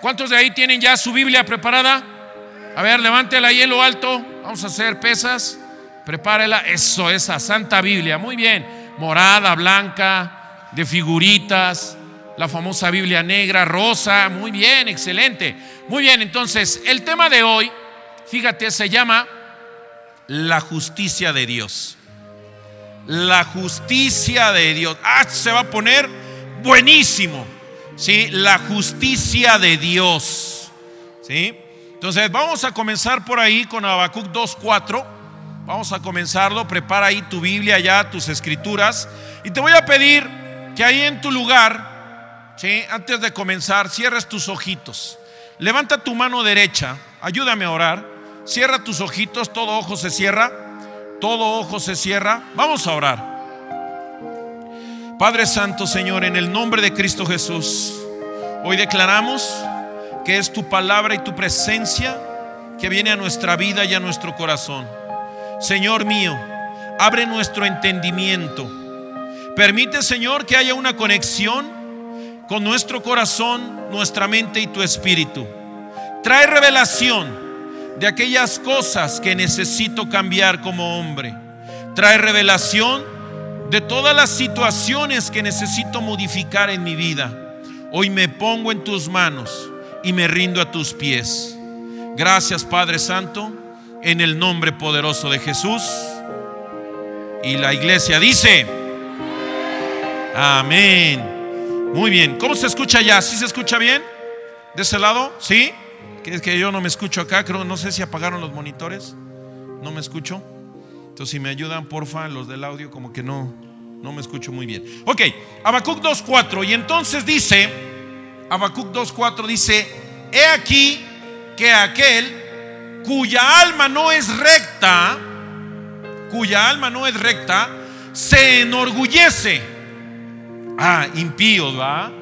¿Cuántos 0.00 0.30
de 0.30 0.36
ahí 0.36 0.50
tienen 0.52 0.80
ya 0.80 0.96
su 0.96 1.12
Biblia 1.12 1.44
preparada? 1.44 2.02
A 2.76 2.82
ver, 2.82 3.00
levántela 3.00 3.48
ahí 3.48 3.62
en 3.62 3.70
lo 3.70 3.82
alto. 3.82 4.24
Vamos 4.42 4.62
a 4.64 4.68
hacer 4.68 5.00
pesas. 5.00 5.58
Prepárela. 6.06 6.60
Eso, 6.60 7.10
esa 7.10 7.40
Santa 7.40 7.80
Biblia. 7.80 8.18
Muy 8.18 8.36
bien. 8.36 8.64
Morada, 8.98 9.54
blanca, 9.54 10.68
de 10.72 10.86
figuritas. 10.86 11.96
La 12.36 12.48
famosa 12.48 12.90
Biblia 12.90 13.22
negra, 13.22 13.64
rosa. 13.64 14.28
Muy 14.28 14.52
bien, 14.52 14.88
excelente. 14.88 15.56
Muy 15.88 16.02
bien, 16.04 16.22
entonces, 16.22 16.82
el 16.86 17.02
tema 17.02 17.28
de 17.28 17.42
hoy, 17.42 17.70
fíjate, 18.30 18.70
se 18.70 18.88
llama 18.88 19.26
la 20.28 20.60
justicia 20.60 21.32
de 21.32 21.46
Dios. 21.46 21.96
La 23.06 23.42
justicia 23.42 24.52
de 24.52 24.74
Dios. 24.74 24.96
Ah, 25.02 25.24
se 25.28 25.50
va 25.50 25.60
a 25.60 25.70
poner 25.70 26.08
buenísimo. 26.62 27.57
¿Sí? 27.98 28.28
La 28.30 28.60
justicia 28.60 29.58
de 29.58 29.76
Dios. 29.76 30.70
¿Sí? 31.20 31.54
Entonces, 31.94 32.30
vamos 32.30 32.62
a 32.62 32.72
comenzar 32.72 33.24
por 33.24 33.40
ahí 33.40 33.64
con 33.64 33.84
Habacuc 33.84 34.26
2:4. 34.26 35.04
Vamos 35.66 35.92
a 35.92 35.98
comenzarlo. 35.98 36.66
Prepara 36.68 37.06
ahí 37.06 37.22
tu 37.22 37.40
Biblia, 37.40 37.78
ya 37.80 38.08
tus 38.08 38.28
escrituras. 38.28 39.08
Y 39.44 39.50
te 39.50 39.60
voy 39.60 39.72
a 39.72 39.84
pedir 39.84 40.26
que 40.76 40.84
ahí 40.84 41.02
en 41.02 41.20
tu 41.20 41.32
lugar, 41.32 42.54
¿sí? 42.56 42.84
antes 42.88 43.20
de 43.20 43.32
comenzar, 43.32 43.90
cierres 43.90 44.28
tus 44.28 44.48
ojitos. 44.48 45.18
Levanta 45.58 45.98
tu 45.98 46.14
mano 46.14 46.44
derecha. 46.44 46.96
Ayúdame 47.20 47.64
a 47.64 47.72
orar. 47.72 48.06
Cierra 48.44 48.84
tus 48.84 49.00
ojitos. 49.00 49.52
Todo 49.52 49.76
ojo 49.76 49.96
se 49.96 50.10
cierra. 50.10 50.52
Todo 51.20 51.58
ojo 51.58 51.80
se 51.80 51.96
cierra. 51.96 52.44
Vamos 52.54 52.86
a 52.86 52.92
orar. 52.92 53.37
Padre 55.18 55.46
Santo, 55.46 55.88
Señor, 55.88 56.22
en 56.22 56.36
el 56.36 56.52
nombre 56.52 56.80
de 56.80 56.94
Cristo 56.94 57.26
Jesús, 57.26 57.92
hoy 58.62 58.76
declaramos 58.76 59.52
que 60.24 60.38
es 60.38 60.52
tu 60.52 60.68
palabra 60.68 61.12
y 61.16 61.18
tu 61.18 61.34
presencia 61.34 62.16
que 62.78 62.88
viene 62.88 63.10
a 63.10 63.16
nuestra 63.16 63.56
vida 63.56 63.84
y 63.84 63.94
a 63.94 63.98
nuestro 63.98 64.36
corazón. 64.36 64.86
Señor 65.58 66.04
mío, 66.04 66.38
abre 67.00 67.26
nuestro 67.26 67.66
entendimiento. 67.66 68.70
Permite, 69.56 70.02
Señor, 70.02 70.46
que 70.46 70.56
haya 70.56 70.74
una 70.74 70.94
conexión 70.94 71.66
con 72.48 72.62
nuestro 72.62 73.02
corazón, 73.02 73.90
nuestra 73.90 74.28
mente 74.28 74.60
y 74.60 74.68
tu 74.68 74.82
espíritu. 74.84 75.44
Trae 76.22 76.46
revelación 76.46 77.96
de 77.98 78.06
aquellas 78.06 78.60
cosas 78.60 79.18
que 79.18 79.34
necesito 79.34 80.08
cambiar 80.08 80.60
como 80.60 81.00
hombre. 81.00 81.34
Trae 81.96 82.18
revelación 82.18 83.17
de 83.70 83.80
todas 83.80 84.16
las 84.16 84.30
situaciones 84.30 85.30
que 85.30 85.42
necesito 85.42 86.00
modificar 86.00 86.70
en 86.70 86.82
mi 86.82 86.96
vida. 86.96 87.60
Hoy 87.92 88.10
me 88.10 88.28
pongo 88.28 88.72
en 88.72 88.84
tus 88.84 89.08
manos 89.08 89.70
y 90.02 90.12
me 90.12 90.26
rindo 90.26 90.60
a 90.60 90.70
tus 90.70 90.94
pies. 90.94 91.56
Gracias 92.16 92.64
Padre 92.64 92.98
Santo, 92.98 93.52
en 94.02 94.20
el 94.20 94.38
nombre 94.38 94.72
poderoso 94.72 95.28
de 95.30 95.38
Jesús. 95.38 95.82
Y 97.44 97.56
la 97.56 97.72
iglesia 97.72 98.18
dice, 98.18 98.66
amén. 100.34 101.92
Muy 101.94 102.10
bien, 102.10 102.36
¿cómo 102.38 102.54
se 102.54 102.66
escucha 102.66 103.00
ya? 103.00 103.22
¿Sí 103.22 103.36
se 103.36 103.46
escucha 103.46 103.78
bien? 103.78 104.02
¿De 104.74 104.82
ese 104.82 104.98
lado? 104.98 105.32
¿Sí? 105.38 105.72
Que 106.22 106.34
es 106.34 106.42
que 106.42 106.58
yo 106.58 106.70
no 106.72 106.80
me 106.80 106.88
escucho 106.88 107.20
acá, 107.20 107.44
creo, 107.44 107.64
no 107.64 107.76
sé 107.76 107.92
si 107.92 108.02
apagaron 108.02 108.40
los 108.40 108.52
monitores. 108.52 109.14
No 109.82 109.90
me 109.90 110.00
escucho. 110.00 110.42
Entonces, 111.18 111.32
si 111.32 111.40
me 111.40 111.48
ayudan, 111.48 111.86
porfa, 111.86 112.28
los 112.28 112.46
del 112.46 112.62
audio, 112.62 112.92
como 112.92 113.12
que 113.12 113.24
no, 113.24 113.52
no 114.04 114.12
me 114.12 114.20
escucho 114.20 114.52
muy 114.52 114.66
bien. 114.66 114.84
Ok, 115.04 115.22
Habacuc 115.64 116.00
2.4. 116.00 116.64
Y 116.68 116.74
entonces 116.74 117.26
dice, 117.26 117.68
Habacuc 118.48 118.92
2.4 118.92 119.44
dice, 119.48 119.88
he 120.30 120.46
aquí 120.46 121.04
que 121.56 121.72
aquel 121.72 123.02
cuya 123.04 123.62
alma 123.62 123.88
no 123.88 124.12
es 124.12 124.28
recta, 124.28 125.18
cuya 126.30 126.70
alma 126.70 126.88
no 126.88 127.04
es 127.04 127.18
recta, 127.18 127.68
se 128.12 128.60
enorgullece. 128.60 129.60
Ah, 130.78 131.08
impíos, 131.16 131.76
¿va? 131.76 132.12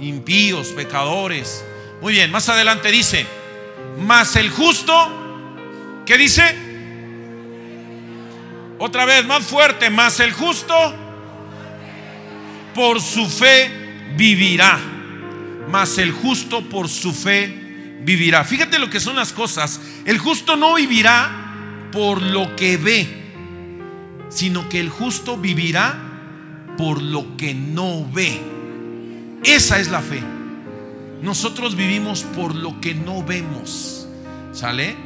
Impíos, 0.00 0.70
pecadores. 0.70 1.64
Muy 2.02 2.14
bien, 2.14 2.32
más 2.32 2.48
adelante 2.48 2.90
dice, 2.90 3.24
mas 4.00 4.34
el 4.34 4.50
justo, 4.50 6.02
¿qué 6.04 6.18
dice? 6.18 6.69
Otra 8.82 9.04
vez, 9.04 9.26
más 9.26 9.44
fuerte, 9.44 9.90
más 9.90 10.20
el 10.20 10.32
justo 10.32 10.74
por 12.74 12.98
su 12.98 13.28
fe 13.28 13.70
vivirá. 14.16 14.80
Mas 15.70 15.98
el 15.98 16.12
justo 16.12 16.66
por 16.66 16.88
su 16.88 17.12
fe 17.12 18.00
vivirá. 18.02 18.42
Fíjate 18.42 18.78
lo 18.78 18.88
que 18.88 18.98
son 18.98 19.16
las 19.16 19.34
cosas. 19.34 19.82
El 20.06 20.16
justo 20.16 20.56
no 20.56 20.76
vivirá 20.76 21.90
por 21.92 22.22
lo 22.22 22.56
que 22.56 22.78
ve, 22.78 23.06
sino 24.30 24.66
que 24.70 24.80
el 24.80 24.88
justo 24.88 25.36
vivirá 25.36 26.00
por 26.78 27.02
lo 27.02 27.36
que 27.36 27.52
no 27.52 28.10
ve. 28.10 28.40
Esa 29.44 29.78
es 29.78 29.90
la 29.90 30.00
fe. 30.00 30.22
Nosotros 31.20 31.76
vivimos 31.76 32.22
por 32.22 32.54
lo 32.54 32.80
que 32.80 32.94
no 32.94 33.22
vemos. 33.22 34.08
¿Sale? 34.52 34.96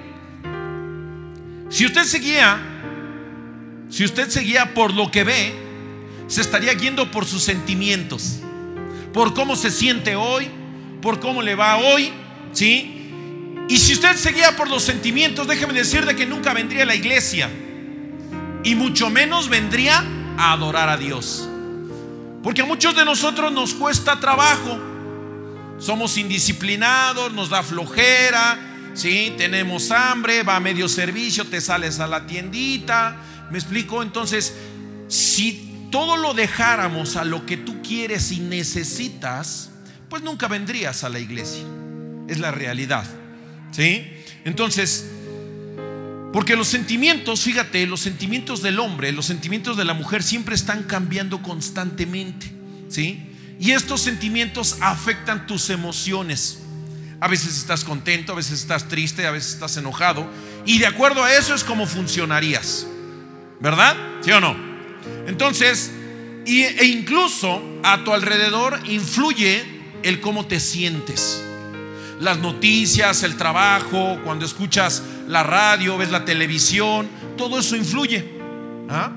Si 1.71 1.85
usted 1.85 2.05
seguía 2.05 2.71
si 3.91 4.05
usted 4.05 4.28
se 4.28 4.41
guía 4.41 4.75
por 4.75 4.93
lo 4.93 5.11
que 5.11 5.25
ve, 5.25 5.55
se 6.27 6.41
estaría 6.41 6.75
guiando 6.75 7.11
por 7.11 7.27
sus 7.27 7.43
sentimientos, 7.43 8.41
por 9.12 9.34
cómo 9.34 9.56
se 9.56 9.71
siente 9.71 10.17
hoy, 10.17 10.49
por 11.00 11.21
cómo 11.21 11.43
le 11.43 11.55
va 11.55 11.77
hoy, 11.77 12.12
¿sí? 12.53 12.94
Y 13.69 13.78
si 13.78 13.94
usted 13.94 14.17
se 14.17 14.33
guía 14.33 14.56
por 14.56 14.69
los 14.69 14.83
sentimientos, 14.83 15.47
déjeme 15.47 15.73
decirle 15.73 16.17
que 16.17 16.27
nunca 16.27 16.53
vendría 16.53 16.83
a 16.83 16.87
la 16.87 16.94
iglesia 16.94 17.49
y 18.62 18.75
mucho 18.75 19.11
menos 19.11 19.49
vendría 19.49 20.05
a 20.37 20.53
adorar 20.53 20.89
a 20.89 20.97
Dios. 20.97 21.49
Porque 22.43 22.62
a 22.62 22.67
muchos 22.67 22.94
de 22.94 23.05
nosotros 23.05 23.53
nos 23.53 23.73
cuesta 23.73 24.21
trabajo. 24.21 24.78
Somos 25.78 26.19
indisciplinados, 26.19 27.33
nos 27.33 27.50
da 27.50 27.62
flojera, 27.62 28.59
¿sí? 28.94 29.34
Tenemos 29.39 29.91
hambre, 29.91 30.43
va 30.43 30.56
a 30.56 30.61
medio 30.61 30.89
servicio, 30.89 31.47
te 31.47 31.61
sales 31.61 32.00
a 32.00 32.06
la 32.06 32.27
tiendita, 32.27 33.17
¿Me 33.50 33.59
explico? 33.59 34.03
Entonces, 34.03 34.55
si 35.09 35.88
todo 35.91 36.16
lo 36.16 36.34
dejáramos 36.34 37.16
a 37.16 37.25
lo 37.25 37.47
que 37.47 37.56
tú 37.56 37.81
quieres 37.82 38.32
y 38.32 38.41
necesitas, 38.41 39.71
pues 40.09 40.22
nunca 40.22 40.49
vendrías 40.49 41.05
a 41.05 41.09
la 41.09 41.19
iglesia. 41.19 41.65
Es 42.28 42.38
la 42.41 42.50
realidad. 42.50 43.05
¿Sí? 43.71 44.10
Entonces, 44.44 45.10
porque 46.32 46.56
los 46.56 46.69
sentimientos, 46.69 47.43
fíjate, 47.43 47.87
los 47.87 48.00
sentimientos 48.00 48.62
del 48.62 48.81
hombre, 48.81 49.12
los 49.12 49.27
sentimientos 49.27 49.76
de 49.76 49.84
la 49.84 49.94
mujer 49.94 50.22
siempre 50.22 50.55
están 50.55 50.82
cambiando 50.82 51.43
constantemente. 51.43 52.50
¿Sí? 52.88 53.31
Y 53.61 53.71
estos 53.71 54.00
sentimientos 54.00 54.78
afectan 54.81 55.47
tus 55.47 55.71
emociones. 55.71 56.59
A 57.21 57.28
veces 57.28 57.56
estás 57.56 57.84
contento, 57.84 58.32
a 58.32 58.37
veces 58.37 58.61
estás 58.61 58.88
triste, 58.88 59.26
a 59.26 59.31
veces 59.31 59.55
estás 59.55 59.76
enojado. 59.76 60.28
Y 60.66 60.78
de 60.78 60.87
acuerdo 60.87 61.22
a 61.22 61.32
eso 61.32 61.55
es 61.55 61.62
como 61.62 61.87
funcionarías. 61.87 62.87
¿Verdad? 63.65 63.97
¿Sí 64.21 64.31
o 64.31 64.41
no? 64.41 64.55
Entonces, 65.27 65.91
e 66.45 66.85
incluso 66.85 67.63
a 67.83 68.05
tu 68.05 68.13
alrededor 68.13 68.79
influye 68.85 69.65
el 70.03 70.21
cómo 70.21 70.47
te 70.47 70.61
sientes. 70.61 71.43
Las 72.21 72.39
noticias, 72.41 73.23
el 73.23 73.37
trabajo, 73.39 74.21
cuando 74.23 74.45
escuchas 74.45 75.03
la 75.29 75.43
radio, 75.43 75.97
ves 75.97 76.11
la 76.11 76.27
televisión, 76.27 77.09
todo 77.39 77.59
eso 77.59 77.75
influye. 77.75 78.23
¿Ah? 78.91 79.11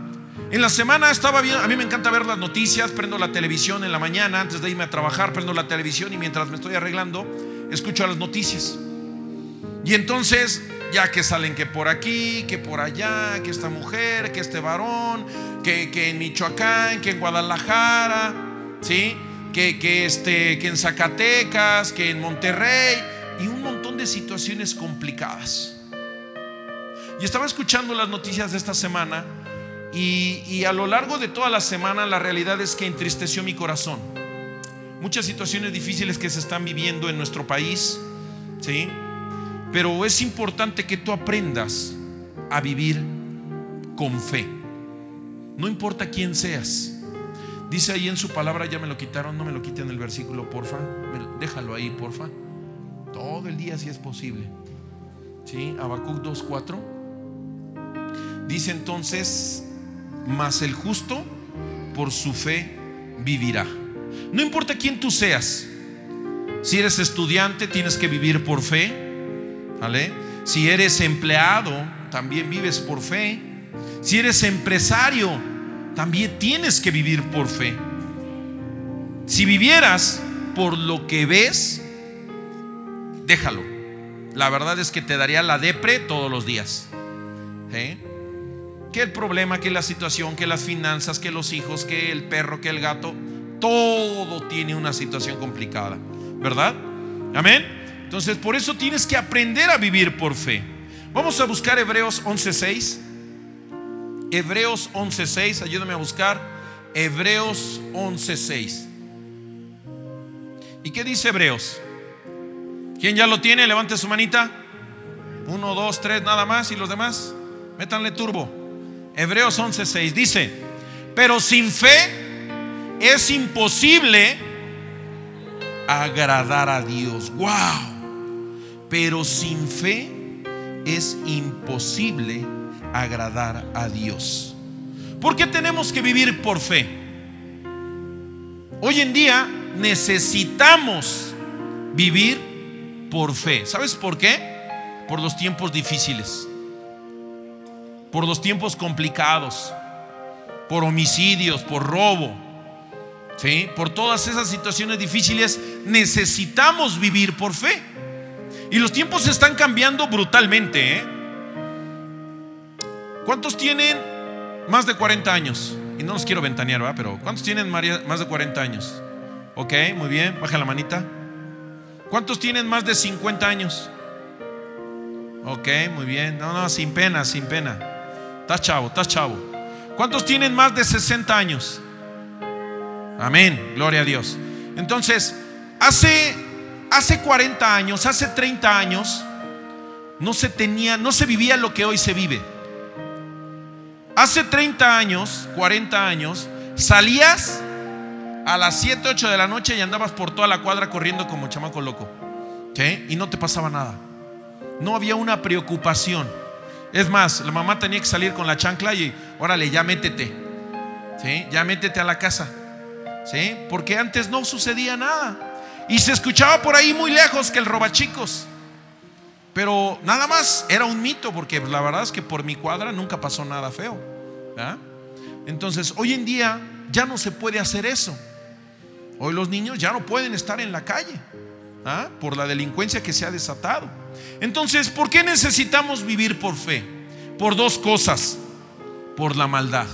En 0.49 0.61
la 0.61 0.69
semana 0.69 1.11
estaba 1.11 1.41
bien, 1.41 1.57
a 1.57 1.67
mí 1.67 1.75
me 1.75 1.83
encanta 1.83 2.09
ver 2.09 2.25
las 2.25 2.37
noticias, 2.37 2.91
prendo 2.91 3.17
la 3.17 3.33
televisión 3.33 3.83
en 3.83 3.91
la 3.91 3.99
mañana 3.99 4.39
antes 4.39 4.61
de 4.61 4.69
irme 4.69 4.85
a 4.85 4.89
trabajar, 4.89 5.33
prendo 5.33 5.51
la 5.51 5.67
televisión 5.67 6.13
y 6.13 6.17
mientras 6.17 6.47
me 6.47 6.55
estoy 6.55 6.75
arreglando, 6.75 7.27
escucho 7.69 8.07
las 8.07 8.15
noticias. 8.15 8.79
Y 9.83 9.93
entonces 9.93 10.61
ya 10.91 11.11
que 11.11 11.23
salen 11.23 11.55
que 11.55 11.65
por 11.65 11.87
aquí, 11.87 12.43
que 12.47 12.57
por 12.57 12.79
allá, 12.79 13.41
que 13.43 13.49
esta 13.49 13.69
mujer, 13.69 14.31
que 14.31 14.39
este 14.39 14.59
varón, 14.59 15.25
que, 15.63 16.09
en 16.09 16.17
Michoacán, 16.17 17.01
que 17.01 17.11
en 17.11 17.19
Guadalajara, 17.19 18.33
¿sí? 18.81 19.15
Que, 19.53 19.79
que, 19.79 20.05
este, 20.05 20.59
que 20.59 20.67
en 20.67 20.77
Zacatecas, 20.77 21.91
que 21.91 22.09
en 22.09 22.21
Monterrey, 22.21 22.97
y 23.39 23.47
un 23.47 23.61
montón 23.61 23.97
de 23.97 24.07
situaciones 24.07 24.73
complicadas. 24.73 25.75
Y 27.19 27.25
estaba 27.25 27.45
escuchando 27.45 27.93
las 27.93 28.09
noticias 28.09 28.51
de 28.51 28.57
esta 28.57 28.73
semana 28.73 29.25
y, 29.91 30.43
y 30.47 30.65
a 30.65 30.73
lo 30.73 30.85
largo 30.85 31.17
de 31.17 31.27
toda 31.27 31.49
la 31.49 31.61
semana 31.61 32.05
la 32.05 32.19
realidad 32.19 32.61
es 32.61 32.75
que 32.75 32.85
entristeció 32.85 33.43
mi 33.43 33.55
corazón. 33.55 33.99
Muchas 35.01 35.25
situaciones 35.25 35.73
difíciles 35.73 36.17
que 36.17 36.29
se 36.29 36.39
están 36.39 36.63
viviendo 36.63 37.09
en 37.09 37.17
nuestro 37.17 37.45
país, 37.45 37.99
¿sí? 38.61 38.89
Pero 39.71 40.05
es 40.05 40.21
importante 40.21 40.85
que 40.85 40.97
tú 40.97 41.11
aprendas 41.11 41.93
a 42.49 42.61
vivir 42.61 43.01
con 43.95 44.19
fe. 44.19 44.47
No 45.57 45.67
importa 45.67 46.09
quién 46.09 46.35
seas. 46.35 46.93
Dice 47.69 47.91
ahí 47.91 48.07
en 48.07 48.15
su 48.15 48.29
palabra, 48.29 48.65
ya 48.65 48.79
me 48.79 48.87
lo 48.87 48.97
quitaron, 48.97 49.37
no 49.37 49.43
me 49.43 49.51
lo 49.51 49.61
quiten 49.61 49.89
el 49.89 49.97
versículo, 49.97 50.49
porfa. 50.49 50.77
Déjalo 51.39 51.75
ahí, 51.75 51.89
porfa. 51.89 52.29
Todo 53.11 53.49
el 53.49 53.57
día 53.57 53.77
si 53.77 53.89
es 53.89 53.97
posible. 53.97 54.47
¿Sí? 55.45 55.75
Habacuc 55.79 56.23
2.4. 56.23 56.77
Dice 58.47 58.71
entonces, 58.71 59.65
mas 60.25 60.61
el 60.61 60.73
justo 60.73 61.23
por 61.93 62.11
su 62.11 62.33
fe 62.33 62.77
vivirá. 63.19 63.65
No 64.31 64.41
importa 64.41 64.77
quién 64.77 64.99
tú 64.99 65.11
seas. 65.11 65.67
Si 66.61 66.79
eres 66.79 66.99
estudiante, 66.99 67.67
tienes 67.67 67.97
que 67.97 68.07
vivir 68.07 68.43
por 68.43 68.61
fe. 68.61 69.06
Si 70.43 70.69
eres 70.69 71.01
empleado, 71.01 71.71
también 72.09 72.49
vives 72.49 72.79
por 72.79 73.01
fe. 73.01 73.41
Si 74.01 74.17
eres 74.17 74.43
empresario, 74.43 75.29
también 75.95 76.39
tienes 76.39 76.79
que 76.79 76.91
vivir 76.91 77.23
por 77.23 77.47
fe. 77.47 77.75
Si 79.25 79.45
vivieras 79.45 80.21
por 80.55 80.77
lo 80.77 81.05
que 81.07 81.25
ves, 81.25 81.81
déjalo. 83.25 83.61
La 84.33 84.49
verdad 84.49 84.79
es 84.79 84.91
que 84.91 85.01
te 85.01 85.17
daría 85.17 85.43
la 85.43 85.59
depre 85.59 85.99
todos 85.99 86.31
los 86.31 86.45
días. 86.45 86.87
¿Eh? 87.71 87.97
Que 88.93 89.01
el 89.01 89.11
problema, 89.11 89.59
que 89.59 89.69
la 89.69 89.81
situación, 89.81 90.35
que 90.35 90.47
las 90.47 90.61
finanzas, 90.61 91.19
que 91.19 91.31
los 91.31 91.51
hijos, 91.53 91.83
que 91.83 92.11
el 92.11 92.23
perro, 92.23 92.61
que 92.61 92.69
el 92.69 92.79
gato, 92.79 93.13
todo 93.59 94.43
tiene 94.43 94.75
una 94.75 94.93
situación 94.93 95.37
complicada, 95.39 95.97
¿verdad? 96.39 96.73
Amén. 97.35 97.76
Entonces, 98.07 98.37
por 98.37 98.55
eso 98.55 98.73
tienes 98.73 99.05
que 99.05 99.17
aprender 99.17 99.69
a 99.69 99.75
vivir 99.75 100.15
por 100.15 100.33
fe. 100.33 100.63
Vamos 101.11 101.41
a 101.41 101.45
buscar 101.45 101.77
Hebreos 101.77 102.21
11:6. 102.23 102.99
Hebreos 104.31 104.89
11:6, 104.93 105.61
ayúdame 105.61 105.91
a 105.91 105.97
buscar 105.97 106.39
Hebreos 106.93 107.81
11:6. 107.91 108.87
¿Y 110.85 110.91
qué 110.91 111.03
dice 111.03 111.27
Hebreos? 111.27 111.81
¿Quién 112.97 113.17
ya 113.17 113.27
lo 113.27 113.41
tiene? 113.41 113.67
Levante 113.67 113.97
su 113.97 114.07
manita. 114.07 114.51
Uno, 115.47 115.75
dos, 115.75 115.99
tres, 115.99 116.23
nada 116.23 116.45
más. 116.45 116.71
¿Y 116.71 116.77
los 116.77 116.87
demás? 116.87 117.33
Métanle 117.77 118.11
turbo. 118.11 118.49
Hebreos 119.17 119.59
11:6 119.59 120.13
dice, 120.13 120.49
pero 121.13 121.41
sin 121.41 121.69
fe 121.71 122.97
es 123.01 123.29
imposible 123.31 124.37
agradar 125.89 126.69
a 126.69 126.81
Dios. 126.81 127.31
¡Wow! 127.31 127.96
Pero 128.89 129.23
sin 129.23 129.67
fe 129.67 130.09
es 130.85 131.17
imposible 131.25 132.45
agradar 132.93 133.65
a 133.73 133.89
Dios. 133.89 134.55
¿Por 135.19 135.35
qué 135.35 135.47
tenemos 135.47 135.91
que 135.91 136.01
vivir 136.01 136.41
por 136.41 136.59
fe? 136.59 136.87
Hoy 138.79 139.01
en 139.01 139.11
día 139.11 139.47
necesitamos 139.77 141.33
vivir 141.93 143.07
por 143.09 143.33
fe. 143.33 143.65
¿Sabes 143.65 143.95
por 143.95 144.17
qué? 144.17 144.55
Por 145.07 145.21
los 145.21 145.35
tiempos 145.35 145.71
difíciles, 145.71 146.47
por 148.11 148.27
los 148.27 148.41
tiempos 148.41 148.75
complicados, 148.75 149.73
por 150.69 150.83
homicidios, 150.83 151.63
por 151.63 151.83
robo, 151.83 152.35
¿sí? 153.37 153.67
Por 153.75 153.89
todas 153.89 154.27
esas 154.27 154.49
situaciones 154.49 154.99
difíciles 154.99 155.59
necesitamos 155.85 156.99
vivir 156.99 157.35
por 157.35 157.53
fe. 157.53 157.81
Y 158.69 158.79
los 158.79 158.91
tiempos 158.91 159.27
están 159.27 159.55
cambiando 159.55 160.07
brutalmente, 160.07 160.97
¿eh? 160.97 161.03
¿Cuántos 163.25 163.57
tienen 163.57 163.97
más 164.67 164.85
de 164.85 164.95
40 164.95 165.33
años? 165.33 165.75
Y 165.99 166.03
no 166.03 166.13
los 166.13 166.25
quiero 166.25 166.41
ventanear, 166.41 166.81
¿verdad? 166.81 166.95
Pero 166.95 167.19
¿cuántos 167.23 167.43
tienen 167.43 167.69
más 167.69 168.19
de 168.19 168.25
40 168.25 168.61
años? 168.61 169.01
Ok, 169.55 169.73
muy 169.95 170.07
bien, 170.07 170.37
baja 170.39 170.57
la 170.57 170.65
manita. 170.65 171.03
¿Cuántos 172.09 172.39
tienen 172.39 172.67
más 172.67 172.85
de 172.85 172.95
50 172.95 173.47
años? 173.47 173.89
Ok, 175.45 175.67
muy 175.95 176.05
bien. 176.05 176.37
No, 176.37 176.53
no, 176.53 176.69
sin 176.69 176.93
pena, 176.93 177.25
sin 177.25 177.45
pena. 177.45 177.79
Estás 178.41 178.61
chavo, 178.61 178.87
estás 178.87 179.07
chavo. 179.07 179.35
¿Cuántos 179.95 180.25
tienen 180.25 180.53
más 180.53 180.75
de 180.75 180.83
60 180.83 181.37
años? 181.37 181.81
Amén, 183.19 183.73
gloria 183.75 184.01
a 184.01 184.03
Dios. 184.03 184.37
Entonces, 184.75 185.35
hace, 185.79 186.35
hace 186.91 187.21
40 187.21 187.75
años, 187.75 188.05
hace 188.05 188.27
30 188.27 188.77
años, 188.77 189.23
no 190.19 190.33
se 190.33 190.49
tenía, 190.49 190.97
no 190.97 191.11
se 191.11 191.25
vivía 191.25 191.57
lo 191.57 191.73
que 191.73 191.85
hoy 191.85 191.97
se 191.97 192.13
vive. 192.13 192.41
Hace 194.15 194.43
30 194.43 194.97
años, 194.97 195.47
40 195.55 196.07
años, 196.07 196.49
salías 196.75 197.61
a 198.45 198.57
las 198.57 198.79
7, 198.79 199.09
8 199.09 199.29
de 199.29 199.37
la 199.37 199.47
noche 199.47 199.77
y 199.77 199.81
andabas 199.81 200.11
por 200.11 200.31
toda 200.31 200.47
la 200.47 200.61
cuadra 200.61 200.89
corriendo 200.89 201.27
como 201.27 201.47
chamaco 201.47 201.81
loco. 201.81 202.09
Y 203.09 203.15
no 203.15 203.27
te 203.27 203.37
pasaba 203.37 203.69
nada. 203.69 203.95
No 204.79 204.95
había 204.95 205.15
una 205.15 205.41
preocupación. 205.41 206.29
Es 206.93 207.09
más, 207.09 207.41
la 207.41 207.51
mamá 207.51 207.79
tenía 207.79 207.99
que 207.99 208.05
salir 208.05 208.33
con 208.33 208.45
la 208.45 208.55
chancla 208.55 208.93
y 208.93 209.13
órale, 209.39 209.69
ya 209.69 209.81
métete. 209.83 210.31
¿Sí? 211.21 211.47
Ya 211.49 211.63
métete 211.63 211.99
a 211.99 212.03
la 212.03 212.19
casa. 212.19 212.47
¿Sí? 213.25 213.57
Porque 213.69 213.97
antes 213.97 214.29
no 214.29 214.45
sucedía 214.45 214.95
nada. 214.95 215.35
Y 215.89 215.99
se 215.99 216.11
escuchaba 216.11 216.61
por 216.61 216.75
ahí 216.75 216.93
muy 216.93 217.11
lejos 217.11 217.49
que 217.51 217.59
el 217.59 217.65
robachicos. 217.65 218.45
Pero 219.53 219.97
nada 220.03 220.27
más 220.27 220.65
era 220.69 220.85
un 220.85 221.01
mito, 221.01 221.33
porque 221.33 221.59
la 221.59 221.81
verdad 221.81 222.03
es 222.03 222.11
que 222.11 222.21
por 222.21 222.43
mi 222.43 222.55
cuadra 222.55 222.91
nunca 222.91 223.19
pasó 223.19 223.43
nada 223.43 223.71
feo. 223.71 223.97
Entonces, 225.47 225.93
hoy 225.95 226.13
en 226.13 226.25
día 226.25 226.59
ya 226.91 227.05
no 227.05 227.17
se 227.17 227.31
puede 227.31 227.59
hacer 227.59 227.85
eso. 227.85 228.17
Hoy 229.19 229.33
los 229.33 229.49
niños 229.49 229.79
ya 229.79 229.91
no 229.93 230.05
pueden 230.05 230.33
estar 230.33 230.61
en 230.61 230.71
la 230.71 230.85
calle 230.85 231.19
por 232.19 232.37
la 232.37 232.45
delincuencia 232.45 233.01
que 233.01 233.13
se 233.13 233.25
ha 233.25 233.31
desatado. 233.31 233.89
Entonces, 234.41 234.89
¿por 234.89 235.09
qué 235.09 235.23
necesitamos 235.23 236.05
vivir 236.05 236.37
por 236.37 236.55
fe? 236.55 236.83
Por 237.39 237.55
dos 237.55 237.79
cosas. 237.79 238.37
Por 239.15 239.35
la 239.35 239.47
maldad. 239.47 239.87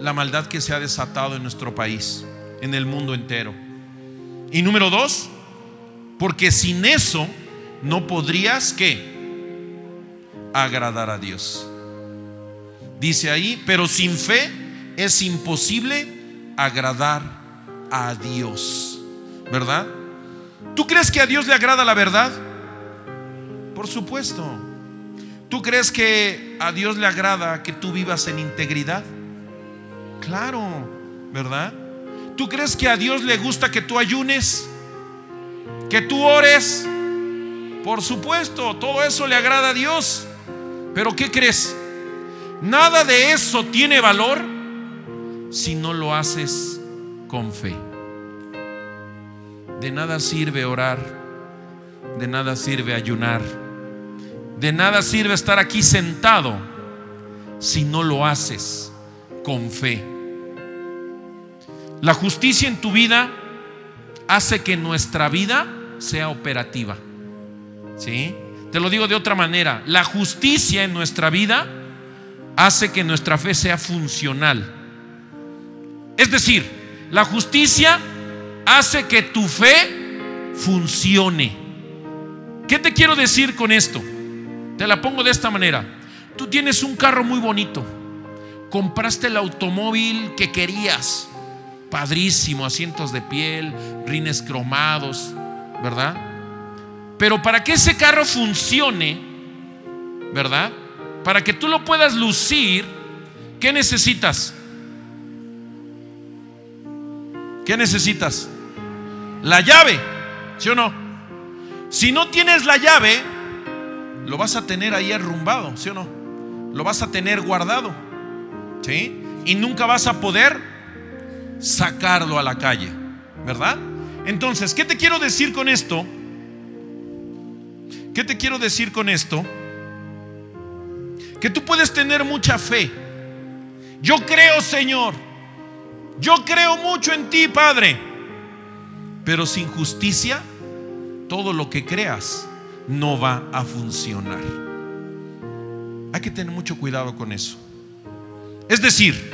La 0.00 0.12
maldad 0.12 0.46
que 0.46 0.60
se 0.60 0.72
ha 0.72 0.80
desatado 0.80 1.36
en 1.36 1.42
nuestro 1.42 1.74
país, 1.74 2.24
en 2.62 2.72
el 2.72 2.86
mundo 2.86 3.12
entero. 3.12 3.65
Y 4.50 4.62
número 4.62 4.90
dos, 4.90 5.28
porque 6.18 6.50
sin 6.50 6.84
eso 6.84 7.26
no 7.82 8.06
podrías 8.06 8.72
que 8.72 9.16
agradar 10.52 11.10
a 11.10 11.18
Dios. 11.18 11.66
Dice 13.00 13.30
ahí, 13.30 13.62
pero 13.66 13.86
sin 13.86 14.16
fe 14.16 14.50
es 14.96 15.20
imposible 15.22 16.08
agradar 16.56 17.22
a 17.90 18.14
Dios. 18.14 19.00
¿Verdad? 19.50 19.86
¿Tú 20.74 20.86
crees 20.86 21.10
que 21.10 21.20
a 21.20 21.26
Dios 21.26 21.46
le 21.46 21.54
agrada 21.54 21.84
la 21.84 21.94
verdad? 21.94 22.32
Por 23.74 23.86
supuesto. 23.86 24.44
¿Tú 25.48 25.62
crees 25.62 25.92
que 25.92 26.56
a 26.58 26.72
Dios 26.72 26.96
le 26.96 27.06
agrada 27.06 27.62
que 27.62 27.72
tú 27.72 27.92
vivas 27.92 28.26
en 28.26 28.38
integridad? 28.38 29.04
Claro, 30.20 30.62
¿verdad? 31.32 31.72
¿Tú 32.36 32.48
crees 32.48 32.76
que 32.76 32.88
a 32.88 32.96
Dios 32.96 33.22
le 33.22 33.38
gusta 33.38 33.70
que 33.70 33.80
tú 33.80 33.98
ayunes? 33.98 34.68
Que 35.88 36.02
tú 36.02 36.22
ores? 36.22 36.86
Por 37.82 38.02
supuesto, 38.02 38.76
todo 38.76 39.02
eso 39.02 39.26
le 39.26 39.34
agrada 39.34 39.70
a 39.70 39.74
Dios. 39.74 40.26
Pero 40.94 41.14
¿qué 41.16 41.30
crees? 41.30 41.74
Nada 42.60 43.04
de 43.04 43.32
eso 43.32 43.64
tiene 43.66 44.00
valor 44.00 44.40
si 45.50 45.74
no 45.74 45.94
lo 45.94 46.14
haces 46.14 46.80
con 47.28 47.52
fe. 47.52 47.74
De 49.80 49.90
nada 49.90 50.20
sirve 50.20 50.64
orar, 50.64 50.98
de 52.18 52.26
nada 52.26 52.56
sirve 52.56 52.94
ayunar, 52.94 53.42
de 54.58 54.72
nada 54.72 55.02
sirve 55.02 55.34
estar 55.34 55.58
aquí 55.58 55.82
sentado 55.82 56.56
si 57.58 57.84
no 57.84 58.02
lo 58.02 58.26
haces 58.26 58.90
con 59.44 59.70
fe. 59.70 60.15
La 62.02 62.14
justicia 62.14 62.68
en 62.68 62.80
tu 62.80 62.92
vida 62.92 63.30
hace 64.28 64.62
que 64.62 64.76
nuestra 64.76 65.28
vida 65.28 65.66
sea 65.98 66.28
operativa. 66.28 66.96
¿Sí? 67.96 68.34
Te 68.72 68.80
lo 68.80 68.90
digo 68.90 69.08
de 69.08 69.14
otra 69.14 69.34
manera, 69.34 69.82
la 69.86 70.04
justicia 70.04 70.84
en 70.84 70.92
nuestra 70.92 71.30
vida 71.30 71.66
hace 72.56 72.92
que 72.92 73.04
nuestra 73.04 73.38
fe 73.38 73.54
sea 73.54 73.78
funcional. 73.78 74.72
Es 76.16 76.30
decir, 76.30 76.64
la 77.10 77.24
justicia 77.24 77.98
hace 78.64 79.06
que 79.06 79.22
tu 79.22 79.46
fe 79.46 80.20
funcione. 80.54 81.56
¿Qué 82.66 82.78
te 82.78 82.92
quiero 82.92 83.14
decir 83.14 83.54
con 83.54 83.70
esto? 83.70 84.02
Te 84.76 84.86
la 84.86 85.00
pongo 85.00 85.22
de 85.22 85.30
esta 85.30 85.50
manera. 85.50 85.84
Tú 86.36 86.48
tienes 86.48 86.82
un 86.82 86.96
carro 86.96 87.22
muy 87.22 87.38
bonito. 87.38 87.84
Compraste 88.70 89.28
el 89.28 89.36
automóvil 89.36 90.34
que 90.36 90.50
querías. 90.50 91.28
Padrísimo, 91.90 92.66
asientos 92.66 93.12
de 93.12 93.22
piel, 93.22 93.74
rines 94.06 94.42
cromados, 94.42 95.32
¿verdad? 95.82 96.16
Pero 97.18 97.40
para 97.42 97.64
que 97.64 97.72
ese 97.74 97.96
carro 97.96 98.24
funcione, 98.24 99.18
¿verdad? 100.34 100.72
Para 101.24 101.42
que 101.42 101.52
tú 101.52 101.68
lo 101.68 101.84
puedas 101.84 102.14
lucir, 102.14 102.84
¿qué 103.60 103.72
necesitas? 103.72 104.54
¿Qué 107.64 107.76
necesitas? 107.76 108.48
La 109.42 109.60
llave, 109.60 109.98
¿sí 110.58 110.68
o 110.68 110.74
no? 110.74 110.92
Si 111.88 112.12
no 112.12 112.28
tienes 112.28 112.64
la 112.64 112.76
llave, 112.76 113.22
lo 114.26 114.36
vas 114.36 114.56
a 114.56 114.66
tener 114.66 114.94
ahí 114.94 115.12
arrumbado, 115.12 115.76
¿sí 115.76 115.88
o 115.88 115.94
no? 115.94 116.06
Lo 116.74 116.84
vas 116.84 117.02
a 117.02 117.10
tener 117.10 117.40
guardado, 117.40 117.92
¿sí? 118.82 119.22
Y 119.44 119.54
nunca 119.54 119.86
vas 119.86 120.06
a 120.06 120.20
poder 120.20 120.75
sacarlo 121.58 122.38
a 122.38 122.42
la 122.42 122.58
calle, 122.58 122.90
¿verdad? 123.44 123.76
Entonces, 124.26 124.74
¿qué 124.74 124.84
te 124.84 124.96
quiero 124.96 125.18
decir 125.18 125.52
con 125.52 125.68
esto? 125.68 126.04
¿Qué 128.14 128.24
te 128.24 128.36
quiero 128.36 128.58
decir 128.58 128.92
con 128.92 129.08
esto? 129.08 129.44
Que 131.40 131.50
tú 131.50 131.64
puedes 131.64 131.92
tener 131.92 132.24
mucha 132.24 132.58
fe. 132.58 132.90
Yo 134.02 134.16
creo, 134.26 134.60
Señor. 134.60 135.14
Yo 136.18 136.34
creo 136.44 136.76
mucho 136.78 137.12
en 137.12 137.28
ti, 137.28 137.48
Padre. 137.48 137.98
Pero 139.24 139.44
sin 139.44 139.68
justicia, 139.68 140.40
todo 141.28 141.52
lo 141.52 141.68
que 141.68 141.84
creas 141.84 142.48
no 142.88 143.18
va 143.18 143.42
a 143.52 143.64
funcionar. 143.64 144.40
Hay 146.12 146.20
que 146.20 146.30
tener 146.30 146.52
mucho 146.52 146.78
cuidado 146.78 147.14
con 147.16 147.32
eso. 147.32 147.58
Es 148.68 148.80
decir, 148.80 149.30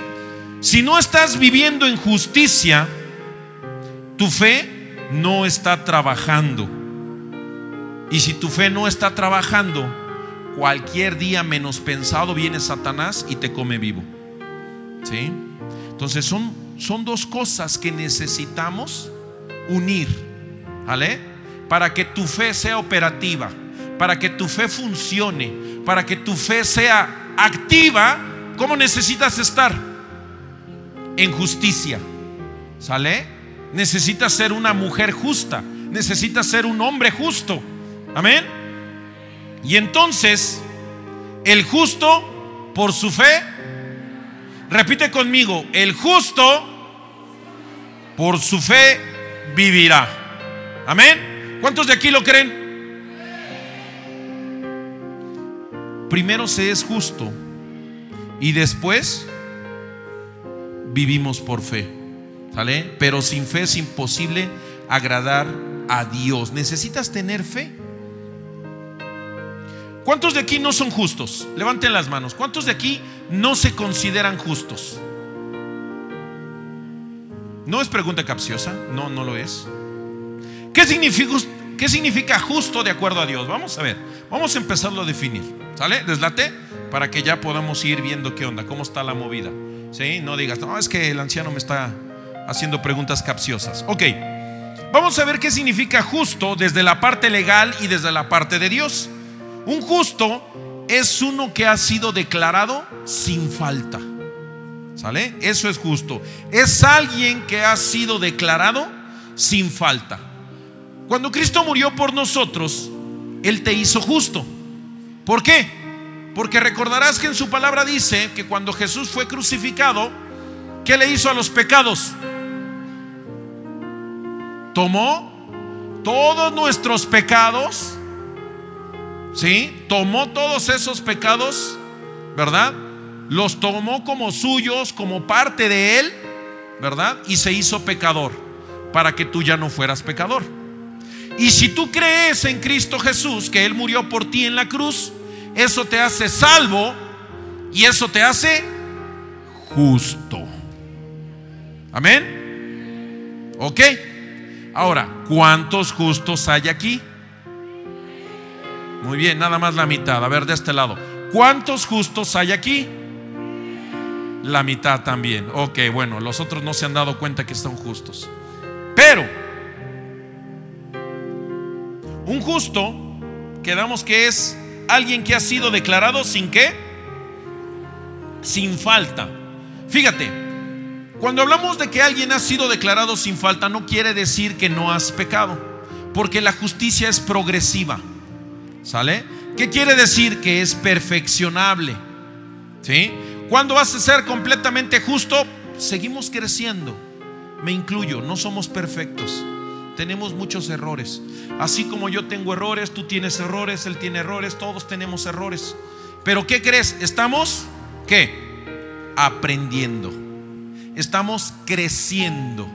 si 0.62 0.80
no 0.80 0.96
estás 0.96 1.40
viviendo 1.40 1.88
en 1.88 1.96
justicia, 1.96 2.88
tu 4.16 4.30
fe 4.30 4.96
no 5.10 5.44
está 5.44 5.84
trabajando. 5.84 6.70
Y 8.12 8.20
si 8.20 8.32
tu 8.34 8.48
fe 8.48 8.70
no 8.70 8.86
está 8.86 9.12
trabajando, 9.16 9.92
cualquier 10.56 11.18
día 11.18 11.42
menos 11.42 11.80
pensado 11.80 12.32
viene 12.32 12.60
Satanás 12.60 13.26
y 13.28 13.34
te 13.34 13.52
come 13.52 13.78
vivo. 13.78 14.04
¿Sí? 15.02 15.32
Entonces 15.90 16.24
son, 16.24 16.52
son 16.78 17.04
dos 17.04 17.26
cosas 17.26 17.76
que 17.76 17.90
necesitamos 17.90 19.10
unir. 19.68 20.06
¿Vale? 20.86 21.18
Para 21.68 21.92
que 21.92 22.04
tu 22.04 22.24
fe 22.24 22.54
sea 22.54 22.78
operativa, 22.78 23.50
para 23.98 24.16
que 24.16 24.28
tu 24.28 24.46
fe 24.46 24.68
funcione, 24.68 25.52
para 25.84 26.06
que 26.06 26.14
tu 26.14 26.36
fe 26.36 26.64
sea 26.64 27.34
activa, 27.36 28.16
¿cómo 28.56 28.76
necesitas 28.76 29.40
estar? 29.40 29.91
En 31.16 31.32
justicia. 31.32 31.98
¿Sale? 32.78 33.26
Necesitas 33.72 34.32
ser 34.32 34.52
una 34.52 34.74
mujer 34.74 35.12
justa, 35.12 35.62
necesitas 35.62 36.46
ser 36.46 36.66
un 36.66 36.80
hombre 36.80 37.10
justo. 37.10 37.62
Amén. 38.14 38.44
Y 39.64 39.76
entonces, 39.76 40.60
el 41.44 41.64
justo 41.64 42.72
por 42.74 42.92
su 42.92 43.10
fe, 43.10 43.42
repite 44.70 45.10
conmigo, 45.10 45.64
el 45.72 45.92
justo 45.94 46.68
por 48.16 48.38
su 48.40 48.60
fe 48.60 49.00
vivirá. 49.54 50.08
Amén. 50.86 51.58
¿Cuántos 51.60 51.86
de 51.86 51.92
aquí 51.92 52.10
lo 52.10 52.22
creen? 52.22 52.62
Primero 56.10 56.46
se 56.46 56.70
es 56.70 56.84
justo 56.84 57.32
y 58.38 58.52
después 58.52 59.26
vivimos 60.92 61.40
por 61.40 61.60
fe. 61.60 61.88
¿Sale? 62.54 62.94
Pero 62.98 63.22
sin 63.22 63.46
fe 63.46 63.62
es 63.62 63.76
imposible 63.76 64.48
agradar 64.88 65.46
a 65.88 66.04
Dios. 66.04 66.52
Necesitas 66.52 67.10
tener 67.10 67.44
fe. 67.44 67.72
¿Cuántos 70.04 70.34
de 70.34 70.40
aquí 70.40 70.58
no 70.58 70.72
son 70.72 70.90
justos? 70.90 71.46
Levanten 71.56 71.92
las 71.92 72.08
manos. 72.08 72.34
¿Cuántos 72.34 72.66
de 72.66 72.72
aquí 72.72 73.00
no 73.30 73.54
se 73.54 73.74
consideran 73.74 74.36
justos? 74.36 74.98
No 77.64 77.80
es 77.80 77.88
pregunta 77.88 78.24
capciosa, 78.24 78.74
no, 78.92 79.08
no 79.08 79.24
lo 79.24 79.36
es. 79.36 79.66
¿Qué 80.74 80.84
significa, 80.84 81.32
¿Qué 81.78 81.88
significa 81.88 82.38
justo 82.40 82.82
de 82.82 82.90
acuerdo 82.90 83.20
a 83.20 83.26
Dios? 83.26 83.46
Vamos 83.46 83.78
a 83.78 83.82
ver, 83.82 83.96
vamos 84.30 84.54
a 84.56 84.58
empezarlo 84.58 85.02
a 85.02 85.04
definir. 85.04 85.42
¿Sale? 85.76 86.02
Deslate 86.04 86.52
para 86.90 87.10
que 87.10 87.22
ya 87.22 87.40
podamos 87.40 87.84
ir 87.84 88.02
viendo 88.02 88.34
qué 88.34 88.44
onda, 88.44 88.66
cómo 88.66 88.82
está 88.82 89.02
la 89.02 89.14
movida. 89.14 89.50
¿Sí? 89.92 90.20
No 90.20 90.36
digas, 90.36 90.58
no, 90.58 90.78
es 90.78 90.88
que 90.88 91.10
el 91.10 91.20
anciano 91.20 91.50
me 91.50 91.58
está 91.58 91.92
haciendo 92.48 92.80
preguntas 92.80 93.22
capciosas. 93.22 93.84
Ok, 93.86 94.02
vamos 94.90 95.18
a 95.18 95.24
ver 95.24 95.38
qué 95.38 95.50
significa 95.50 96.02
justo 96.02 96.56
desde 96.56 96.82
la 96.82 96.98
parte 96.98 97.28
legal 97.28 97.74
y 97.80 97.86
desde 97.86 98.10
la 98.10 98.28
parte 98.28 98.58
de 98.58 98.70
Dios. 98.70 99.10
Un 99.66 99.82
justo 99.82 100.86
es 100.88 101.20
uno 101.20 101.52
que 101.52 101.66
ha 101.66 101.76
sido 101.76 102.12
declarado 102.12 102.84
sin 103.04 103.50
falta. 103.50 104.00
¿Sale? 104.94 105.34
Eso 105.40 105.68
es 105.68 105.78
justo. 105.78 106.22
Es 106.50 106.82
alguien 106.82 107.42
que 107.46 107.62
ha 107.62 107.76
sido 107.76 108.18
declarado 108.18 108.86
sin 109.34 109.70
falta. 109.70 110.18
Cuando 111.06 111.30
Cristo 111.30 111.64
murió 111.64 111.94
por 111.94 112.14
nosotros, 112.14 112.90
Él 113.42 113.62
te 113.62 113.72
hizo 113.72 114.00
justo. 114.00 114.44
¿Por 115.24 115.42
qué? 115.42 115.81
Porque 116.34 116.60
recordarás 116.60 117.18
que 117.18 117.26
en 117.26 117.34
su 117.34 117.50
palabra 117.50 117.84
dice 117.84 118.30
que 118.34 118.46
cuando 118.46 118.72
Jesús 118.72 119.10
fue 119.10 119.26
crucificado, 119.26 120.10
¿qué 120.84 120.96
le 120.96 121.10
hizo 121.10 121.30
a 121.30 121.34
los 121.34 121.50
pecados? 121.50 122.12
Tomó 124.74 125.30
todos 126.02 126.52
nuestros 126.52 127.06
pecados 127.06 127.98
¿sí? 129.34 129.84
Tomó 129.88 130.28
todos 130.30 130.68
esos 130.68 131.00
pecados, 131.00 131.76
¿verdad? 132.36 132.72
Los 133.28 133.60
tomó 133.60 134.04
como 134.04 134.32
suyos, 134.32 134.92
como 134.92 135.26
parte 135.26 135.68
de 135.68 136.00
él, 136.00 136.12
¿verdad? 136.80 137.18
Y 137.26 137.36
se 137.36 137.52
hizo 137.52 137.84
pecador 137.84 138.32
para 138.92 139.14
que 139.14 139.24
tú 139.24 139.42
ya 139.42 139.56
no 139.56 139.70
fueras 139.70 140.02
pecador. 140.02 140.42
Y 141.38 141.50
si 141.50 141.70
tú 141.70 141.90
crees 141.90 142.44
en 142.44 142.60
Cristo 142.60 142.98
Jesús, 142.98 143.48
que 143.48 143.64
Él 143.64 143.72
murió 143.74 144.08
por 144.08 144.30
ti 144.30 144.44
en 144.44 144.54
la 144.54 144.68
cruz, 144.68 145.12
eso 145.54 145.84
te 145.84 146.00
hace 146.00 146.28
salvo 146.28 146.94
y 147.72 147.84
eso 147.84 148.08
te 148.08 148.22
hace 148.22 148.64
justo. 149.74 150.38
Amén. 151.92 153.52
¿Ok? 153.58 153.80
Ahora, 154.74 155.08
¿cuántos 155.28 155.92
justos 155.92 156.48
hay 156.48 156.68
aquí? 156.68 157.00
Muy 159.02 159.18
bien, 159.18 159.38
nada 159.38 159.58
más 159.58 159.74
la 159.74 159.84
mitad. 159.84 160.24
A 160.24 160.28
ver, 160.28 160.46
de 160.46 160.54
este 160.54 160.72
lado. 160.72 160.96
¿Cuántos 161.32 161.86
justos 161.86 162.36
hay 162.36 162.52
aquí? 162.52 162.88
La 164.42 164.62
mitad 164.62 165.02
también. 165.02 165.48
Ok, 165.54 165.78
bueno, 165.92 166.20
los 166.20 166.40
otros 166.40 166.62
no 166.62 166.72
se 166.74 166.86
han 166.86 166.94
dado 166.94 167.18
cuenta 167.18 167.44
que 167.44 167.54
son 167.54 167.76
justos. 167.76 168.28
Pero, 168.94 169.24
un 172.26 172.40
justo, 172.40 172.94
quedamos 173.62 174.04
que 174.04 174.26
es 174.26 174.56
alguien 174.94 175.24
que 175.24 175.34
ha 175.34 175.40
sido 175.40 175.70
declarado 175.70 176.24
sin 176.24 176.50
qué? 176.50 176.74
Sin 178.42 178.78
falta. 178.78 179.28
Fíjate, 179.88 180.30
cuando 181.20 181.42
hablamos 181.42 181.78
de 181.78 181.90
que 181.90 182.02
alguien 182.02 182.32
ha 182.32 182.38
sido 182.38 182.68
declarado 182.68 183.16
sin 183.16 183.36
falta, 183.36 183.68
no 183.68 183.86
quiere 183.86 184.14
decir 184.14 184.56
que 184.56 184.68
no 184.68 184.90
has 184.90 185.12
pecado, 185.12 185.58
porque 186.12 186.40
la 186.40 186.52
justicia 186.52 187.08
es 187.08 187.20
progresiva. 187.20 188.00
¿Sale? 188.82 189.24
¿Qué 189.56 189.70
quiere 189.70 189.94
decir? 189.94 190.40
Que 190.40 190.62
es 190.62 190.74
perfeccionable. 190.74 191.94
¿Sí? 192.82 193.12
¿Cuándo 193.48 193.74
vas 193.74 193.94
a 193.94 194.00
ser 194.00 194.24
completamente 194.24 195.00
justo? 195.00 195.46
Seguimos 195.78 196.30
creciendo. 196.30 196.96
Me 197.62 197.70
incluyo, 197.70 198.20
no 198.20 198.36
somos 198.36 198.66
perfectos. 198.66 199.44
Tenemos 199.96 200.34
muchos 200.34 200.68
errores. 200.70 201.20
Así 201.60 201.84
como 201.84 202.08
yo 202.08 202.26
tengo 202.26 202.52
errores, 202.52 202.92
tú 202.92 203.04
tienes 203.04 203.38
errores, 203.40 203.86
él 203.86 203.98
tiene 203.98 204.20
errores, 204.20 204.58
todos 204.58 204.88
tenemos 204.88 205.26
errores. 205.26 205.76
Pero 206.24 206.46
¿qué 206.46 206.62
crees? 206.62 206.96
Estamos, 207.00 207.64
¿qué? 208.06 209.12
Aprendiendo. 209.16 210.12
Estamos 210.96 211.52
creciendo. 211.66 212.68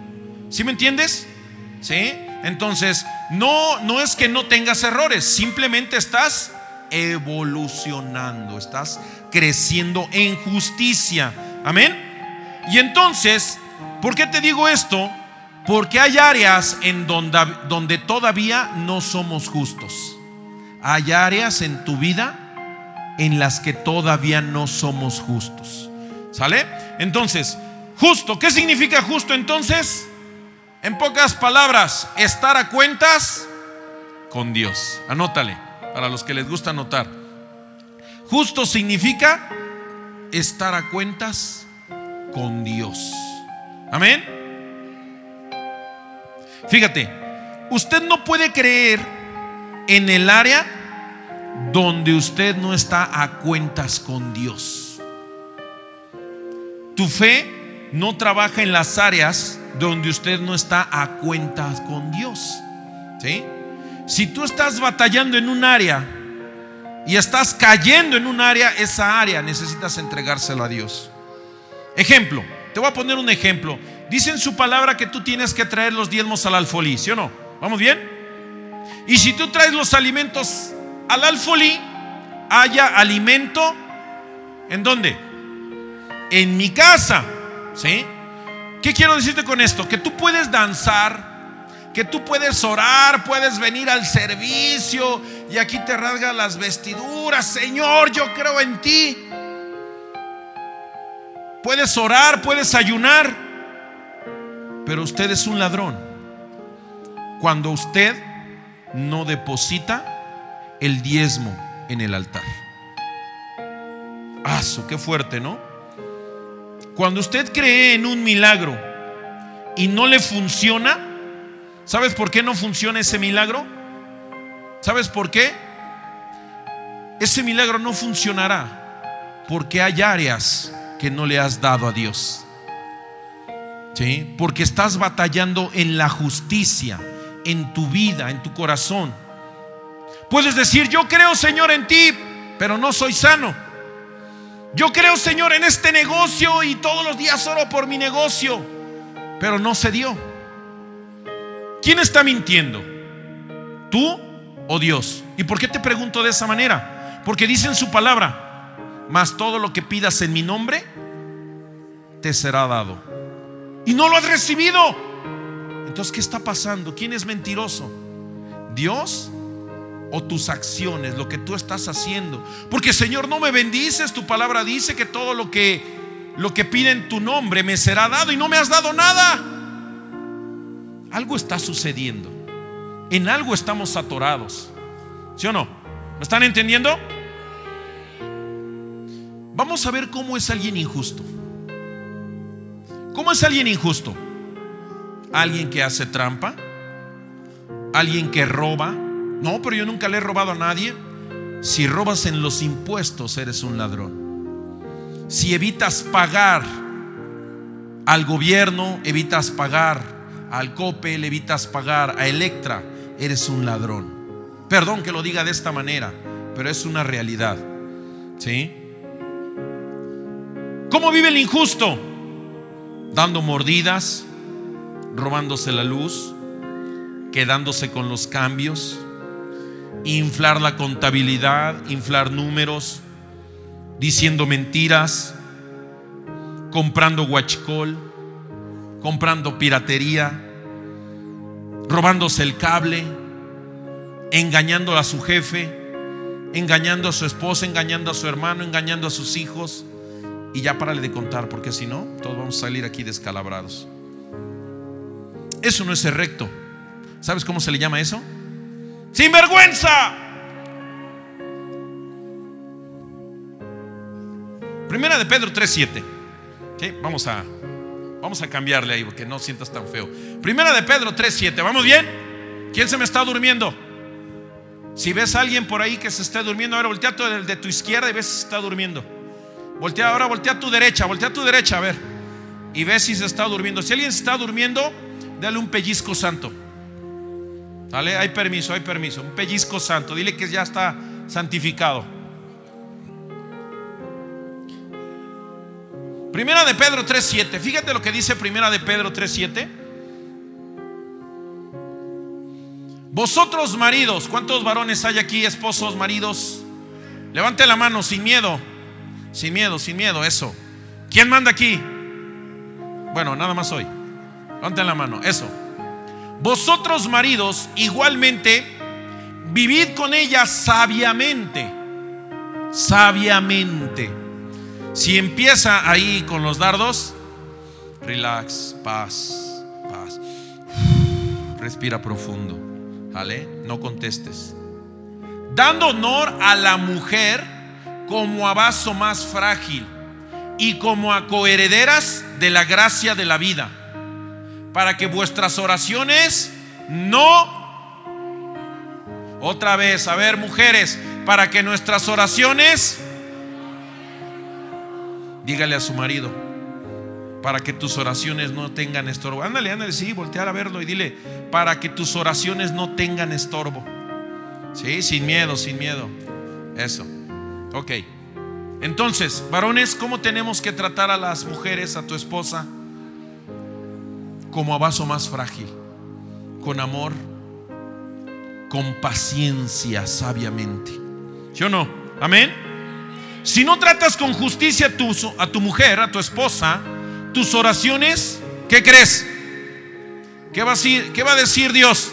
¿Sí 0.50 0.64
me 0.64 0.72
entiendes? 0.72 1.28
¿Sí? 1.82 2.14
Entonces, 2.44 3.06
no, 3.32 3.80
no 3.82 4.02
es 4.02 4.16
que 4.16 4.30
no 4.30 4.46
tengas 4.46 4.84
errores, 4.84 5.26
simplemente 5.26 5.98
estás 5.98 6.52
evolucionando, 6.92 8.58
estás 8.58 9.00
creciendo 9.32 10.08
en 10.12 10.36
justicia. 10.38 11.34
Amén. 11.66 11.96
Y 12.72 12.78
entonces, 12.80 13.58
¿por 14.02 14.16
qué 14.16 14.28
te 14.28 14.42
digo 14.42 14.68
esto? 14.68 15.10
Porque 15.68 16.00
hay 16.00 16.18
áreas 16.18 16.78
en 16.82 17.06
donde, 17.08 17.98
todavía 17.98 18.72
no 18.78 19.02
somos 19.02 19.50
justos. 19.50 20.18
Hay 20.82 21.12
áreas 21.12 21.62
en 21.62 21.84
tu 21.84 21.98
vida 21.98 23.16
en 23.20 23.38
las 23.38 23.60
que 23.60 23.74
todavía 23.74 24.40
no 24.40 24.66
somos 24.66 25.20
justos. 25.20 25.90
¿Sale? 26.32 26.66
Entonces, 27.00 27.58
justo, 27.98 28.40
¿qué 28.40 28.50
significa 28.50 29.02
justo 29.02 29.34
entonces? 29.34 30.08
En 30.84 30.98
pocas 30.98 31.34
palabras, 31.34 32.08
estar 32.16 32.56
a 32.56 32.70
cuentas 32.70 33.46
con 34.30 34.54
Dios. 34.54 35.02
Anótale, 35.10 35.58
para 35.94 36.08
los 36.08 36.24
que 36.24 36.34
les 36.34 36.48
gusta 36.48 36.70
anotar. 36.70 37.08
Justo 38.30 38.66
significa 38.66 39.50
estar 40.32 40.74
a 40.74 40.90
cuentas 40.90 41.66
con 42.34 42.64
Dios. 42.64 43.12
Amén. 43.92 44.37
Fíjate, 46.70 47.10
usted 47.70 48.04
no 48.04 48.24
puede 48.24 48.52
creer 48.52 49.00
en 49.88 50.10
el 50.10 50.30
área 50.30 50.66
donde 51.72 52.14
usted 52.14 52.56
no 52.56 52.74
está 52.74 53.22
a 53.22 53.40
cuentas 53.40 54.00
con 54.00 54.34
Dios. 54.34 55.00
Tu 56.96 57.08
fe 57.08 57.90
no 57.92 58.18
trabaja 58.18 58.64
en 58.64 58.72
las 58.72 58.98
áreas 58.98 59.60
donde 59.80 60.10
usted 60.10 60.40
no 60.40 60.56
está 60.56 60.88
a 60.92 61.18
cuentas 61.18 61.82
con 61.82 62.12
Dios. 62.12 62.58
¿Sí? 63.22 63.44
Si 64.08 64.28
tú 64.28 64.44
estás 64.44 64.80
batallando 64.80 65.38
en 65.38 65.50
un 65.50 65.64
área 65.64 66.06
y 67.06 67.16
estás 67.16 67.54
cayendo 67.54 68.18
en 68.18 68.28
un 68.28 68.42
área, 68.42 68.70
esa 68.78 69.20
área 69.20 69.42
necesitas 69.42 69.98
entregársela 69.98 70.66
a 70.66 70.70
Dios. 70.70 71.10
Ejemplo, 71.96 72.44
te 72.74 72.80
voy 72.80 72.90
a 72.90 72.94
poner 72.94 73.18
un 73.18 73.30
ejemplo. 73.30 73.78
Dice 74.10 74.32
en 74.32 74.40
su 74.40 74.56
palabra 74.56 74.96
que 74.96 75.08
tú 75.08 75.24
tienes 75.24 75.54
que 75.54 75.66
traer 75.66 75.94
los 75.94 76.10
diezmos 76.10 76.46
al 76.46 76.56
alfolí, 76.56 76.98
¿sí 76.98 77.12
o 77.12 77.16
no? 77.16 77.32
¿Vamos 77.60 77.80
bien? 77.80 78.00
Y 79.08 79.18
si 79.18 79.34
tú 79.34 79.50
traes 79.50 79.74
los 79.74 79.94
alimentos 79.94 80.72
al 81.10 81.24
alfolí, 81.24 81.80
haya 82.50 82.88
alimento 82.88 83.76
¿en 84.70 84.84
dónde? 84.84 85.18
En 86.32 86.58
mi 86.58 86.70
casa, 86.72 87.24
¿sí? 87.74 88.06
¿Qué 88.82 88.94
quiero 88.94 89.16
decirte 89.16 89.44
con 89.44 89.62
esto? 89.62 89.88
Que 89.88 89.98
tú 89.98 90.16
puedes 90.16 90.52
danzar, 90.52 91.68
que 91.94 92.04
tú 92.04 92.24
puedes 92.24 92.64
orar, 92.64 93.24
puedes 93.24 93.60
venir 93.60 93.90
al 93.90 94.06
servicio 94.06 95.22
y 95.50 95.58
aquí 95.58 95.80
te 95.80 95.96
rasga 95.96 96.34
las 96.34 96.58
vestiduras, 96.58 97.46
Señor, 97.48 98.12
yo 98.12 98.34
creo 98.34 98.60
en 98.60 98.80
ti. 98.82 99.30
Puedes 101.64 101.98
orar, 101.98 102.42
puedes 102.42 102.76
ayunar, 102.76 103.34
pero 104.88 105.04
usted 105.04 105.30
es 105.30 105.48
un 105.48 105.60
ladrón 105.60 106.00
cuando 107.42 107.72
usted 107.72 108.16
no 108.94 109.26
deposita 109.26 110.78
el 110.80 111.02
diezmo 111.02 111.54
en 111.90 112.00
el 112.00 112.14
altar. 112.14 112.42
¡Aso! 114.46 114.88
¡Qué 114.88 114.98
fuerte, 114.98 115.42
¿no? 115.42 115.60
Cuando 116.96 117.20
usted 117.20 117.52
cree 117.52 117.96
en 117.96 118.06
un 118.06 118.24
milagro 118.24 118.80
y 119.76 119.90
no 119.90 120.08
le 120.08 120.22
funciona, 120.22 120.98
¿sabes 121.84 122.16
por 122.16 122.32
qué 122.32 122.42
no 122.42 122.56
funciona 122.56 123.02
ese 123.02 123.20
milagro? 123.20 123.66
¿Sabes 124.80 125.10
por 125.10 125.30
qué? 125.30 125.52
Ese 127.20 127.44
milagro 127.44 127.78
no 127.78 127.92
funcionará 127.92 129.44
porque 129.50 129.82
hay 129.82 130.02
áreas 130.02 130.72
que 130.98 131.12
no 131.12 131.26
le 131.26 131.40
has 131.40 131.60
dado 131.60 131.88
a 131.88 131.92
Dios. 131.92 132.47
Porque 134.38 134.62
estás 134.62 134.98
batallando 134.98 135.72
en 135.74 135.98
la 135.98 136.08
justicia, 136.08 137.00
en 137.46 137.74
tu 137.74 137.88
vida, 137.88 138.30
en 138.30 138.44
tu 138.44 138.54
corazón. 138.54 139.12
Puedes 140.30 140.56
decir, 140.56 140.88
yo 140.90 141.08
creo 141.08 141.36
Señor 141.36 141.72
en 141.72 141.88
ti, 141.88 142.12
pero 142.60 142.78
no 142.78 142.94
soy 142.94 143.14
sano. 143.14 143.56
Yo 144.76 144.92
creo 144.92 145.18
Señor 145.18 145.54
en 145.54 145.64
este 145.64 145.92
negocio 145.92 146.62
y 146.62 146.76
todos 146.76 147.04
los 147.06 147.18
días 147.18 147.48
oro 147.48 147.68
por 147.70 147.88
mi 147.88 147.98
negocio, 147.98 148.64
pero 149.40 149.58
no 149.58 149.74
se 149.74 149.92
dio. 149.92 150.16
¿Quién 151.82 151.98
está 151.98 152.24
mintiendo? 152.24 152.84
¿Tú 153.90 154.20
o 154.68 154.78
Dios? 154.78 155.24
¿Y 155.38 155.44
por 155.44 155.60
qué 155.60 155.68
te 155.68 155.80
pregunto 155.80 156.22
de 156.22 156.30
esa 156.30 156.46
manera? 156.46 157.24
Porque 157.26 157.48
dice 157.48 157.68
en 157.68 157.76
su 157.76 157.90
palabra, 157.90 158.76
mas 159.10 159.38
todo 159.38 159.58
lo 159.58 159.74
que 159.74 159.82
pidas 159.82 160.22
en 160.22 160.34
mi 160.34 160.44
nombre, 160.44 160.84
te 162.22 162.34
será 162.34 162.68
dado 162.68 163.07
y 163.88 163.94
no 163.94 164.10
lo 164.10 164.18
has 164.18 164.28
recibido. 164.28 164.80
Entonces, 165.88 166.12
¿qué 166.12 166.20
está 166.20 166.40
pasando? 166.40 166.94
¿Quién 166.94 167.14
es 167.14 167.26
mentiroso? 167.26 167.90
¿Dios 168.76 169.32
o 170.12 170.22
tus 170.24 170.50
acciones, 170.50 171.18
lo 171.18 171.30
que 171.30 171.38
tú 171.38 171.56
estás 171.56 171.88
haciendo? 171.88 172.44
Porque 172.70 172.92
Señor, 172.92 173.30
no 173.30 173.40
me 173.40 173.50
bendices, 173.50 174.12
tu 174.12 174.28
palabra 174.28 174.66
dice 174.66 174.94
que 174.94 175.06
todo 175.06 175.34
lo 175.34 175.50
que 175.50 175.96
lo 176.36 176.54
que 176.54 176.66
pide 176.66 176.92
en 176.92 177.08
tu 177.08 177.22
nombre 177.22 177.64
me 177.64 177.78
será 177.78 178.10
dado 178.10 178.34
y 178.34 178.38
no 178.38 178.50
me 178.50 178.58
has 178.58 178.68
dado 178.68 178.92
nada. 178.92 179.42
Algo 181.10 181.38
está 181.38 181.58
sucediendo. 181.58 182.30
En 183.10 183.30
algo 183.30 183.54
estamos 183.54 183.96
atorados. 183.96 184.70
¿Sí 185.38 185.48
o 185.48 185.54
no? 185.54 185.66
¿Me 186.18 186.24
están 186.24 186.44
entendiendo? 186.44 187.00
Vamos 189.56 189.86
a 189.86 189.92
ver 189.92 190.10
cómo 190.10 190.36
es 190.36 190.50
alguien 190.50 190.76
injusto. 190.76 191.24
¿Cómo 193.18 193.32
es 193.32 193.44
alguien 193.44 193.66
injusto? 193.66 194.14
¿Alguien 195.34 195.72
que 195.72 195.82
hace 195.82 196.06
trampa? 196.06 196.54
¿Alguien 197.92 198.30
que 198.30 198.46
roba? 198.46 198.92
No, 198.92 199.60
pero 199.60 199.76
yo 199.76 199.88
nunca 199.88 200.08
le 200.08 200.18
he 200.18 200.20
robado 200.20 200.52
a 200.52 200.56
nadie. 200.56 200.94
Si 201.62 201.88
robas 201.88 202.28
en 202.28 202.44
los 202.44 202.62
impuestos, 202.62 203.40
eres 203.40 203.64
un 203.64 203.76
ladrón. 203.76 205.26
Si 205.30 205.56
evitas 205.56 206.04
pagar 206.04 206.62
al 208.06 208.26
gobierno, 208.26 209.00
evitas 209.04 209.50
pagar 209.50 210.04
al 210.52 210.76
COPE, 210.76 211.16
evitas 211.16 211.66
pagar 211.66 212.18
a 212.20 212.28
Electra, 212.28 212.84
eres 213.18 213.50
un 213.50 213.66
ladrón. 213.66 214.14
Perdón 214.70 215.02
que 215.02 215.12
lo 215.12 215.24
diga 215.24 215.44
de 215.44 215.50
esta 215.50 215.72
manera, 215.72 216.14
pero 216.56 216.70
es 216.70 216.86
una 216.86 217.02
realidad. 217.02 217.58
¿Sí? 218.38 218.72
¿Cómo 220.92 221.12
vive 221.12 221.30
el 221.30 221.38
injusto? 221.38 221.98
Dando 223.14 223.42
mordidas, 223.42 224.26
robándose 225.16 225.72
la 225.72 225.84
luz, 225.84 226.34
quedándose 227.32 227.92
con 227.92 228.10
los 228.10 228.28
cambios, 228.28 229.00
inflar 230.04 230.62
la 230.62 230.78
contabilidad, 230.78 231.76
inflar 231.90 232.32
números, 232.32 233.02
diciendo 234.00 234.46
mentiras, 234.46 235.36
comprando 236.72 237.26
guachicol, 237.26 237.98
comprando 239.02 239.58
piratería, 239.58 240.44
robándose 241.90 242.44
el 242.44 242.58
cable, 242.58 243.04
engañando 244.32 244.98
a 244.98 245.04
su 245.04 245.22
jefe, 245.22 245.74
engañando 246.54 247.10
a 247.10 247.12
su 247.12 247.26
esposa, 247.26 247.66
engañando 247.66 248.12
a 248.12 248.14
su 248.14 248.28
hermano, 248.28 248.64
engañando 248.64 249.08
a 249.08 249.12
sus 249.12 249.38
hijos 249.38 249.86
y 250.54 250.62
ya 250.62 250.78
párale 250.78 251.02
de 251.02 251.12
contar, 251.12 251.50
porque 251.50 251.72
si 251.72 251.86
no, 251.86 252.08
todos 252.22 252.38
vamos 252.38 252.58
a 252.58 252.62
salir 252.62 252.86
aquí 252.86 253.04
descalabrados. 253.04 253.88
Eso 255.62 255.84
no 255.86 255.94
es 255.94 256.00
ser 256.00 256.16
recto. 256.16 256.50
¿Sabes 257.20 257.44
cómo 257.44 257.60
se 257.60 257.72
le 257.72 257.80
llama 257.80 258.00
eso? 258.00 258.22
¡Sinvergüenza! 259.12 260.16
Primera 264.88 265.18
de 265.18 265.26
Pedro 265.26 265.52
3:7. 265.52 266.04
Vamos 267.02 267.28
a 267.28 267.44
vamos 268.22 268.42
a 268.42 268.48
cambiarle 268.48 268.94
ahí 268.94 269.04
porque 269.04 269.26
no 269.26 269.40
sientas 269.40 269.72
tan 269.72 269.88
feo. 269.88 270.10
Primera 270.42 270.72
de 270.74 270.84
Pedro 270.84 271.16
3:7. 271.16 271.62
¿Vamos 271.64 271.84
bien? 271.84 272.06
¿Quién 272.74 272.88
se 272.88 272.98
me 272.98 273.04
está 273.04 273.26
durmiendo? 273.26 273.74
Si 274.96 275.14
ves 275.14 275.36
a 275.36 275.42
alguien 275.42 275.68
por 275.68 275.82
ahí 275.82 275.98
que 275.98 276.10
se 276.10 276.22
esté 276.22 276.42
durmiendo, 276.44 276.76
ahora 276.76 276.88
voltea 276.88 277.12
de, 277.12 277.44
de 277.44 277.56
tu 277.56 277.68
izquierda 277.68 278.10
y 278.10 278.14
ves 278.14 278.26
si 278.26 278.38
se 278.38 278.44
está 278.46 278.58
durmiendo. 278.58 279.17
Voltea, 279.80 280.10
ahora 280.10 280.26
voltea 280.26 280.54
a 280.54 280.60
tu 280.60 280.70
derecha, 280.70 281.06
voltea 281.06 281.30
a 281.30 281.34
tu 281.34 281.44
derecha, 281.44 281.78
a 281.78 281.82
ver. 281.82 281.96
Y 282.74 282.84
ve 282.84 283.00
si 283.00 283.16
se 283.16 283.26
está 283.26 283.46
durmiendo. 283.46 283.82
Si 283.82 283.94
alguien 283.94 284.10
está 284.10 284.38
durmiendo, 284.38 284.92
dale 285.40 285.58
un 285.58 285.70
pellizco 285.70 286.16
santo. 286.16 286.52
¿Vale? 287.90 288.18
Hay 288.18 288.30
permiso, 288.30 288.74
hay 288.74 288.82
permiso. 288.82 289.22
Un 289.22 289.32
pellizco 289.32 289.80
santo. 289.80 290.14
Dile 290.16 290.36
que 290.36 290.48
ya 290.50 290.64
está 290.64 290.96
santificado. 291.28 292.06
Primera 296.34 296.66
de 296.66 296.76
Pedro 296.76 297.06
3.7. 297.06 297.60
Fíjate 297.60 297.94
lo 297.94 298.02
que 298.02 298.12
dice 298.12 298.36
Primera 298.36 298.70
de 298.70 298.80
Pedro 298.80 299.12
3.7. 299.14 299.68
Vosotros 303.12 303.76
maridos, 303.76 304.28
¿cuántos 304.28 304.64
varones 304.64 305.04
hay 305.04 305.18
aquí, 305.18 305.44
esposos, 305.46 305.96
maridos? 305.96 306.62
Levante 307.34 307.66
la 307.66 307.76
mano 307.76 308.04
sin 308.04 308.24
miedo. 308.24 308.60
Sin 309.38 309.54
miedo, 309.54 309.78
sin 309.78 309.96
miedo, 309.96 310.24
eso. 310.24 310.52
¿Quién 311.12 311.30
manda 311.30 311.52
aquí? 311.52 311.80
Bueno, 313.14 313.36
nada 313.36 313.54
más 313.54 313.72
hoy. 313.72 313.86
Levanten 314.56 314.88
la 314.88 314.96
mano, 314.96 315.22
eso. 315.24 315.48
Vosotros 316.42 317.08
maridos 317.08 317.70
igualmente 317.76 318.66
vivid 319.52 319.90
con 319.96 320.16
ella 320.16 320.48
sabiamente. 320.48 321.72
Sabiamente. 322.72 324.10
Si 324.94 325.20
empieza 325.20 325.88
ahí 325.88 326.24
con 326.28 326.42
los 326.42 326.58
dardos, 326.58 327.14
relax, 328.02 328.76
paz, 328.84 329.64
paz. 329.88 330.20
Respira 331.60 332.02
profundo. 332.02 332.58
¿Vale? 333.14 333.48
No 333.68 333.80
contestes. 333.80 334.56
Dando 335.54 335.90
honor 335.90 336.34
a 336.42 336.56
la 336.56 336.78
mujer 336.78 337.57
como 338.08 338.48
a 338.48 338.54
vaso 338.54 338.94
más 338.94 339.26
frágil 339.26 339.86
y 340.58 340.76
como 340.80 341.14
a 341.14 341.28
coherederas 341.28 342.24
de 342.40 342.50
la 342.50 342.64
gracia 342.64 343.14
de 343.16 343.26
la 343.26 343.38
vida, 343.38 343.70
para 344.74 344.98
que 344.98 345.08
vuestras 345.08 345.60
oraciones 345.60 346.52
no... 346.90 347.68
Otra 349.40 349.76
vez, 349.76 350.08
a 350.08 350.16
ver, 350.16 350.38
mujeres, 350.38 350.98
para 351.26 351.50
que 351.50 351.62
nuestras 351.62 352.08
oraciones... 352.08 353.00
Dígale 355.46 355.76
a 355.76 355.80
su 355.80 355.94
marido, 355.94 356.30
para 357.42 357.60
que 357.60 357.72
tus 357.72 357.98
oraciones 357.98 358.52
no 358.52 358.72
tengan 358.72 359.08
estorbo. 359.08 359.44
Ándale, 359.44 359.72
ándale, 359.72 359.94
sí, 359.94 360.12
voltear 360.12 360.50
a 360.50 360.52
verlo 360.52 360.82
y 360.82 360.86
dile, 360.86 361.16
para 361.52 361.80
que 361.80 361.88
tus 361.88 362.16
oraciones 362.16 362.72
no 362.72 362.96
tengan 362.96 363.32
estorbo. 363.32 363.86
Sí, 364.74 365.02
sin 365.02 365.26
miedo, 365.26 365.56
sin 365.56 365.78
miedo. 365.78 366.10
Eso. 366.76 367.06
Ok. 367.78 367.92
Entonces, 368.82 369.44
varones, 369.52 369.94
¿cómo 369.94 370.20
tenemos 370.20 370.62
que 370.64 370.72
tratar 370.72 371.12
a 371.12 371.18
las 371.18 371.46
mujeres, 371.46 371.96
a 371.96 372.08
tu 372.08 372.16
esposa? 372.16 372.66
Como 374.50 374.74
a 374.74 374.80
vaso 374.80 375.06
más 375.06 375.30
frágil, 375.30 375.68
con 376.64 376.80
amor, 376.80 377.14
con 378.70 378.96
paciencia, 379.00 380.08
sabiamente. 380.08 380.92
¿Sí 381.54 381.64
o 381.64 381.70
no? 381.70 381.88
Amén. 382.20 382.52
Si 383.44 383.64
no 383.64 383.78
tratas 383.78 384.18
con 384.18 384.34
justicia 384.34 384.88
a 384.88 384.98
tu, 384.98 385.12
a 385.38 385.46
tu 385.46 385.62
mujer, 385.62 386.00
a 386.00 386.12
tu 386.12 386.18
esposa, 386.18 386.82
tus 387.32 387.54
oraciones, 387.54 388.40
¿qué 388.68 388.82
crees? 388.82 389.24
¿Qué 390.52 390.64
va 390.64 390.72
a 390.72 390.76
decir, 390.76 391.12
qué 391.14 391.22
va 391.22 391.34
a 391.34 391.36
decir 391.36 391.74
Dios? 391.74 392.12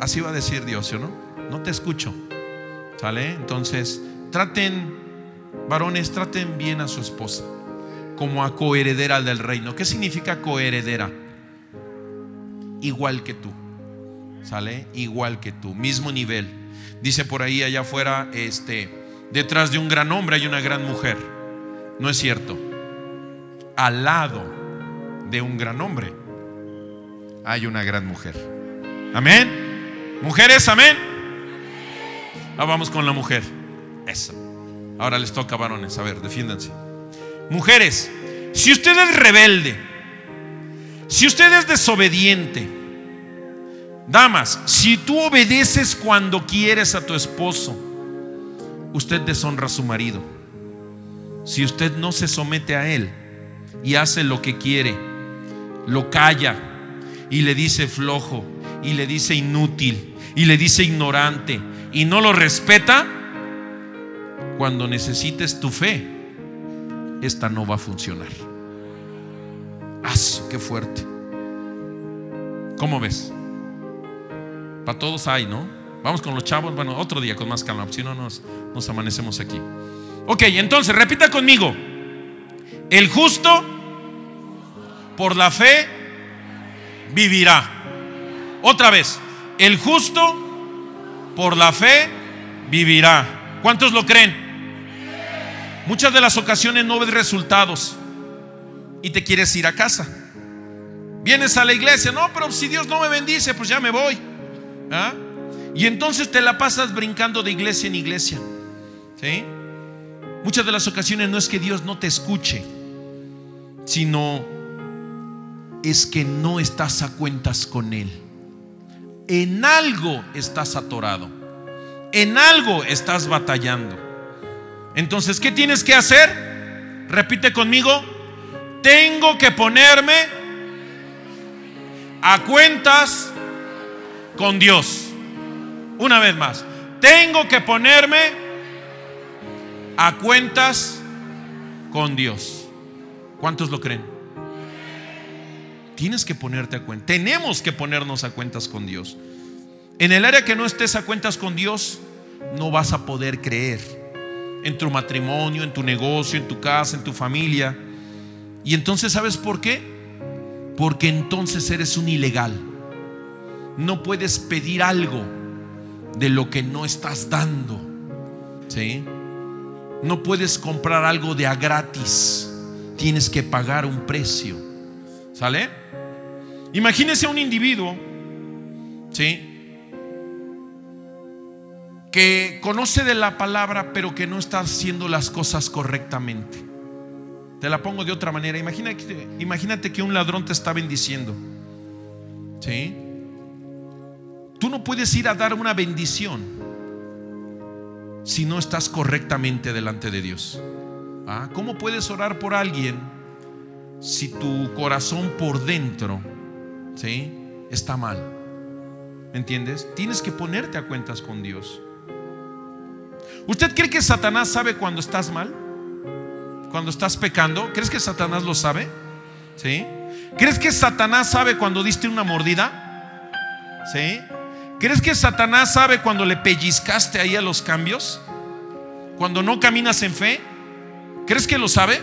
Así 0.00 0.20
va 0.20 0.30
a 0.30 0.32
decir 0.32 0.64
Dios, 0.64 0.86
¿sí 0.86 0.96
o 0.96 0.98
no? 0.98 1.10
No 1.50 1.62
te 1.62 1.70
escucho. 1.70 2.14
¿Sale? 2.96 3.32
Entonces, 3.32 4.02
traten, 4.30 4.94
varones, 5.68 6.10
traten 6.12 6.58
bien 6.58 6.80
a 6.80 6.88
su 6.88 7.00
esposa 7.00 7.44
como 8.16 8.44
a 8.44 8.56
coheredera 8.56 9.22
del 9.22 9.38
reino. 9.38 9.76
¿Qué 9.76 9.84
significa 9.84 10.42
coheredera? 10.42 11.10
Igual 12.80 13.22
que 13.22 13.34
tú. 13.34 13.52
¿Sale? 14.42 14.86
Igual 14.94 15.40
que 15.40 15.52
tú, 15.52 15.74
mismo 15.74 16.10
nivel. 16.10 16.48
Dice 17.00 17.24
por 17.24 17.42
ahí 17.42 17.62
allá 17.62 17.80
afuera, 17.80 18.28
este, 18.32 18.88
detrás 19.30 19.70
de 19.70 19.78
un 19.78 19.88
gran 19.88 20.10
hombre 20.10 20.36
hay 20.36 20.46
una 20.46 20.60
gran 20.60 20.84
mujer. 20.84 21.16
No 22.00 22.10
es 22.10 22.16
cierto. 22.16 22.58
Al 23.76 24.02
lado 24.02 24.42
de 25.30 25.40
un 25.40 25.56
gran 25.56 25.80
hombre 25.80 26.12
hay 27.44 27.66
una 27.66 27.84
gran 27.84 28.04
mujer. 28.06 28.34
Amén. 29.14 29.67
Mujeres, 30.22 30.68
amén. 30.68 30.96
Ah, 32.56 32.64
vamos 32.64 32.90
con 32.90 33.06
la 33.06 33.12
mujer. 33.12 33.42
Eso. 34.06 34.32
Ahora 34.98 35.18
les 35.18 35.32
toca 35.32 35.56
varones. 35.56 35.96
A 35.98 36.02
ver, 36.02 36.20
defiéndanse. 36.20 36.70
Mujeres, 37.50 38.10
si 38.52 38.72
usted 38.72 38.96
es 38.98 39.16
rebelde, 39.16 39.78
si 41.06 41.26
usted 41.26 41.52
es 41.56 41.68
desobediente, 41.68 42.68
damas, 44.08 44.60
si 44.64 44.96
tú 44.96 45.18
obedeces 45.20 45.94
cuando 45.94 46.44
quieres 46.46 46.96
a 46.96 47.06
tu 47.06 47.14
esposo, 47.14 47.78
usted 48.92 49.20
deshonra 49.20 49.66
a 49.66 49.70
su 49.70 49.84
marido. 49.84 50.20
Si 51.44 51.64
usted 51.64 51.96
no 51.96 52.10
se 52.10 52.26
somete 52.26 52.74
a 52.74 52.88
él 52.88 53.08
y 53.84 53.94
hace 53.94 54.24
lo 54.24 54.42
que 54.42 54.58
quiere, 54.58 54.96
lo 55.86 56.10
calla 56.10 56.56
y 57.30 57.42
le 57.42 57.54
dice 57.54 57.86
flojo 57.86 58.44
y 58.82 58.94
le 58.94 59.06
dice 59.06 59.34
inútil 59.34 60.07
y 60.38 60.44
le 60.44 60.56
dice 60.56 60.84
ignorante 60.84 61.60
y 61.92 62.04
no 62.04 62.20
lo 62.20 62.32
respeta, 62.32 63.04
cuando 64.56 64.86
necesites 64.86 65.58
tu 65.58 65.68
fe, 65.68 66.06
esta 67.20 67.48
no 67.48 67.66
va 67.66 67.74
a 67.74 67.78
funcionar. 67.78 68.28
¡As! 70.04 70.44
¡Qué 70.48 70.60
fuerte! 70.60 71.04
¿Cómo 72.78 73.00
ves? 73.00 73.32
Para 74.86 74.96
todos 74.96 75.26
hay, 75.26 75.44
¿no? 75.44 75.66
Vamos 76.04 76.22
con 76.22 76.36
los 76.36 76.44
chavos, 76.44 76.72
bueno, 76.72 76.96
otro 76.96 77.20
día 77.20 77.34
con 77.34 77.48
más 77.48 77.64
calma, 77.64 77.88
si 77.90 78.04
no 78.04 78.14
nos, 78.14 78.40
nos 78.72 78.88
amanecemos 78.88 79.40
aquí. 79.40 79.60
Ok, 80.28 80.42
entonces 80.42 80.94
repita 80.94 81.32
conmigo. 81.32 81.74
El 82.90 83.08
justo 83.08 83.64
por 85.16 85.34
la 85.34 85.50
fe 85.50 85.88
vivirá. 87.12 87.68
Otra 88.62 88.90
vez, 88.90 89.18
el 89.58 89.76
justo 89.76 91.32
por 91.36 91.56
la 91.56 91.72
fe 91.72 92.08
vivirá. 92.70 93.60
¿Cuántos 93.62 93.92
lo 93.92 94.06
creen? 94.06 94.48
Muchas 95.86 96.12
de 96.12 96.20
las 96.20 96.36
ocasiones 96.36 96.84
no 96.84 96.98
ves 96.98 97.10
resultados 97.10 97.96
y 99.02 99.10
te 99.10 99.24
quieres 99.24 99.54
ir 99.56 99.66
a 99.66 99.72
casa. 99.72 100.06
Vienes 101.24 101.56
a 101.56 101.64
la 101.64 101.72
iglesia, 101.72 102.12
no, 102.12 102.30
pero 102.32 102.50
si 102.52 102.68
Dios 102.68 102.86
no 102.86 103.00
me 103.00 103.08
bendice, 103.08 103.54
pues 103.54 103.68
ya 103.68 103.80
me 103.80 103.90
voy. 103.90 104.18
¿Ah? 104.90 105.12
Y 105.74 105.86
entonces 105.86 106.30
te 106.30 106.40
la 106.40 106.58
pasas 106.58 106.94
brincando 106.94 107.42
de 107.42 107.50
iglesia 107.50 107.88
en 107.88 107.94
iglesia. 107.94 108.38
Muchas 110.44 110.64
de 110.64 110.72
las 110.72 110.86
ocasiones 110.86 111.28
no 111.28 111.38
es 111.38 111.48
que 111.48 111.58
Dios 111.58 111.84
no 111.84 111.98
te 111.98 112.06
escuche, 112.06 112.64
sino 113.84 114.44
es 115.82 116.06
que 116.06 116.24
no 116.24 116.60
estás 116.60 117.02
a 117.02 117.10
cuentas 117.10 117.66
con 117.66 117.92
Él. 117.92 118.27
En 119.28 119.62
algo 119.64 120.24
estás 120.34 120.74
atorado. 120.74 121.28
En 122.12 122.38
algo 122.38 122.82
estás 122.84 123.28
batallando. 123.28 123.96
Entonces, 124.94 125.38
¿qué 125.38 125.52
tienes 125.52 125.84
que 125.84 125.94
hacer? 125.94 127.06
Repite 127.08 127.52
conmigo, 127.52 128.02
tengo 128.82 129.36
que 129.36 129.50
ponerme 129.50 130.14
a 132.22 132.42
cuentas 132.44 133.30
con 134.36 134.58
Dios. 134.58 135.08
Una 135.98 136.18
vez 136.20 136.34
más, 136.34 136.64
tengo 137.00 137.46
que 137.48 137.60
ponerme 137.60 138.18
a 139.98 140.16
cuentas 140.16 141.00
con 141.92 142.16
Dios. 142.16 142.66
¿Cuántos 143.38 143.70
lo 143.70 143.80
creen? 143.80 144.07
Tienes 145.98 146.24
que 146.24 146.36
ponerte 146.36 146.76
a 146.76 146.84
cuenta. 146.84 147.06
Tenemos 147.06 147.60
que 147.60 147.72
ponernos 147.72 148.22
a 148.22 148.30
cuentas 148.30 148.68
con 148.68 148.86
Dios. 148.86 149.16
En 149.98 150.12
el 150.12 150.24
área 150.24 150.44
que 150.44 150.54
no 150.54 150.64
estés 150.64 150.94
a 150.94 151.02
cuentas 151.02 151.36
con 151.36 151.56
Dios, 151.56 151.98
no 152.56 152.70
vas 152.70 152.92
a 152.92 153.04
poder 153.04 153.40
creer 153.40 153.80
en 154.62 154.78
tu 154.78 154.88
matrimonio, 154.92 155.64
en 155.64 155.72
tu 155.72 155.82
negocio, 155.82 156.38
en 156.38 156.46
tu 156.46 156.60
casa, 156.60 156.96
en 156.96 157.02
tu 157.02 157.12
familia. 157.12 157.76
Y 158.62 158.74
entonces, 158.74 159.10
¿sabes 159.10 159.36
por 159.36 159.60
qué? 159.60 159.82
Porque 160.76 161.08
entonces 161.08 161.68
eres 161.68 161.96
un 161.96 162.08
ilegal. 162.08 162.52
No 163.76 164.04
puedes 164.04 164.38
pedir 164.38 164.84
algo 164.84 165.24
de 166.16 166.28
lo 166.28 166.48
que 166.48 166.62
no 166.62 166.84
estás 166.84 167.28
dando. 167.28 167.80
¿Sí? 168.68 169.02
No 170.04 170.22
puedes 170.22 170.60
comprar 170.60 171.04
algo 171.04 171.34
de 171.34 171.48
a 171.48 171.56
gratis. 171.56 172.48
Tienes 172.96 173.28
que 173.28 173.42
pagar 173.42 173.84
un 173.84 174.06
precio. 174.06 174.67
¿Sale? 175.38 175.70
Imagínese 176.72 177.28
un 177.28 177.38
individuo, 177.38 177.96
¿sí? 179.12 179.44
que 182.10 182.58
conoce 182.60 183.04
de 183.04 183.14
la 183.14 183.38
palabra 183.38 183.92
pero 183.92 184.16
que 184.16 184.26
no 184.26 184.38
está 184.38 184.58
haciendo 184.58 185.06
las 185.06 185.30
cosas 185.30 185.70
correctamente. 185.70 186.58
Te 187.60 187.68
la 187.68 187.82
pongo 187.84 188.04
de 188.04 188.10
otra 188.10 188.32
manera. 188.32 188.58
Imagínate, 188.58 189.28
imagínate 189.38 189.92
que 189.92 190.02
un 190.02 190.12
ladrón 190.12 190.44
te 190.44 190.52
está 190.52 190.72
bendiciendo. 190.72 191.36
¿Sí? 192.58 192.96
Tú 194.58 194.68
no 194.68 194.82
puedes 194.82 195.14
ir 195.14 195.28
a 195.28 195.34
dar 195.34 195.54
una 195.54 195.72
bendición 195.72 196.42
si 198.24 198.44
no 198.44 198.58
estás 198.58 198.88
correctamente 198.88 199.72
delante 199.72 200.10
de 200.10 200.20
Dios. 200.20 200.60
¿Ah? 201.28 201.48
¿Cómo 201.52 201.78
puedes 201.78 202.10
orar 202.10 202.40
por 202.40 202.54
alguien 202.54 203.17
si 204.00 204.28
tu 204.28 204.72
corazón 204.74 205.32
por 205.38 205.64
dentro 205.64 206.20
¿sí? 206.94 207.32
está 207.70 207.96
mal? 207.96 208.34
¿Me 209.32 209.38
entiendes? 209.38 209.86
Tienes 209.94 210.22
que 210.22 210.32
ponerte 210.32 210.78
a 210.78 210.86
cuentas 210.86 211.20
con 211.20 211.42
Dios. 211.42 211.80
¿Usted 213.46 213.74
cree 213.74 213.90
que 213.90 214.00
Satanás 214.00 214.48
sabe 214.48 214.74
cuando 214.74 215.00
estás 215.00 215.30
mal? 215.30 215.54
Cuando 216.70 216.90
estás 216.90 217.16
pecando? 217.16 217.72
¿Crees 217.72 217.90
que 217.90 218.00
Satanás 218.00 218.42
lo 218.42 218.54
sabe? 218.54 218.88
¿Sí? 219.56 219.84
¿Crees 220.36 220.58
que 220.58 220.70
Satanás 220.70 221.30
sabe 221.30 221.56
cuando 221.56 221.82
diste 221.82 222.08
una 222.08 222.24
mordida? 222.24 223.30
¿Sí? 223.92 224.20
¿Crees 224.78 225.00
que 225.00 225.14
Satanás 225.14 225.72
sabe 225.72 226.00
cuando 226.00 226.24
le 226.24 226.36
pellizcaste 226.36 227.20
ahí 227.20 227.36
a 227.36 227.42
los 227.42 227.62
cambios? 227.62 228.20
Cuando 229.16 229.42
no 229.42 229.58
caminas 229.60 230.02
en 230.02 230.14
fe? 230.14 230.40
¿Crees 231.26 231.46
que 231.46 231.58
lo 231.58 231.68
sabe? 231.68 232.00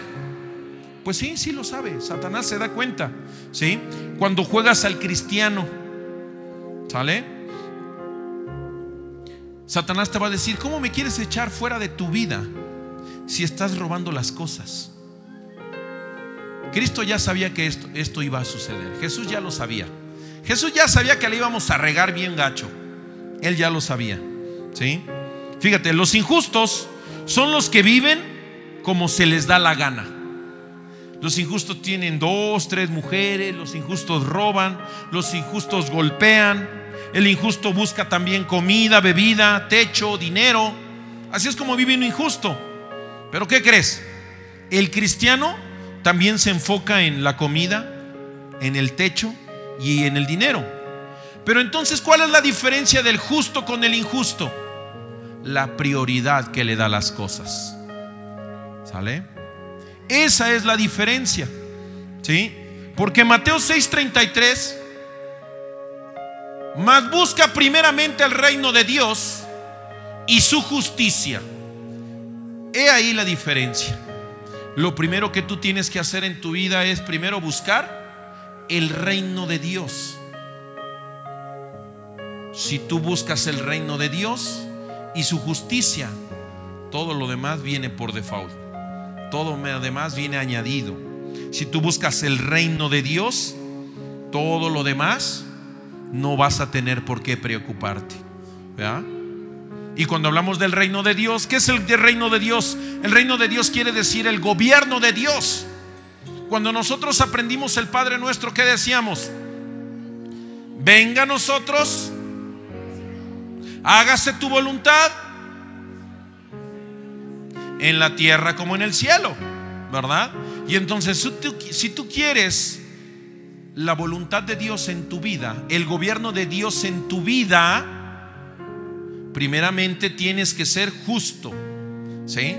Pues 1.05 1.17
sí, 1.17 1.37
sí 1.37 1.51
lo 1.51 1.63
sabe. 1.63 2.01
Satanás 2.01 2.47
se 2.47 2.57
da 2.57 2.69
cuenta. 2.69 3.11
¿Sí? 3.51 3.79
Cuando 4.17 4.43
juegas 4.43 4.85
al 4.85 4.97
cristiano. 4.97 5.67
¿Sale? 6.89 7.23
Satanás 9.67 10.09
te 10.09 10.17
va 10.17 10.27
a 10.27 10.29
decir, 10.31 10.57
¿cómo 10.57 10.79
me 10.79 10.89
quieres 10.89 11.19
echar 11.19 11.51
fuera 11.51 11.77
de 11.77 11.89
tu 11.89 12.07
vida 12.07 12.43
si 13.27 13.43
estás 13.43 13.77
robando 13.77 14.11
las 14.11 14.31
cosas? 14.31 14.93
Cristo 16.73 17.03
ya 17.03 17.19
sabía 17.19 17.53
que 17.53 17.67
esto, 17.67 17.87
esto 17.93 18.23
iba 18.23 18.39
a 18.39 18.45
suceder. 18.45 18.97
Jesús 18.99 19.27
ya 19.27 19.39
lo 19.39 19.51
sabía. 19.51 19.85
Jesús 20.43 20.73
ya 20.73 20.87
sabía 20.87 21.19
que 21.19 21.29
le 21.29 21.37
íbamos 21.37 21.69
a 21.69 21.77
regar 21.77 22.15
bien 22.15 22.35
gacho. 22.35 22.67
Él 23.41 23.55
ya 23.57 23.69
lo 23.69 23.79
sabía. 23.79 24.19
¿Sí? 24.73 25.03
Fíjate, 25.59 25.93
los 25.93 26.15
injustos 26.15 26.87
son 27.25 27.51
los 27.51 27.69
que 27.69 27.83
viven 27.83 28.79
como 28.81 29.07
se 29.07 29.27
les 29.27 29.45
da 29.45 29.59
la 29.59 29.75
gana. 29.75 30.14
Los 31.25 31.39
injustos 31.39 31.81
tienen 31.81 32.19
dos, 32.19 32.67
tres 32.67 32.91
mujeres, 32.91 33.55
los 33.55 33.73
injustos 33.73 34.27
roban, 34.27 34.77
los 35.09 35.33
injustos 35.33 35.89
golpean, 35.89 36.69
el 37.15 37.25
injusto 37.25 37.73
busca 37.73 38.07
también 38.07 38.43
comida, 38.43 39.01
bebida, 39.01 39.67
techo, 39.67 40.19
dinero. 40.19 40.71
Así 41.31 41.47
es 41.47 41.55
como 41.55 41.75
vive 41.75 41.95
un 41.95 42.03
injusto. 42.03 42.55
Pero 43.31 43.47
¿qué 43.47 43.63
crees? 43.63 44.03
El 44.69 44.91
cristiano 44.91 45.55
también 46.03 46.37
se 46.37 46.51
enfoca 46.51 47.01
en 47.01 47.23
la 47.23 47.37
comida, 47.37 47.91
en 48.61 48.75
el 48.75 48.91
techo 48.91 49.33
y 49.81 50.03
en 50.03 50.17
el 50.17 50.27
dinero. 50.27 50.63
Pero 51.43 51.59
entonces, 51.59 52.01
¿cuál 52.01 52.21
es 52.21 52.29
la 52.29 52.41
diferencia 52.41 53.01
del 53.01 53.17
justo 53.17 53.65
con 53.65 53.83
el 53.83 53.95
injusto? 53.95 54.53
La 55.43 55.75
prioridad 55.75 56.51
que 56.51 56.63
le 56.63 56.75
da 56.75 56.87
las 56.87 57.11
cosas. 57.11 57.75
¿Sale? 58.83 59.34
Esa 60.09 60.53
es 60.53 60.65
la 60.65 60.77
diferencia. 60.77 61.47
¿Sí? 62.21 62.55
Porque 62.95 63.23
Mateo 63.23 63.57
6:33 63.57 64.77
más 66.77 67.09
busca 67.09 67.53
primeramente 67.53 68.23
el 68.23 68.31
reino 68.31 68.71
de 68.71 68.83
Dios 68.83 69.43
y 70.27 70.41
su 70.41 70.61
justicia. 70.61 71.41
He 72.73 72.89
ahí 72.89 73.13
la 73.13 73.23
diferencia. 73.23 73.97
Lo 74.75 74.93
primero 74.93 75.31
que 75.31 75.41
tú 75.41 75.57
tienes 75.57 75.89
que 75.89 75.99
hacer 75.99 76.25
en 76.25 76.41
tu 76.41 76.51
vida 76.51 76.83
es 76.83 76.99
primero 76.99 77.39
buscar 77.39 78.65
el 78.67 78.89
reino 78.89 79.47
de 79.47 79.59
Dios. 79.59 80.17
Si 82.53 82.79
tú 82.79 82.99
buscas 82.99 83.47
el 83.47 83.59
reino 83.59 83.97
de 83.97 84.09
Dios 84.09 84.61
y 85.13 85.23
su 85.23 85.39
justicia, 85.39 86.09
todo 86.91 87.13
lo 87.13 87.27
demás 87.27 87.61
viene 87.61 87.89
por 87.89 88.11
default. 88.11 88.64
Todo 89.35 89.57
lo 89.57 89.79
demás 89.81 90.15
viene 90.15 90.37
añadido. 90.37 90.95
Si 91.51 91.65
tú 91.65 91.81
buscas 91.81 92.23
el 92.23 92.37
reino 92.37 92.87
de 92.87 93.01
Dios, 93.01 93.53
todo 94.31 94.69
lo 94.69 94.85
demás 94.85 95.43
no 96.13 96.37
vas 96.37 96.61
a 96.61 96.71
tener 96.71 97.03
por 97.03 97.21
qué 97.21 97.35
preocuparte. 97.35 98.15
Y 99.97 100.05
cuando 100.05 100.29
hablamos 100.29 100.57
del 100.57 100.71
reino 100.71 101.03
de 101.03 101.15
Dios, 101.15 101.47
¿qué 101.47 101.57
es 101.57 101.67
el 101.67 101.85
reino 101.85 102.29
de 102.29 102.39
Dios? 102.39 102.77
El 103.03 103.11
reino 103.11 103.37
de 103.37 103.49
Dios 103.49 103.71
quiere 103.71 103.91
decir 103.91 104.25
el 104.25 104.39
gobierno 104.39 105.01
de 105.01 105.11
Dios. 105.11 105.65
Cuando 106.47 106.71
nosotros 106.71 107.19
aprendimos 107.19 107.75
el 107.75 107.89
Padre 107.89 108.17
nuestro, 108.17 108.53
¿qué 108.53 108.63
decíamos? 108.63 109.29
Venga 110.79 111.23
a 111.23 111.25
nosotros, 111.25 112.09
hágase 113.83 114.31
tu 114.31 114.47
voluntad 114.47 115.11
en 117.79 117.99
la 117.99 118.15
tierra 118.15 118.55
como 118.55 118.75
en 118.75 118.81
el 118.81 118.93
cielo, 118.93 119.35
¿verdad? 119.91 120.31
Y 120.67 120.75
entonces, 120.75 121.29
si 121.71 121.89
tú, 121.89 122.07
quieres 122.07 122.81
la 123.75 123.93
voluntad 123.93 124.43
de 124.43 124.55
Dios 124.55 124.89
en 124.89 125.09
tu 125.09 125.19
vida, 125.19 125.63
el 125.69 125.85
gobierno 125.85 126.31
de 126.31 126.45
Dios 126.45 126.83
en 126.83 127.07
tu 127.07 127.21
vida, 127.21 127.85
primeramente 129.33 130.09
tienes 130.09 130.53
que 130.53 130.65
ser 130.65 130.91
justo. 131.05 131.53
¿Sí? 132.25 132.55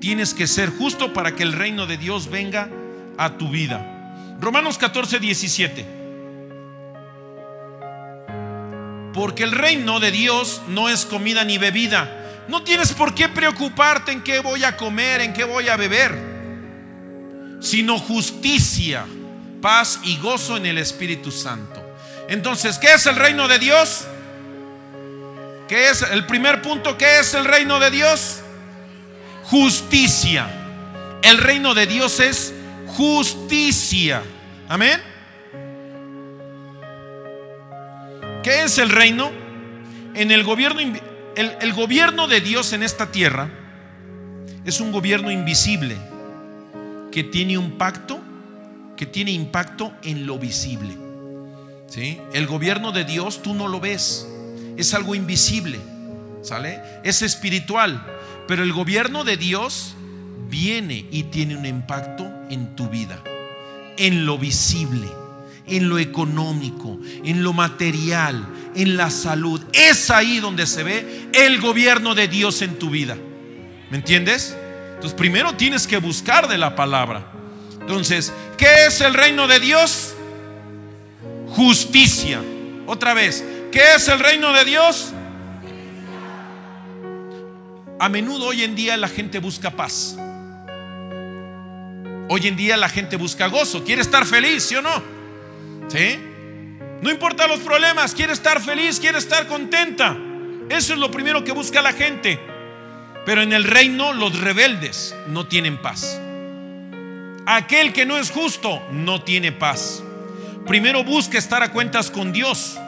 Tienes 0.00 0.32
que 0.32 0.46
ser 0.46 0.70
justo 0.70 1.12
para 1.12 1.34
que 1.34 1.42
el 1.42 1.52
reino 1.52 1.86
de 1.86 1.98
Dios 1.98 2.30
venga 2.30 2.70
a 3.18 3.36
tu 3.36 3.50
vida. 3.50 4.36
Romanos 4.40 4.78
14, 4.78 5.18
17. 5.18 5.96
Porque 9.12 9.44
el 9.44 9.52
reino 9.52 9.98
de 9.98 10.10
Dios 10.10 10.62
no 10.68 10.88
es 10.88 11.06
comida 11.06 11.44
ni 11.44 11.58
bebida. 11.58 12.25
No 12.48 12.62
tienes 12.62 12.92
por 12.92 13.14
qué 13.14 13.28
preocuparte 13.28 14.12
en 14.12 14.22
qué 14.22 14.38
voy 14.38 14.64
a 14.64 14.76
comer, 14.76 15.20
en 15.20 15.32
qué 15.32 15.44
voy 15.44 15.68
a 15.68 15.76
beber, 15.76 16.16
sino 17.60 17.98
justicia, 17.98 19.04
paz 19.60 20.00
y 20.04 20.16
gozo 20.18 20.56
en 20.56 20.66
el 20.66 20.78
Espíritu 20.78 21.30
Santo. 21.30 21.82
Entonces, 22.28 22.78
¿qué 22.78 22.92
es 22.94 23.06
el 23.06 23.16
reino 23.16 23.48
de 23.48 23.58
Dios? 23.58 24.06
¿Qué 25.68 25.90
es 25.90 26.02
el 26.02 26.26
primer 26.26 26.62
punto? 26.62 26.96
¿Qué 26.96 27.18
es 27.20 27.34
el 27.34 27.44
reino 27.44 27.80
de 27.80 27.90
Dios? 27.90 28.40
Justicia. 29.44 30.48
El 31.22 31.38
reino 31.38 31.74
de 31.74 31.86
Dios 31.86 32.20
es 32.20 32.54
justicia. 32.86 34.22
Amén. 34.68 35.00
¿Qué 38.42 38.62
es 38.62 38.78
el 38.78 38.90
reino? 38.90 39.32
En 40.14 40.30
el 40.30 40.44
gobierno, 40.44 40.80
el, 41.36 41.72
gobierno 41.72 42.28
de 42.28 42.40
Dios 42.40 42.72
en 42.72 42.82
esta 42.82 43.12
tierra 43.12 43.50
es 44.64 44.80
un 44.80 44.90
gobierno 44.90 45.30
invisible 45.30 45.96
que 47.12 47.24
tiene 47.24 47.58
un 47.58 47.72
pacto, 47.72 48.20
que 48.96 49.06
tiene 49.06 49.30
impacto 49.30 49.92
en 50.02 50.26
lo 50.26 50.38
visible. 50.38 50.96
¿Sí? 51.88 52.18
El 52.32 52.46
gobierno 52.46 52.90
de 52.90 53.04
Dios 53.04 53.42
tú 53.42 53.54
no 53.54 53.68
lo 53.68 53.80
ves 53.80 54.26
es 54.76 54.92
algo 54.94 55.14
invisible, 55.14 55.78
¿sale? 56.42 56.82
Es 57.04 57.22
espiritual, 57.22 58.04
pero 58.46 58.62
el 58.62 58.72
gobierno 58.72 59.24
de 59.24 59.36
Dios 59.36 59.94
viene 60.48 61.06
y 61.10 61.24
tiene 61.24 61.56
un 61.56 61.66
impacto 61.66 62.30
en 62.50 62.76
tu 62.76 62.88
vida, 62.88 63.22
en 63.96 64.26
lo 64.26 64.38
visible, 64.38 65.08
en 65.66 65.88
lo 65.88 65.98
económico, 65.98 66.98
en 67.24 67.42
lo 67.42 67.52
material, 67.52 68.46
en 68.74 68.96
la 68.96 69.10
salud. 69.10 69.62
Es 69.72 70.10
ahí 70.10 70.40
donde 70.40 70.66
se 70.66 70.82
ve 70.82 71.28
el 71.32 71.60
gobierno 71.60 72.14
de 72.14 72.28
Dios 72.28 72.62
en 72.62 72.78
tu 72.78 72.90
vida. 72.90 73.16
¿Me 73.90 73.96
entiendes? 73.98 74.56
Entonces 74.94 75.14
primero 75.14 75.54
tienes 75.54 75.86
que 75.86 75.98
buscar 75.98 76.48
de 76.48 76.58
la 76.58 76.74
palabra. 76.74 77.32
Entonces, 77.80 78.32
¿qué 78.56 78.86
es 78.86 79.00
el 79.00 79.14
reino 79.14 79.46
de 79.46 79.60
Dios? 79.60 80.14
Justicia. 81.48 82.40
Otra 82.86 83.14
vez, 83.14 83.44
¿Qué 83.76 83.94
es 83.94 84.08
el 84.08 84.18
reino 84.20 84.54
de 84.54 84.64
Dios? 84.64 85.12
A 87.98 88.08
menudo 88.08 88.46
hoy 88.46 88.62
en 88.62 88.74
día 88.74 88.96
la 88.96 89.06
gente 89.06 89.38
busca 89.38 89.70
paz. 89.70 90.16
Hoy 92.30 92.46
en 92.46 92.56
día 92.56 92.78
la 92.78 92.88
gente 92.88 93.16
busca 93.16 93.48
gozo, 93.48 93.84
quiere 93.84 94.00
estar 94.00 94.24
feliz, 94.24 94.62
¿sí 94.62 94.76
o 94.76 94.80
no? 94.80 95.02
¿Sí? 95.88 96.18
No 97.02 97.10
importa 97.10 97.46
los 97.46 97.60
problemas, 97.60 98.14
quiere 98.14 98.32
estar 98.32 98.60
feliz, 98.60 98.98
quiere 98.98 99.18
estar 99.18 99.46
contenta. 99.46 100.16
Eso 100.68 100.94
es 100.94 100.98
lo 100.98 101.10
primero 101.10 101.44
que 101.44 101.52
busca 101.52 101.82
la 101.82 101.92
gente. 101.92 102.40
Pero 103.24 103.42
en 103.42 103.52
el 103.52 103.64
reino 103.64 104.12
los 104.12 104.38
rebeldes 104.40 105.14
no 105.28 105.46
tienen 105.46 105.80
paz. 105.80 106.20
Aquel 107.46 107.92
que 107.92 108.06
no 108.06 108.18
es 108.18 108.30
justo 108.30 108.82
no 108.90 109.22
tiene 109.22 109.52
paz. 109.52 110.02
Primero 110.66 111.04
busca 111.04 111.38
estar 111.38 111.62
a 111.62 111.70
cuentas 111.70 112.10
con 112.10 112.32
Dios. 112.32 112.78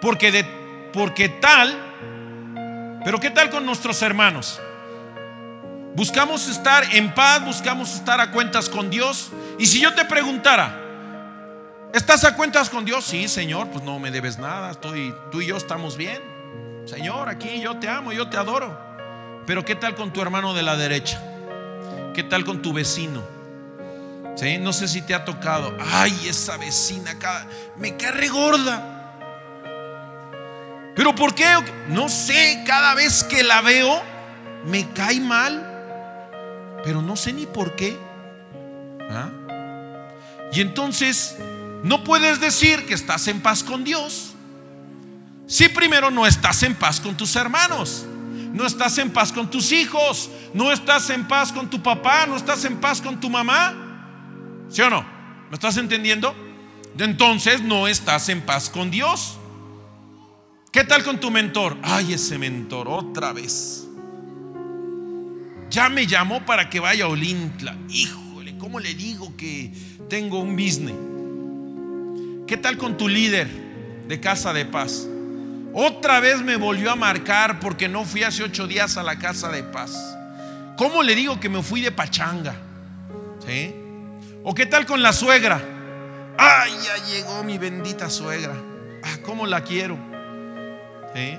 Porque, 0.00 0.30
de, 0.30 0.44
porque 0.92 1.28
tal, 1.28 1.74
pero 3.04 3.18
¿qué 3.20 3.30
tal 3.30 3.48
con 3.48 3.64
nuestros 3.64 4.02
hermanos? 4.02 4.60
Buscamos 5.94 6.46
estar 6.48 6.94
en 6.94 7.14
paz, 7.14 7.42
buscamos 7.42 7.94
estar 7.94 8.20
a 8.20 8.30
cuentas 8.30 8.68
con 8.68 8.90
Dios. 8.90 9.30
Y 9.58 9.66
si 9.66 9.80
yo 9.80 9.94
te 9.94 10.04
preguntara, 10.04 10.85
¿estás 11.92 12.24
a 12.24 12.36
cuentas 12.36 12.70
con 12.70 12.84
Dios? 12.84 13.04
Sí, 13.04 13.28
Señor, 13.28 13.68
pues 13.70 13.84
no 13.84 13.98
me 13.98 14.10
debes 14.10 14.38
nada, 14.38 14.70
estoy, 14.70 15.14
tú 15.30 15.40
y 15.40 15.46
yo 15.46 15.56
estamos 15.56 15.96
bien. 15.96 16.20
Señor, 16.86 17.28
aquí 17.28 17.60
yo 17.60 17.78
te 17.78 17.88
amo, 17.88 18.12
yo 18.12 18.28
te 18.28 18.36
adoro. 18.36 18.78
Pero 19.46 19.64
¿qué 19.64 19.74
tal 19.74 19.94
con 19.94 20.12
tu 20.12 20.20
hermano 20.20 20.54
de 20.54 20.62
la 20.62 20.76
derecha? 20.76 21.20
¿Qué 22.14 22.22
tal 22.22 22.44
con 22.44 22.62
tu 22.62 22.72
vecino? 22.72 23.22
¿Sí? 24.36 24.58
No 24.58 24.72
sé 24.72 24.86
si 24.86 25.02
te 25.02 25.14
ha 25.14 25.24
tocado. 25.24 25.76
Ay, 25.92 26.28
esa 26.28 26.56
vecina 26.56 27.16
me 27.76 27.96
cae 27.96 28.28
gorda. 28.28 28.92
¿Pero 30.94 31.14
por 31.14 31.34
qué? 31.34 31.44
No 31.88 32.08
sé, 32.08 32.62
cada 32.66 32.94
vez 32.94 33.24
que 33.24 33.42
la 33.42 33.60
veo 33.60 34.02
me 34.64 34.88
cae 34.92 35.20
mal, 35.20 36.80
pero 36.82 37.02
no 37.02 37.16
sé 37.16 37.32
ni 37.32 37.46
por 37.46 37.76
qué. 37.76 37.96
¿Ah? 39.10 39.30
Y 40.52 40.60
entonces 40.60 41.36
no 41.86 42.04
puedes 42.04 42.40
decir 42.40 42.84
que 42.86 42.94
estás 42.94 43.28
en 43.28 43.40
paz 43.40 43.62
con 43.62 43.84
Dios 43.84 44.36
si 45.46 45.68
primero 45.68 46.10
no 46.10 46.26
estás 46.26 46.62
en 46.64 46.74
paz 46.74 47.00
con 47.00 47.16
tus 47.16 47.36
hermanos, 47.36 48.04
no 48.52 48.66
estás 48.66 48.98
en 48.98 49.10
paz 49.10 49.32
con 49.32 49.48
tus 49.48 49.70
hijos, 49.70 50.28
no 50.54 50.72
estás 50.72 51.08
en 51.10 51.28
paz 51.28 51.52
con 51.52 51.70
tu 51.70 51.80
papá, 51.82 52.26
no 52.26 52.36
estás 52.36 52.64
en 52.64 52.78
paz 52.78 53.00
con 53.00 53.20
tu 53.20 53.30
mamá. 53.30 53.74
¿Sí 54.68 54.82
o 54.82 54.90
no? 54.90 55.06
¿Me 55.48 55.54
estás 55.54 55.76
entendiendo? 55.76 56.34
Entonces 56.98 57.62
no 57.62 57.86
estás 57.86 58.28
en 58.28 58.40
paz 58.40 58.68
con 58.68 58.90
Dios. 58.90 59.38
¿Qué 60.72 60.82
tal 60.82 61.04
con 61.04 61.20
tu 61.20 61.30
mentor? 61.30 61.78
Ay, 61.82 62.14
ese 62.14 62.38
mentor, 62.38 62.88
otra 62.88 63.32
vez. 63.32 63.86
Ya 65.70 65.88
me 65.88 66.06
llamó 66.06 66.44
para 66.44 66.68
que 66.68 66.80
vaya 66.80 67.04
a 67.04 67.08
Olintla. 67.08 67.76
Híjole, 67.88 68.58
¿cómo 68.58 68.80
le 68.80 68.94
digo 68.94 69.36
que 69.36 69.72
tengo 70.08 70.40
un 70.40 70.56
business? 70.56 71.15
¿Qué 72.46 72.56
tal 72.56 72.76
con 72.76 72.96
tu 72.96 73.08
líder 73.08 73.48
de 74.06 74.20
casa 74.20 74.52
de 74.52 74.64
paz? 74.64 75.08
Otra 75.74 76.20
vez 76.20 76.42
me 76.42 76.56
volvió 76.56 76.92
a 76.92 76.96
marcar 76.96 77.58
porque 77.58 77.88
no 77.88 78.04
fui 78.04 78.22
hace 78.22 78.44
ocho 78.44 78.68
días 78.68 78.96
a 78.96 79.02
la 79.02 79.18
casa 79.18 79.48
de 79.48 79.64
paz. 79.64 80.16
¿Cómo 80.76 81.02
le 81.02 81.16
digo 81.16 81.40
que 81.40 81.48
me 81.48 81.60
fui 81.60 81.80
de 81.80 81.90
pachanga? 81.90 82.54
¿Sí? 83.44 83.74
¿O 84.44 84.54
qué 84.54 84.64
tal 84.64 84.86
con 84.86 85.02
la 85.02 85.12
suegra? 85.12 85.60
Ay, 86.38 86.72
ya 86.84 87.04
llegó 87.06 87.42
mi 87.42 87.58
bendita 87.58 88.08
suegra. 88.08 88.54
Ah, 89.02 89.16
¿cómo 89.24 89.44
la 89.44 89.64
quiero? 89.64 89.98
¿Sí? 91.14 91.36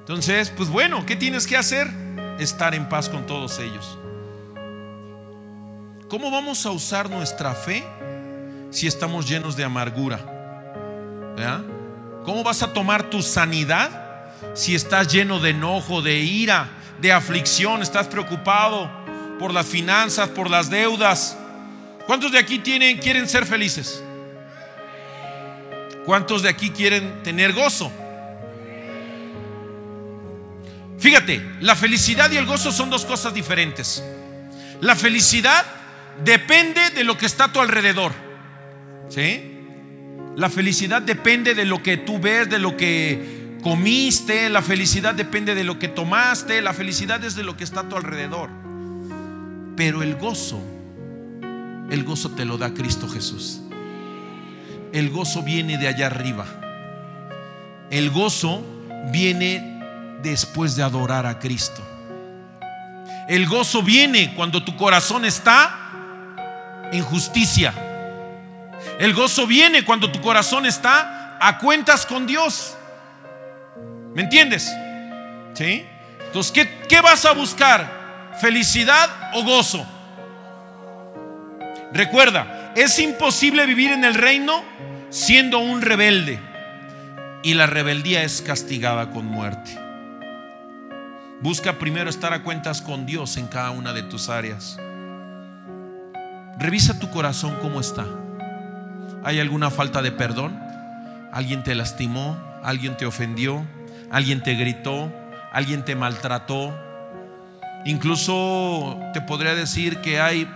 Entonces, 0.00 0.50
pues 0.50 0.68
bueno, 0.68 1.06
¿qué 1.06 1.14
tienes 1.14 1.46
que 1.46 1.56
hacer? 1.56 1.88
Estar 2.40 2.74
en 2.74 2.88
paz 2.88 3.08
con 3.08 3.26
todos 3.26 3.60
ellos. 3.60 3.96
¿Cómo 6.08 6.32
vamos 6.32 6.66
a 6.66 6.72
usar 6.72 7.08
nuestra 7.08 7.54
fe 7.54 7.84
si 8.70 8.86
estamos 8.86 9.28
llenos 9.28 9.56
de 9.56 9.64
amargura? 9.64 10.20
¿Cómo 12.24 12.44
vas 12.44 12.62
a 12.62 12.72
tomar 12.72 13.08
tu 13.10 13.22
sanidad 13.22 13.90
si 14.54 14.74
estás 14.74 15.08
lleno 15.08 15.40
de 15.40 15.50
enojo, 15.50 16.02
de 16.02 16.18
ira, 16.18 16.68
de 17.00 17.12
aflicción, 17.12 17.82
estás 17.82 18.06
preocupado 18.08 18.90
por 19.38 19.52
las 19.52 19.66
finanzas, 19.66 20.28
por 20.28 20.50
las 20.50 20.70
deudas? 20.70 21.36
¿Cuántos 22.06 22.32
de 22.32 22.38
aquí 22.38 22.58
tienen, 22.58 22.98
quieren 22.98 23.28
ser 23.28 23.46
felices? 23.46 24.02
¿Cuántos 26.04 26.42
de 26.42 26.48
aquí 26.48 26.70
quieren 26.70 27.22
tener 27.22 27.52
gozo? 27.52 27.90
Fíjate, 30.98 31.42
la 31.60 31.74
felicidad 31.74 32.30
y 32.30 32.36
el 32.36 32.44
gozo 32.44 32.70
son 32.72 32.90
dos 32.90 33.06
cosas 33.06 33.32
diferentes. 33.32 34.04
La 34.80 34.94
felicidad 34.94 35.64
depende 36.22 36.90
de 36.90 37.04
lo 37.04 37.16
que 37.16 37.26
está 37.26 37.44
a 37.44 37.52
tu 37.52 37.60
alrededor. 37.60 38.29
¿Sí? 39.10 39.42
La 40.36 40.48
felicidad 40.48 41.02
depende 41.02 41.54
de 41.54 41.64
lo 41.64 41.82
que 41.82 41.98
tú 41.98 42.18
ves, 42.18 42.48
de 42.48 42.58
lo 42.58 42.76
que 42.76 43.58
comiste, 43.62 44.48
la 44.48 44.62
felicidad 44.62 45.14
depende 45.14 45.54
de 45.54 45.64
lo 45.64 45.78
que 45.78 45.88
tomaste, 45.88 46.62
la 46.62 46.72
felicidad 46.72 47.22
es 47.24 47.34
de 47.34 47.42
lo 47.42 47.56
que 47.56 47.64
está 47.64 47.80
a 47.80 47.88
tu 47.88 47.96
alrededor. 47.96 48.48
Pero 49.76 50.02
el 50.02 50.14
gozo, 50.16 50.62
el 51.90 52.04
gozo 52.04 52.30
te 52.30 52.44
lo 52.44 52.56
da 52.56 52.72
Cristo 52.72 53.08
Jesús. 53.08 53.60
El 54.92 55.10
gozo 55.10 55.42
viene 55.42 55.76
de 55.76 55.88
allá 55.88 56.06
arriba. 56.06 56.46
El 57.90 58.10
gozo 58.10 58.64
viene 59.12 59.80
después 60.22 60.76
de 60.76 60.84
adorar 60.84 61.26
a 61.26 61.38
Cristo. 61.38 61.82
El 63.28 63.46
gozo 63.46 63.82
viene 63.82 64.34
cuando 64.34 64.64
tu 64.64 64.76
corazón 64.76 65.24
está 65.24 66.88
en 66.92 67.02
justicia. 67.02 67.89
El 69.00 69.14
gozo 69.14 69.46
viene 69.46 69.82
cuando 69.82 70.12
tu 70.12 70.20
corazón 70.20 70.66
está 70.66 71.38
a 71.40 71.56
cuentas 71.56 72.04
con 72.04 72.26
Dios. 72.26 72.76
¿Me 74.14 74.20
entiendes? 74.20 74.70
¿Sí? 75.54 75.86
Entonces, 76.26 76.52
¿qué, 76.52 76.82
qué 76.86 77.00
vas 77.00 77.24
a 77.24 77.32
buscar? 77.32 78.30
¿Felicidad 78.42 79.08
o 79.32 79.42
gozo? 79.42 79.86
Recuerda, 81.94 82.72
es 82.76 82.98
imposible 82.98 83.64
vivir 83.64 83.90
en 83.90 84.04
el 84.04 84.12
reino 84.12 84.62
siendo 85.08 85.60
un 85.60 85.80
rebelde. 85.80 86.38
Y 87.42 87.54
la 87.54 87.66
rebeldía 87.66 88.22
es 88.22 88.42
castigada 88.42 89.12
con 89.12 89.24
muerte. 89.24 89.78
Busca 91.40 91.78
primero 91.78 92.10
estar 92.10 92.34
a 92.34 92.42
cuentas 92.42 92.82
con 92.82 93.06
Dios 93.06 93.38
en 93.38 93.46
cada 93.46 93.70
una 93.70 93.94
de 93.94 94.02
tus 94.02 94.28
áreas. 94.28 94.78
Revisa 96.58 96.98
tu 96.98 97.08
corazón 97.08 97.56
cómo 97.62 97.80
está. 97.80 98.04
¿Hay 99.22 99.38
alguna 99.38 99.70
falta 99.70 100.02
de 100.02 100.12
perdón? 100.12 100.58
¿Alguien 101.32 101.62
te 101.62 101.74
lastimó? 101.74 102.38
¿Alguien 102.62 102.96
te 102.96 103.06
ofendió? 103.06 103.66
¿Alguien 104.10 104.42
te 104.42 104.54
gritó? 104.54 105.12
¿Alguien 105.52 105.84
te 105.84 105.94
maltrató? 105.94 106.74
Incluso 107.84 108.98
te 109.14 109.20
podría 109.20 109.54
decir 109.54 109.98
que 109.98 110.20
hay 110.20 110.48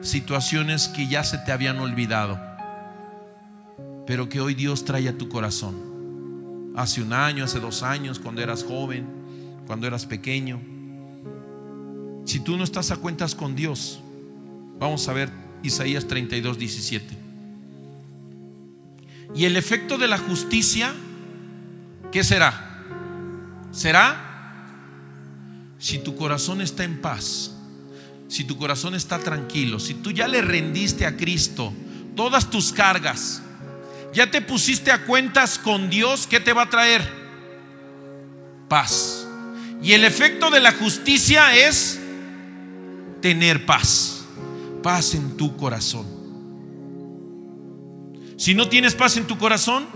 situaciones 0.00 0.88
que 0.88 1.08
ya 1.08 1.24
se 1.24 1.38
te 1.38 1.52
habían 1.52 1.78
olvidado, 1.78 2.38
pero 4.06 4.28
que 4.28 4.40
hoy 4.40 4.54
Dios 4.54 4.84
trae 4.84 5.08
a 5.08 5.18
tu 5.18 5.28
corazón. 5.28 6.72
Hace 6.76 7.02
un 7.02 7.12
año, 7.12 7.44
hace 7.44 7.58
dos 7.58 7.82
años, 7.82 8.20
cuando 8.20 8.42
eras 8.42 8.62
joven, 8.62 9.06
cuando 9.66 9.86
eras 9.86 10.06
pequeño. 10.06 10.60
Si 12.24 12.40
tú 12.40 12.56
no 12.56 12.62
estás 12.62 12.90
a 12.92 12.96
cuentas 12.96 13.34
con 13.34 13.56
Dios, 13.56 14.00
vamos 14.78 15.08
a 15.08 15.12
ver 15.12 15.30
Isaías 15.62 16.06
32, 16.06 16.58
17. 16.58 17.27
Y 19.34 19.44
el 19.44 19.56
efecto 19.56 19.98
de 19.98 20.08
la 20.08 20.18
justicia, 20.18 20.94
¿qué 22.10 22.24
será? 22.24 22.84
Será 23.70 24.24
si 25.78 25.98
tu 25.98 26.16
corazón 26.16 26.60
está 26.60 26.84
en 26.84 27.00
paz, 27.00 27.52
si 28.28 28.44
tu 28.44 28.56
corazón 28.56 28.94
está 28.94 29.18
tranquilo, 29.18 29.78
si 29.78 29.94
tú 29.94 30.10
ya 30.10 30.26
le 30.28 30.42
rendiste 30.42 31.06
a 31.06 31.16
Cristo 31.16 31.72
todas 32.16 32.50
tus 32.50 32.72
cargas, 32.72 33.42
ya 34.12 34.30
te 34.30 34.40
pusiste 34.40 34.90
a 34.90 35.04
cuentas 35.04 35.58
con 35.58 35.88
Dios, 35.90 36.26
¿qué 36.26 36.40
te 36.40 36.52
va 36.52 36.62
a 36.62 36.70
traer? 36.70 37.08
Paz. 38.68 39.26
Y 39.82 39.92
el 39.92 40.04
efecto 40.04 40.50
de 40.50 40.60
la 40.60 40.72
justicia 40.72 41.54
es 41.56 42.00
tener 43.20 43.64
paz. 43.66 44.24
Paz 44.82 45.14
en 45.14 45.36
tu 45.36 45.56
corazón. 45.56 46.17
Si 48.38 48.54
no 48.54 48.70
tienes 48.70 48.94
paz 48.94 49.18
en 49.18 49.26
tu 49.26 49.36
corazón, 49.36 49.86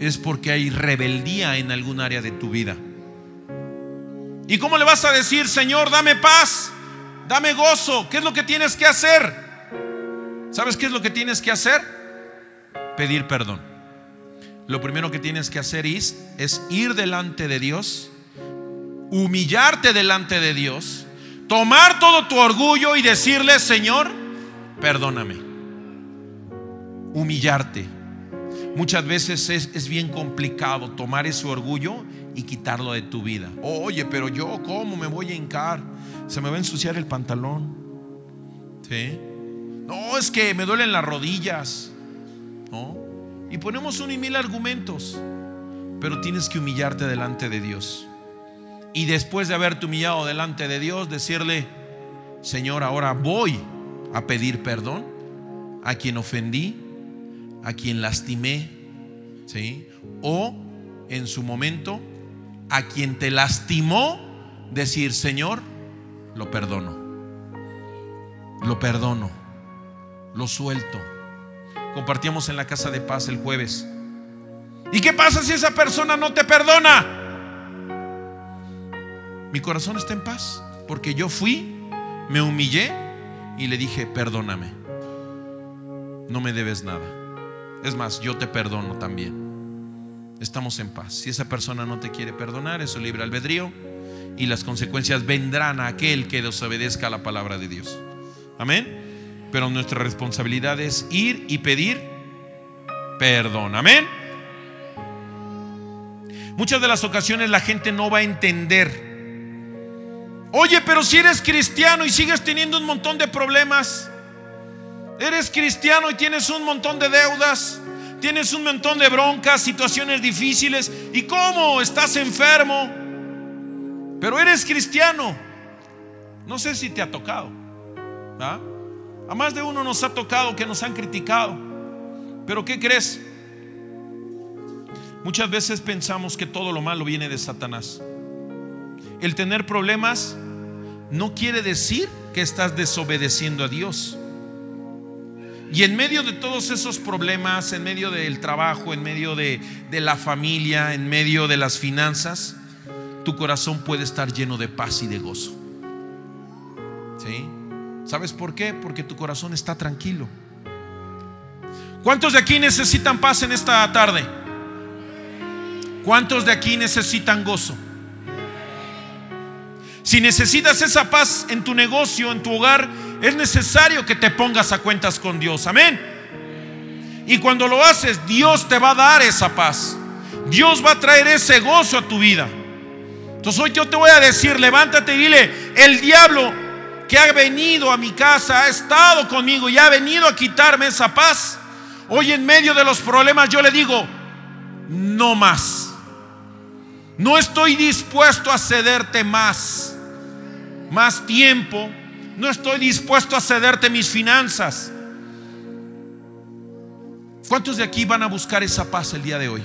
es 0.00 0.16
porque 0.16 0.50
hay 0.50 0.70
rebeldía 0.70 1.58
en 1.58 1.70
algún 1.70 2.00
área 2.00 2.22
de 2.22 2.30
tu 2.30 2.48
vida. 2.48 2.74
¿Y 4.46 4.56
cómo 4.56 4.78
le 4.78 4.84
vas 4.84 5.04
a 5.04 5.12
decir, 5.12 5.46
Señor, 5.46 5.90
dame 5.90 6.16
paz, 6.16 6.72
dame 7.28 7.52
gozo? 7.52 8.08
¿Qué 8.08 8.16
es 8.16 8.24
lo 8.24 8.32
que 8.32 8.44
tienes 8.44 8.76
que 8.76 8.86
hacer? 8.86 9.34
¿Sabes 10.52 10.78
qué 10.78 10.86
es 10.86 10.92
lo 10.92 11.02
que 11.02 11.10
tienes 11.10 11.42
que 11.42 11.50
hacer? 11.50 11.82
Pedir 12.96 13.26
perdón. 13.26 13.60
Lo 14.66 14.80
primero 14.80 15.10
que 15.10 15.18
tienes 15.18 15.50
que 15.50 15.58
hacer 15.58 15.84
es, 15.84 16.16
es 16.38 16.62
ir 16.70 16.94
delante 16.94 17.46
de 17.46 17.60
Dios 17.60 18.10
humillarte 19.10 19.92
delante 19.92 20.40
de 20.40 20.54
Dios, 20.54 21.06
tomar 21.48 21.98
todo 21.98 22.26
tu 22.26 22.36
orgullo 22.36 22.96
y 22.96 23.02
decirle, 23.02 23.58
Señor, 23.58 24.10
perdóname. 24.80 25.47
Humillarte. 27.14 27.86
Muchas 28.76 29.04
veces 29.04 29.48
es, 29.50 29.88
bien 29.88 30.08
complicado 30.08 30.90
tomar 30.92 31.26
ese 31.26 31.46
orgullo 31.46 32.04
y 32.34 32.42
quitarlo 32.42 32.92
de 32.92 33.02
tu 33.02 33.22
vida. 33.22 33.50
Oye, 33.62 34.04
pero 34.04 34.28
yo, 34.28 34.62
¿cómo 34.64 34.96
me 34.96 35.06
voy 35.06 35.32
a 35.32 35.34
hincar? 35.34 35.82
Se 36.26 36.40
me 36.40 36.48
va 36.48 36.56
a 36.56 36.58
ensuciar 36.58 36.96
el 36.96 37.06
pantalón. 37.06 37.76
¿Sí? 38.88 39.18
No, 39.86 40.16
es 40.18 40.30
que 40.30 40.54
me 40.54 40.64
duelen 40.64 40.92
las 40.92 41.04
rodillas. 41.04 41.90
¿No? 42.70 42.96
Y 43.50 43.58
ponemos 43.58 44.00
un 44.00 44.10
y 44.10 44.18
mil 44.18 44.36
argumentos. 44.36 45.18
Pero 46.00 46.20
tienes 46.20 46.48
que 46.48 46.58
humillarte 46.58 47.06
delante 47.06 47.48
de 47.48 47.60
Dios 47.60 48.08
y 48.98 49.06
después 49.06 49.48
de 49.48 49.54
haberte 49.54 49.86
humillado 49.86 50.26
delante 50.26 50.66
de 50.68 50.80
Dios, 50.80 51.08
decirle, 51.08 51.66
Señor, 52.42 52.82
ahora 52.82 53.12
voy 53.12 53.58
a 54.12 54.26
pedir 54.26 54.62
perdón 54.62 55.04
a 55.84 55.94
quien 55.94 56.16
ofendí, 56.16 56.76
a 57.64 57.72
quien 57.72 58.00
lastimé, 58.00 58.70
¿sí? 59.46 59.88
O 60.22 60.54
en 61.08 61.26
su 61.26 61.42
momento, 61.42 62.00
a 62.70 62.82
quien 62.82 63.18
te 63.18 63.30
lastimó, 63.30 64.18
decir, 64.70 65.12
Señor, 65.12 65.60
lo 66.34 66.50
perdono, 66.50 66.96
lo 68.62 68.78
perdono, 68.78 69.30
lo 70.34 70.46
suelto. 70.46 70.98
Compartíamos 71.94 72.48
en 72.48 72.56
la 72.56 72.66
casa 72.66 72.90
de 72.90 73.00
paz 73.00 73.28
el 73.28 73.38
jueves. 73.38 73.86
¿Y 74.92 75.00
qué 75.00 75.12
pasa 75.12 75.42
si 75.42 75.52
esa 75.52 75.72
persona 75.72 76.16
no 76.16 76.32
te 76.32 76.44
perdona? 76.44 77.18
Mi 79.52 79.60
corazón 79.60 79.96
está 79.96 80.12
en 80.12 80.22
paz 80.22 80.62
porque 80.86 81.14
yo 81.14 81.28
fui, 81.28 81.88
me 82.28 82.40
humillé 82.40 82.92
y 83.58 83.66
le 83.66 83.76
dije, 83.76 84.06
perdóname. 84.06 84.72
No 86.28 86.40
me 86.40 86.52
debes 86.52 86.84
nada. 86.84 87.17
Es 87.84 87.94
más, 87.94 88.20
yo 88.20 88.36
te 88.36 88.46
perdono 88.46 88.98
también. 88.98 90.36
Estamos 90.40 90.78
en 90.78 90.90
paz. 90.90 91.14
Si 91.14 91.30
esa 91.30 91.48
persona 91.48 91.86
no 91.86 91.98
te 91.98 92.10
quiere 92.10 92.32
perdonar, 92.32 92.80
es 92.82 92.90
su 92.90 93.00
libre 93.00 93.22
albedrío 93.22 93.72
y 94.36 94.46
las 94.46 94.64
consecuencias 94.64 95.26
vendrán 95.26 95.80
a 95.80 95.88
aquel 95.88 96.28
que 96.28 96.42
desobedezca 96.42 97.10
la 97.10 97.22
palabra 97.22 97.58
de 97.58 97.68
Dios. 97.68 97.98
Amén. 98.58 99.48
Pero 99.50 99.70
nuestra 99.70 99.98
responsabilidad 99.98 100.80
es 100.80 101.06
ir 101.10 101.44
y 101.48 101.58
pedir 101.58 102.00
perdón. 103.18 103.74
Amén. 103.74 104.06
Muchas 106.56 106.80
de 106.80 106.88
las 106.88 107.04
ocasiones 107.04 107.50
la 107.50 107.60
gente 107.60 107.92
no 107.92 108.10
va 108.10 108.18
a 108.18 108.22
entender 108.22 109.08
Oye, 110.52 110.80
pero 110.80 111.02
si 111.02 111.18
eres 111.18 111.42
cristiano 111.42 112.04
y 112.04 112.10
sigues 112.10 112.42
teniendo 112.42 112.78
un 112.78 112.86
montón 112.86 113.18
de 113.18 113.28
problemas, 113.28 114.10
Eres 115.18 115.50
cristiano 115.50 116.10
y 116.10 116.14
tienes 116.14 116.48
un 116.48 116.64
montón 116.64 116.98
de 116.98 117.08
deudas, 117.08 117.80
tienes 118.20 118.52
un 118.52 118.62
montón 118.62 118.98
de 118.98 119.08
broncas, 119.08 119.60
situaciones 119.60 120.22
difíciles. 120.22 120.90
¿Y 121.12 121.22
cómo? 121.22 121.80
Estás 121.80 122.16
enfermo. 122.16 122.90
Pero 124.20 124.38
eres 124.38 124.64
cristiano. 124.64 125.36
No 126.46 126.58
sé 126.58 126.74
si 126.74 126.90
te 126.90 127.02
ha 127.02 127.10
tocado. 127.10 127.50
A 128.40 129.34
más 129.34 129.54
de 129.54 129.62
uno 129.62 129.82
nos 129.84 130.02
ha 130.04 130.14
tocado 130.14 130.54
que 130.54 130.64
nos 130.64 130.82
han 130.82 130.94
criticado. 130.94 131.56
Pero 132.46 132.64
¿qué 132.64 132.78
crees? 132.78 133.20
Muchas 135.24 135.50
veces 135.50 135.80
pensamos 135.80 136.36
que 136.36 136.46
todo 136.46 136.72
lo 136.72 136.80
malo 136.80 137.04
viene 137.04 137.28
de 137.28 137.36
Satanás. 137.36 138.00
El 139.20 139.34
tener 139.34 139.66
problemas 139.66 140.36
no 141.10 141.34
quiere 141.34 141.60
decir 141.62 142.08
que 142.32 142.40
estás 142.40 142.76
desobedeciendo 142.76 143.64
a 143.64 143.68
Dios. 143.68 144.16
Y 145.72 145.82
en 145.82 145.96
medio 145.96 146.22
de 146.22 146.32
todos 146.32 146.70
esos 146.70 146.98
problemas, 146.98 147.72
en 147.72 147.84
medio 147.84 148.10
del 148.10 148.40
trabajo, 148.40 148.94
en 148.94 149.02
medio 149.02 149.36
de, 149.36 149.60
la 149.90 150.16
familia, 150.16 150.94
en 150.94 151.08
medio 151.08 151.46
de 151.46 151.56
las 151.56 151.78
finanzas, 151.78 152.56
tu 153.24 153.36
corazón 153.36 153.84
puede 153.84 154.02
estar 154.02 154.32
lleno 154.32 154.56
de 154.56 154.68
paz 154.68 155.02
y 155.02 155.06
de 155.06 155.18
gozo. 155.18 155.54
¿Sí? 157.18 157.44
¿Sabes 158.06 158.32
por 158.32 158.54
qué? 158.54 158.72
Porque 158.72 159.02
tu 159.02 159.16
corazón 159.16 159.52
está 159.52 159.76
tranquilo. 159.76 160.26
¿Cuántos 162.02 162.32
de 162.32 162.38
aquí 162.38 162.58
necesitan 162.58 163.18
paz 163.18 163.42
en 163.42 163.52
esta 163.52 163.92
tarde? 163.92 164.24
¿Cuántos 166.04 166.46
de 166.46 166.52
aquí 166.52 166.78
necesitan 166.78 167.44
gozo? 167.44 167.76
Si 170.02 170.22
necesitas 170.22 170.80
esa 170.80 171.10
paz 171.10 171.44
en 171.50 171.62
tu 171.62 171.74
negocio, 171.74 172.32
en 172.32 172.42
tu 172.42 172.54
hogar, 172.54 172.88
es 173.22 173.34
necesario 173.34 174.04
que 174.04 174.14
te 174.14 174.30
pongas 174.30 174.72
a 174.72 174.78
cuentas 174.78 175.18
con 175.18 175.38
Dios. 175.38 175.66
Amén. 175.66 177.24
Y 177.26 177.38
cuando 177.38 177.68
lo 177.68 177.84
haces, 177.84 178.24
Dios 178.26 178.68
te 178.68 178.78
va 178.78 178.92
a 178.92 178.94
dar 178.94 179.22
esa 179.22 179.48
paz. 179.50 179.96
Dios 180.46 180.84
va 180.84 180.92
a 180.92 181.00
traer 181.00 181.26
ese 181.28 181.60
gozo 181.60 181.98
a 181.98 182.02
tu 182.02 182.18
vida. 182.18 182.48
Entonces 183.36 183.60
hoy 183.60 183.70
yo 183.70 183.86
te 183.88 183.96
voy 183.96 184.10
a 184.10 184.20
decir, 184.20 184.58
levántate 184.58 185.14
y 185.14 185.18
dile, 185.18 185.72
el 185.76 186.00
diablo 186.00 186.52
que 187.06 187.18
ha 187.18 187.32
venido 187.32 187.90
a 187.90 187.96
mi 187.96 188.12
casa, 188.12 188.62
ha 188.62 188.68
estado 188.68 189.28
conmigo 189.28 189.68
y 189.68 189.78
ha 189.78 189.88
venido 189.88 190.26
a 190.26 190.34
quitarme 190.34 190.86
esa 190.86 191.12
paz. 191.14 191.58
Hoy 192.08 192.32
en 192.32 192.44
medio 192.44 192.74
de 192.74 192.84
los 192.84 193.00
problemas 193.00 193.48
yo 193.48 193.60
le 193.62 193.70
digo, 193.70 194.06
no 194.88 195.34
más. 195.34 195.90
No 197.18 197.36
estoy 197.36 197.76
dispuesto 197.76 198.50
a 198.50 198.58
cederte 198.58 199.24
más 199.24 199.96
más 200.90 201.26
tiempo, 201.26 201.90
no 202.38 202.48
estoy 202.48 202.78
dispuesto 202.78 203.36
a 203.36 203.40
cederte 203.40 203.90
mis 203.90 204.08
finanzas. 204.08 204.92
¿Cuántos 207.48 207.76
de 207.78 207.82
aquí 207.82 208.04
van 208.04 208.22
a 208.22 208.26
buscar 208.26 208.62
esa 208.62 208.90
paz 208.90 209.12
el 209.14 209.22
día 209.22 209.38
de 209.38 209.48
hoy? 209.48 209.62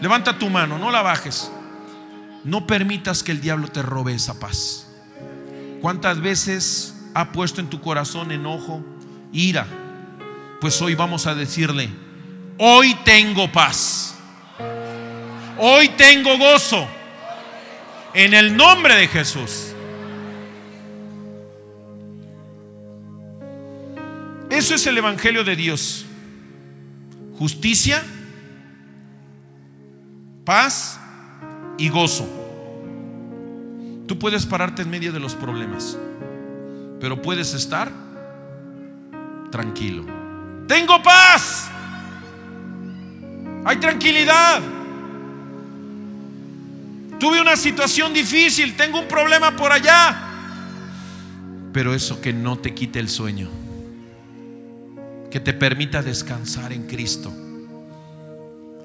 Levanta 0.00 0.36
tu 0.36 0.50
mano, 0.50 0.78
no 0.78 0.90
la 0.90 1.02
bajes. 1.02 1.50
No 2.42 2.66
permitas 2.66 3.22
que 3.22 3.30
el 3.30 3.40
diablo 3.40 3.68
te 3.68 3.82
robe 3.82 4.14
esa 4.14 4.40
paz. 4.40 4.88
¿Cuántas 5.80 6.20
veces 6.20 6.94
ha 7.14 7.30
puesto 7.30 7.60
en 7.60 7.68
tu 7.68 7.80
corazón 7.80 8.32
enojo, 8.32 8.84
ira? 9.32 9.66
Pues 10.60 10.82
hoy 10.82 10.96
vamos 10.96 11.28
a 11.28 11.36
decirle, 11.36 11.88
hoy 12.58 12.96
tengo 13.04 13.50
paz. 13.52 14.16
Hoy 15.56 15.88
tengo 15.90 16.36
gozo. 16.36 16.88
En 18.12 18.34
el 18.34 18.56
nombre 18.56 18.96
de 18.96 19.06
Jesús. 19.06 19.67
Eso 24.50 24.74
es 24.74 24.86
el 24.86 24.96
Evangelio 24.96 25.44
de 25.44 25.56
Dios. 25.56 26.06
Justicia, 27.38 28.02
paz 30.44 30.98
y 31.76 31.88
gozo. 31.90 32.26
Tú 34.06 34.18
puedes 34.18 34.46
pararte 34.46 34.82
en 34.82 34.90
medio 34.90 35.12
de 35.12 35.20
los 35.20 35.34
problemas, 35.34 35.98
pero 36.98 37.20
puedes 37.20 37.52
estar 37.52 37.92
tranquilo. 39.50 40.06
Tengo 40.66 41.02
paz. 41.02 41.68
Hay 43.64 43.76
tranquilidad. 43.76 44.62
Tuve 47.20 47.40
una 47.40 47.56
situación 47.56 48.14
difícil, 48.14 48.76
tengo 48.76 49.00
un 49.00 49.08
problema 49.08 49.54
por 49.54 49.72
allá. 49.72 50.24
Pero 51.72 51.92
eso 51.92 52.20
que 52.20 52.32
no 52.32 52.56
te 52.56 52.74
quite 52.74 52.98
el 52.98 53.10
sueño 53.10 53.57
que 55.30 55.40
te 55.40 55.52
permita 55.52 56.02
descansar 56.02 56.72
en 56.72 56.86
Cristo. 56.86 57.32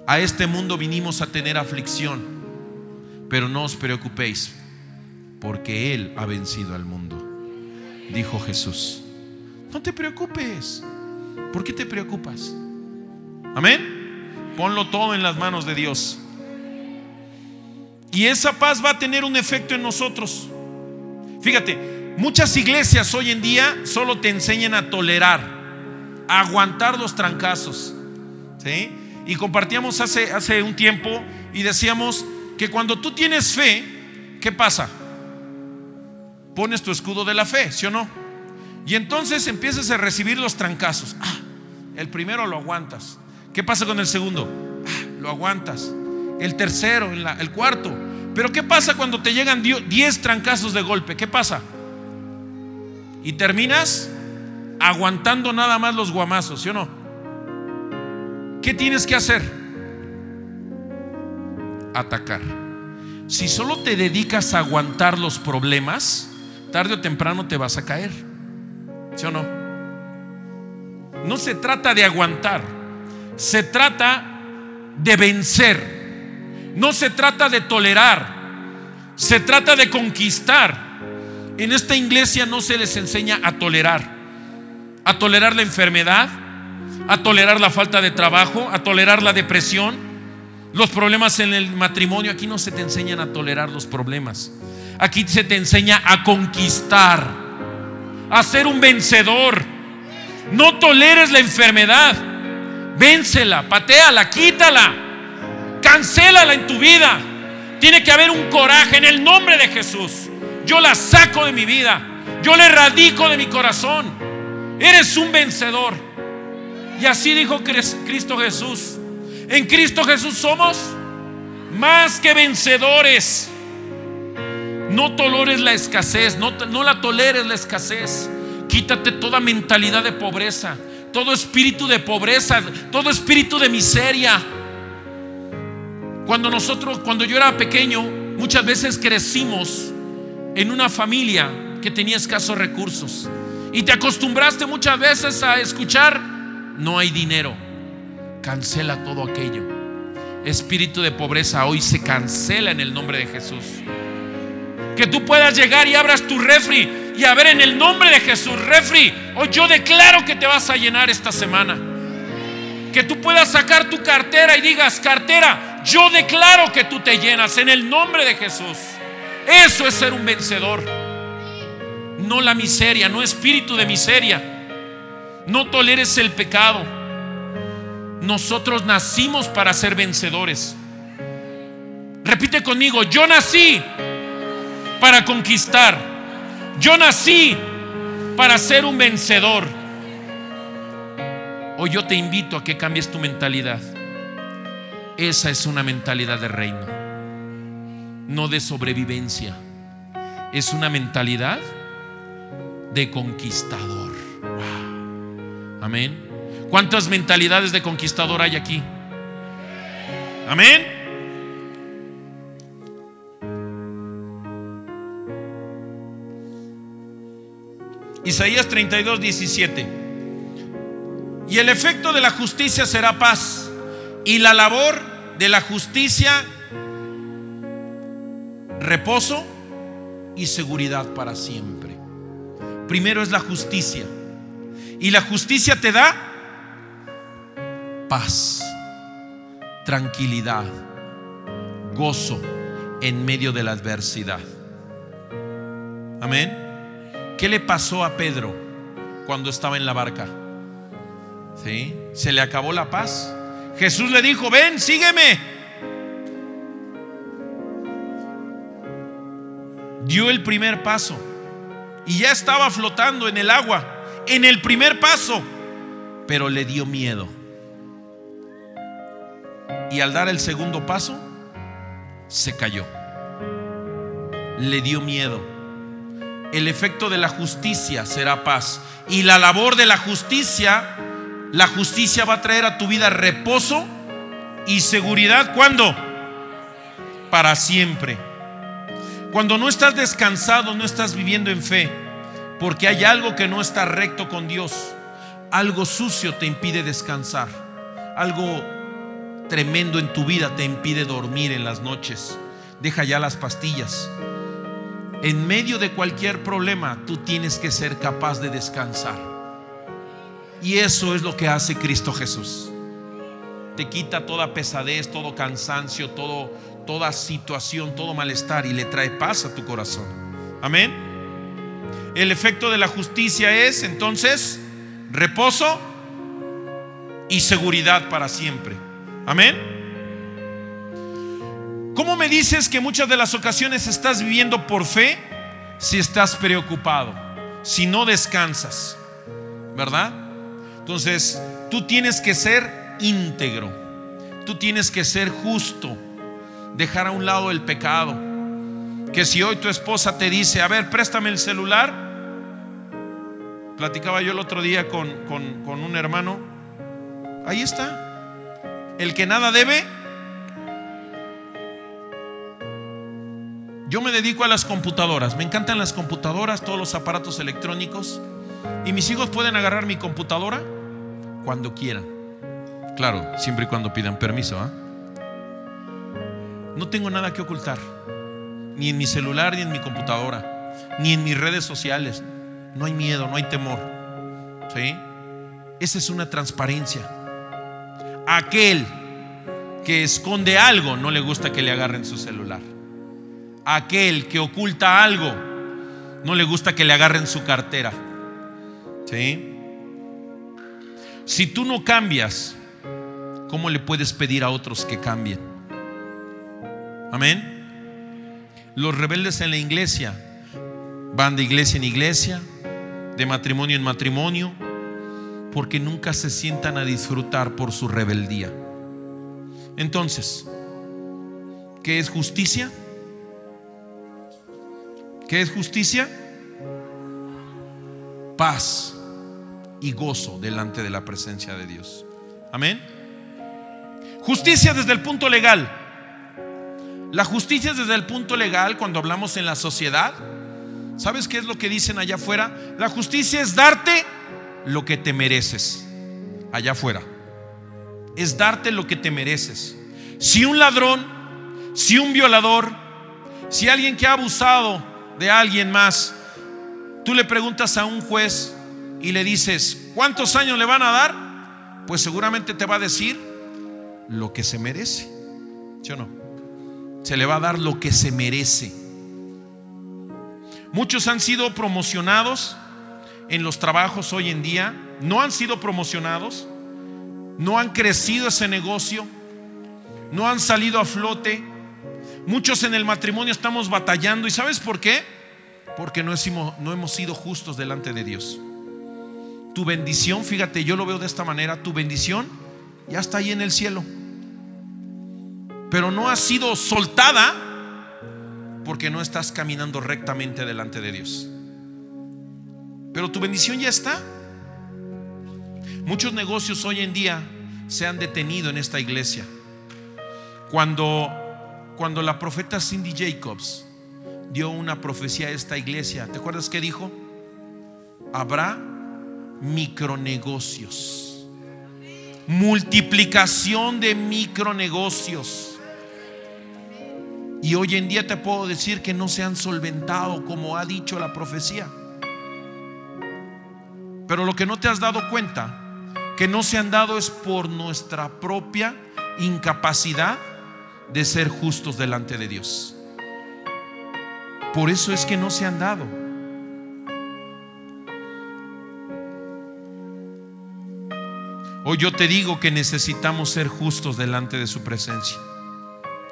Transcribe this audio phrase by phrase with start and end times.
[0.05, 2.21] A este mundo vinimos a tener aflicción,
[3.29, 4.53] pero no os preocupéis,
[5.39, 7.17] porque Él ha vencido al mundo,
[8.13, 9.01] dijo Jesús.
[9.71, 10.83] No te preocupes.
[11.51, 12.53] ¿Por qué te preocupas?
[13.55, 14.53] Amén.
[14.57, 16.19] Ponlo todo en las manos de Dios.
[18.11, 20.47] Y esa paz va a tener un efecto en nosotros.
[21.41, 25.62] Fíjate, muchas iglesias hoy en día solo te enseñan a tolerar
[26.27, 27.93] aguantar los trancazos.
[28.63, 28.91] ¿sí?
[29.25, 31.09] Y compartíamos hace, hace un tiempo
[31.53, 32.25] y decíamos
[32.57, 34.89] que cuando tú tienes fe, ¿qué pasa?
[36.55, 38.07] Pones tu escudo de la fe, ¿sí o no?
[38.85, 41.15] Y entonces empiezas a recibir los trancazos.
[41.21, 41.37] Ah,
[41.95, 43.17] el primero lo aguantas.
[43.53, 44.49] ¿Qué pasa con el segundo?
[44.85, 45.91] Ah, lo aguantas.
[46.39, 47.95] El tercero, el cuarto.
[48.35, 51.15] Pero ¿qué pasa cuando te llegan 10 trancazos de golpe?
[51.15, 51.61] ¿Qué pasa?
[53.23, 54.09] Y terminas
[54.79, 56.87] aguantando nada más los guamazos, ¿sí o no?
[58.61, 59.41] ¿Qué tienes que hacer?
[61.93, 62.41] Atacar.
[63.27, 66.29] Si solo te dedicas a aguantar los problemas,
[66.71, 68.11] tarde o temprano te vas a caer.
[69.15, 69.45] ¿Sí o no?
[71.25, 72.61] No se trata de aguantar,
[73.35, 74.39] se trata
[74.97, 75.93] de vencer.
[76.75, 78.33] No se trata de tolerar,
[79.15, 80.93] se trata de conquistar.
[81.57, 84.12] En esta iglesia no se les enseña a tolerar
[85.05, 86.29] a tolerar la enfermedad,
[87.07, 89.95] a tolerar la falta de trabajo, a tolerar la depresión,
[90.73, 92.31] los problemas en el matrimonio.
[92.31, 94.51] Aquí no se te enseñan a tolerar los problemas.
[94.99, 97.27] Aquí se te enseña a conquistar,
[98.29, 99.63] a ser un vencedor.
[100.51, 102.15] No toleres la enfermedad.
[102.97, 104.93] Vénsela, pateala, quítala,
[105.81, 107.19] cancélala en tu vida.
[107.79, 110.29] Tiene que haber un coraje en el nombre de Jesús.
[110.65, 112.01] Yo la saco de mi vida.
[112.41, 114.22] Yo le radico de mi corazón.
[114.79, 115.93] Eres un vencedor.
[116.99, 118.97] Y así dijo Cristo Jesús.
[119.49, 120.77] En Cristo Jesús somos
[121.77, 123.49] más que vencedores.
[124.89, 128.29] No tolores la escasez, no la toleres la escasez.
[128.67, 130.77] Quítate toda mentalidad de pobreza,
[131.11, 132.61] todo espíritu de pobreza,
[132.91, 134.41] todo espíritu de miseria.
[136.25, 139.91] Cuando nosotros, cuando yo era pequeño, muchas veces crecimos
[140.55, 141.49] en una familia
[141.81, 143.29] que tenía escasos recursos.
[143.73, 147.55] Y te acostumbraste muchas veces a escuchar, no hay dinero.
[148.41, 149.63] Cancela todo aquello.
[150.45, 153.63] Espíritu de pobreza hoy se cancela en el nombre de Jesús.
[154.95, 158.19] Que tú puedas llegar y abras tu refri y a ver en el nombre de
[158.19, 161.75] Jesús, refri, hoy yo declaro que te vas a llenar esta semana.
[162.91, 167.57] Que tú puedas sacar tu cartera y digas, cartera, yo declaro que tú te llenas
[167.57, 168.77] en el nombre de Jesús.
[169.47, 171.02] Eso es ser un vencedor.
[172.33, 174.41] No la miseria, no espíritu de miseria.
[175.45, 176.83] No toleres el pecado.
[178.21, 180.75] Nosotros nacimos para ser vencedores.
[182.23, 183.79] Repite conmigo, yo nací
[184.99, 185.95] para conquistar.
[186.79, 187.55] Yo nací
[188.35, 189.67] para ser un vencedor.
[191.77, 193.79] Hoy yo te invito a que cambies tu mentalidad.
[195.17, 196.87] Esa es una mentalidad de reino,
[198.27, 199.55] no de sobrevivencia.
[200.51, 201.59] Es una mentalidad
[202.93, 204.11] de conquistador.
[205.81, 206.17] Amén.
[206.69, 208.81] ¿Cuántas mentalidades de conquistador hay aquí?
[210.47, 211.03] Amén.
[218.25, 219.87] Isaías 32, 17.
[221.49, 223.69] Y el efecto de la justicia será paz.
[224.25, 224.99] Y la labor
[225.37, 226.31] de la justicia,
[228.79, 229.43] reposo
[230.35, 231.82] y seguridad para siempre.
[232.87, 234.05] Primero es la justicia.
[234.99, 236.15] Y la justicia te da
[238.07, 238.63] paz,
[239.85, 240.65] tranquilidad,
[241.93, 242.41] gozo
[243.01, 244.39] en medio de la adversidad.
[246.21, 246.57] Amén.
[247.37, 248.55] ¿Qué le pasó a Pedro
[249.25, 250.27] cuando estaba en la barca?
[251.63, 251.95] ¿Sí?
[252.13, 253.33] ¿Se le acabó la paz?
[253.77, 255.39] Jesús le dijo, ven, sígueme.
[260.05, 261.32] Dio el primer paso
[262.05, 263.85] y ya estaba flotando en el agua,
[264.27, 265.41] en el primer paso,
[266.27, 267.27] pero le dio miedo.
[269.91, 271.19] Y al dar el segundo paso,
[272.27, 272.85] se cayó.
[274.59, 275.53] Le dio miedo
[276.53, 278.79] el efecto de la justicia será paz.
[279.09, 280.95] Y la labor de la justicia,
[281.51, 283.85] la justicia va a traer a tu vida reposo
[284.67, 285.53] y seguridad.
[285.55, 285.95] ¿Cuándo?
[287.31, 288.17] Para siempre.
[289.33, 291.91] Cuando no estás descansado, no estás viviendo en fe,
[292.59, 294.93] porque hay algo que no está recto con Dios.
[295.51, 297.49] Algo sucio te impide descansar.
[298.15, 298.63] Algo
[299.49, 302.39] tremendo en tu vida te impide dormir en las noches.
[302.79, 304.09] Deja ya las pastillas
[305.23, 309.15] en medio de cualquier problema, tú tienes que ser capaz de descansar.
[310.61, 312.69] Y eso es lo que hace Cristo Jesús.
[313.77, 316.51] Te quita toda pesadez, todo cansancio, todo,
[316.85, 320.05] toda situación, todo malestar y le trae paz a tu corazón.
[320.61, 320.91] Amén.
[322.15, 324.59] El efecto de la justicia es entonces
[325.11, 325.79] reposo
[327.29, 328.75] y seguridad para siempre.
[329.25, 329.55] Amén.
[331.95, 335.17] ¿Cómo me dices que muchas de las ocasiones estás viviendo por fe
[335.77, 337.13] si estás preocupado,
[337.61, 338.97] si no descansas?
[339.75, 340.11] ¿Verdad?
[340.79, 343.71] Entonces, tú tienes que ser íntegro,
[344.45, 345.97] tú tienes que ser justo,
[346.75, 348.15] dejar a un lado el pecado.
[349.11, 351.93] Que si hoy tu esposa te dice, a ver, préstame el celular,
[353.77, 356.39] platicaba yo el otro día con, con un hermano,
[357.45, 359.83] ahí está, el que nada debe,
[363.93, 368.19] Yo me dedico a las computadoras, me encantan las computadoras, todos los aparatos electrónicos.
[368.85, 370.63] Y mis hijos pueden agarrar mi computadora
[371.45, 372.03] cuando quieran.
[372.97, 374.59] Claro, siempre y cuando pidan permiso.
[374.59, 374.71] ¿ah?
[376.75, 377.77] No tengo nada que ocultar,
[378.75, 382.23] ni en mi celular, ni en mi computadora, ni en mis redes sociales.
[382.75, 383.79] No hay miedo, no hay temor.
[384.73, 384.95] ¿Sí?
[385.79, 387.01] Esa es una transparencia.
[388.27, 388.85] Aquel
[389.85, 392.61] que esconde algo no le gusta que le agarren su celular
[393.65, 395.33] aquel que oculta algo,
[396.23, 397.91] no le gusta que le agarren su cartera.
[399.05, 399.49] ¿Sí?
[401.25, 402.55] Si tú no cambias,
[403.49, 405.39] ¿cómo le puedes pedir a otros que cambien?
[407.13, 408.49] Amén.
[408.73, 410.15] Los rebeldes en la iglesia
[411.13, 412.41] van de iglesia en iglesia,
[413.15, 414.51] de matrimonio en matrimonio,
[415.51, 418.51] porque nunca se sientan a disfrutar por su rebeldía.
[419.77, 420.47] Entonces,
[421.83, 422.71] ¿qué es justicia?
[425.29, 426.09] ¿Qué es justicia?
[428.35, 428.95] Paz
[429.81, 432.07] y gozo delante de la presencia de Dios.
[432.51, 432.81] Amén.
[434.21, 435.82] Justicia desde el punto legal.
[437.13, 440.13] La justicia desde el punto legal, cuando hablamos en la sociedad,
[440.97, 442.55] ¿Sabes qué es lo que dicen allá afuera?
[442.77, 444.05] La justicia es darte
[444.65, 445.85] lo que te mereces.
[446.51, 447.01] Allá afuera.
[448.15, 449.75] Es darte lo que te mereces.
[450.19, 451.05] Si un ladrón,
[451.73, 452.71] si un violador,
[453.49, 454.83] si alguien que ha abusado
[455.17, 456.13] de alguien más,
[457.03, 458.55] tú le preguntas a un juez
[459.01, 461.85] y le dices, ¿cuántos años le van a dar?
[461.87, 463.19] Pues seguramente te va a decir
[464.09, 465.09] lo que se merece.
[465.81, 466.22] ¿Sí o no?
[467.03, 468.73] Se le va a dar lo que se merece.
[470.71, 472.57] Muchos han sido promocionados
[473.29, 476.47] en los trabajos hoy en día, no han sido promocionados,
[477.37, 479.05] no han crecido ese negocio,
[480.11, 481.43] no han salido a flote.
[482.25, 484.27] Muchos en el matrimonio estamos batallando.
[484.27, 485.03] ¿Y sabes por qué?
[485.77, 488.39] Porque no hemos, sido justos delante de Dios.
[489.53, 492.27] Tu bendición, fíjate, yo lo veo de esta manera, tu bendición
[492.87, 493.83] ya está ahí en el cielo.
[495.73, 497.33] Pero no ha sido soltada
[498.63, 501.27] porque no estás caminando rectamente delante de Dios.
[502.93, 503.99] Pero tu bendición ya está.
[505.83, 507.23] Muchos negocios hoy en día
[507.67, 509.25] se han detenido en esta iglesia.
[510.51, 511.09] Cuando,
[511.75, 513.65] cuando la profeta Cindy Jacobs
[514.31, 516.91] dio una profecía a esta iglesia, ¿te acuerdas qué dijo?
[518.13, 518.59] Habrá
[519.41, 521.25] micronegocios.
[522.27, 525.52] Multiplicación de micronegocios.
[527.43, 530.97] Y hoy en día te puedo decir que no se han solventado como ha dicho
[530.97, 531.67] la profecía.
[534.07, 535.59] Pero lo que no te has dado cuenta,
[536.15, 538.73] que no se han dado es por nuestra propia
[539.19, 540.17] incapacidad
[540.93, 542.77] de ser justos delante de Dios.
[544.53, 545.83] Por eso es que no se han dado.
[551.65, 555.17] Hoy yo te digo que necesitamos ser justos delante de su presencia.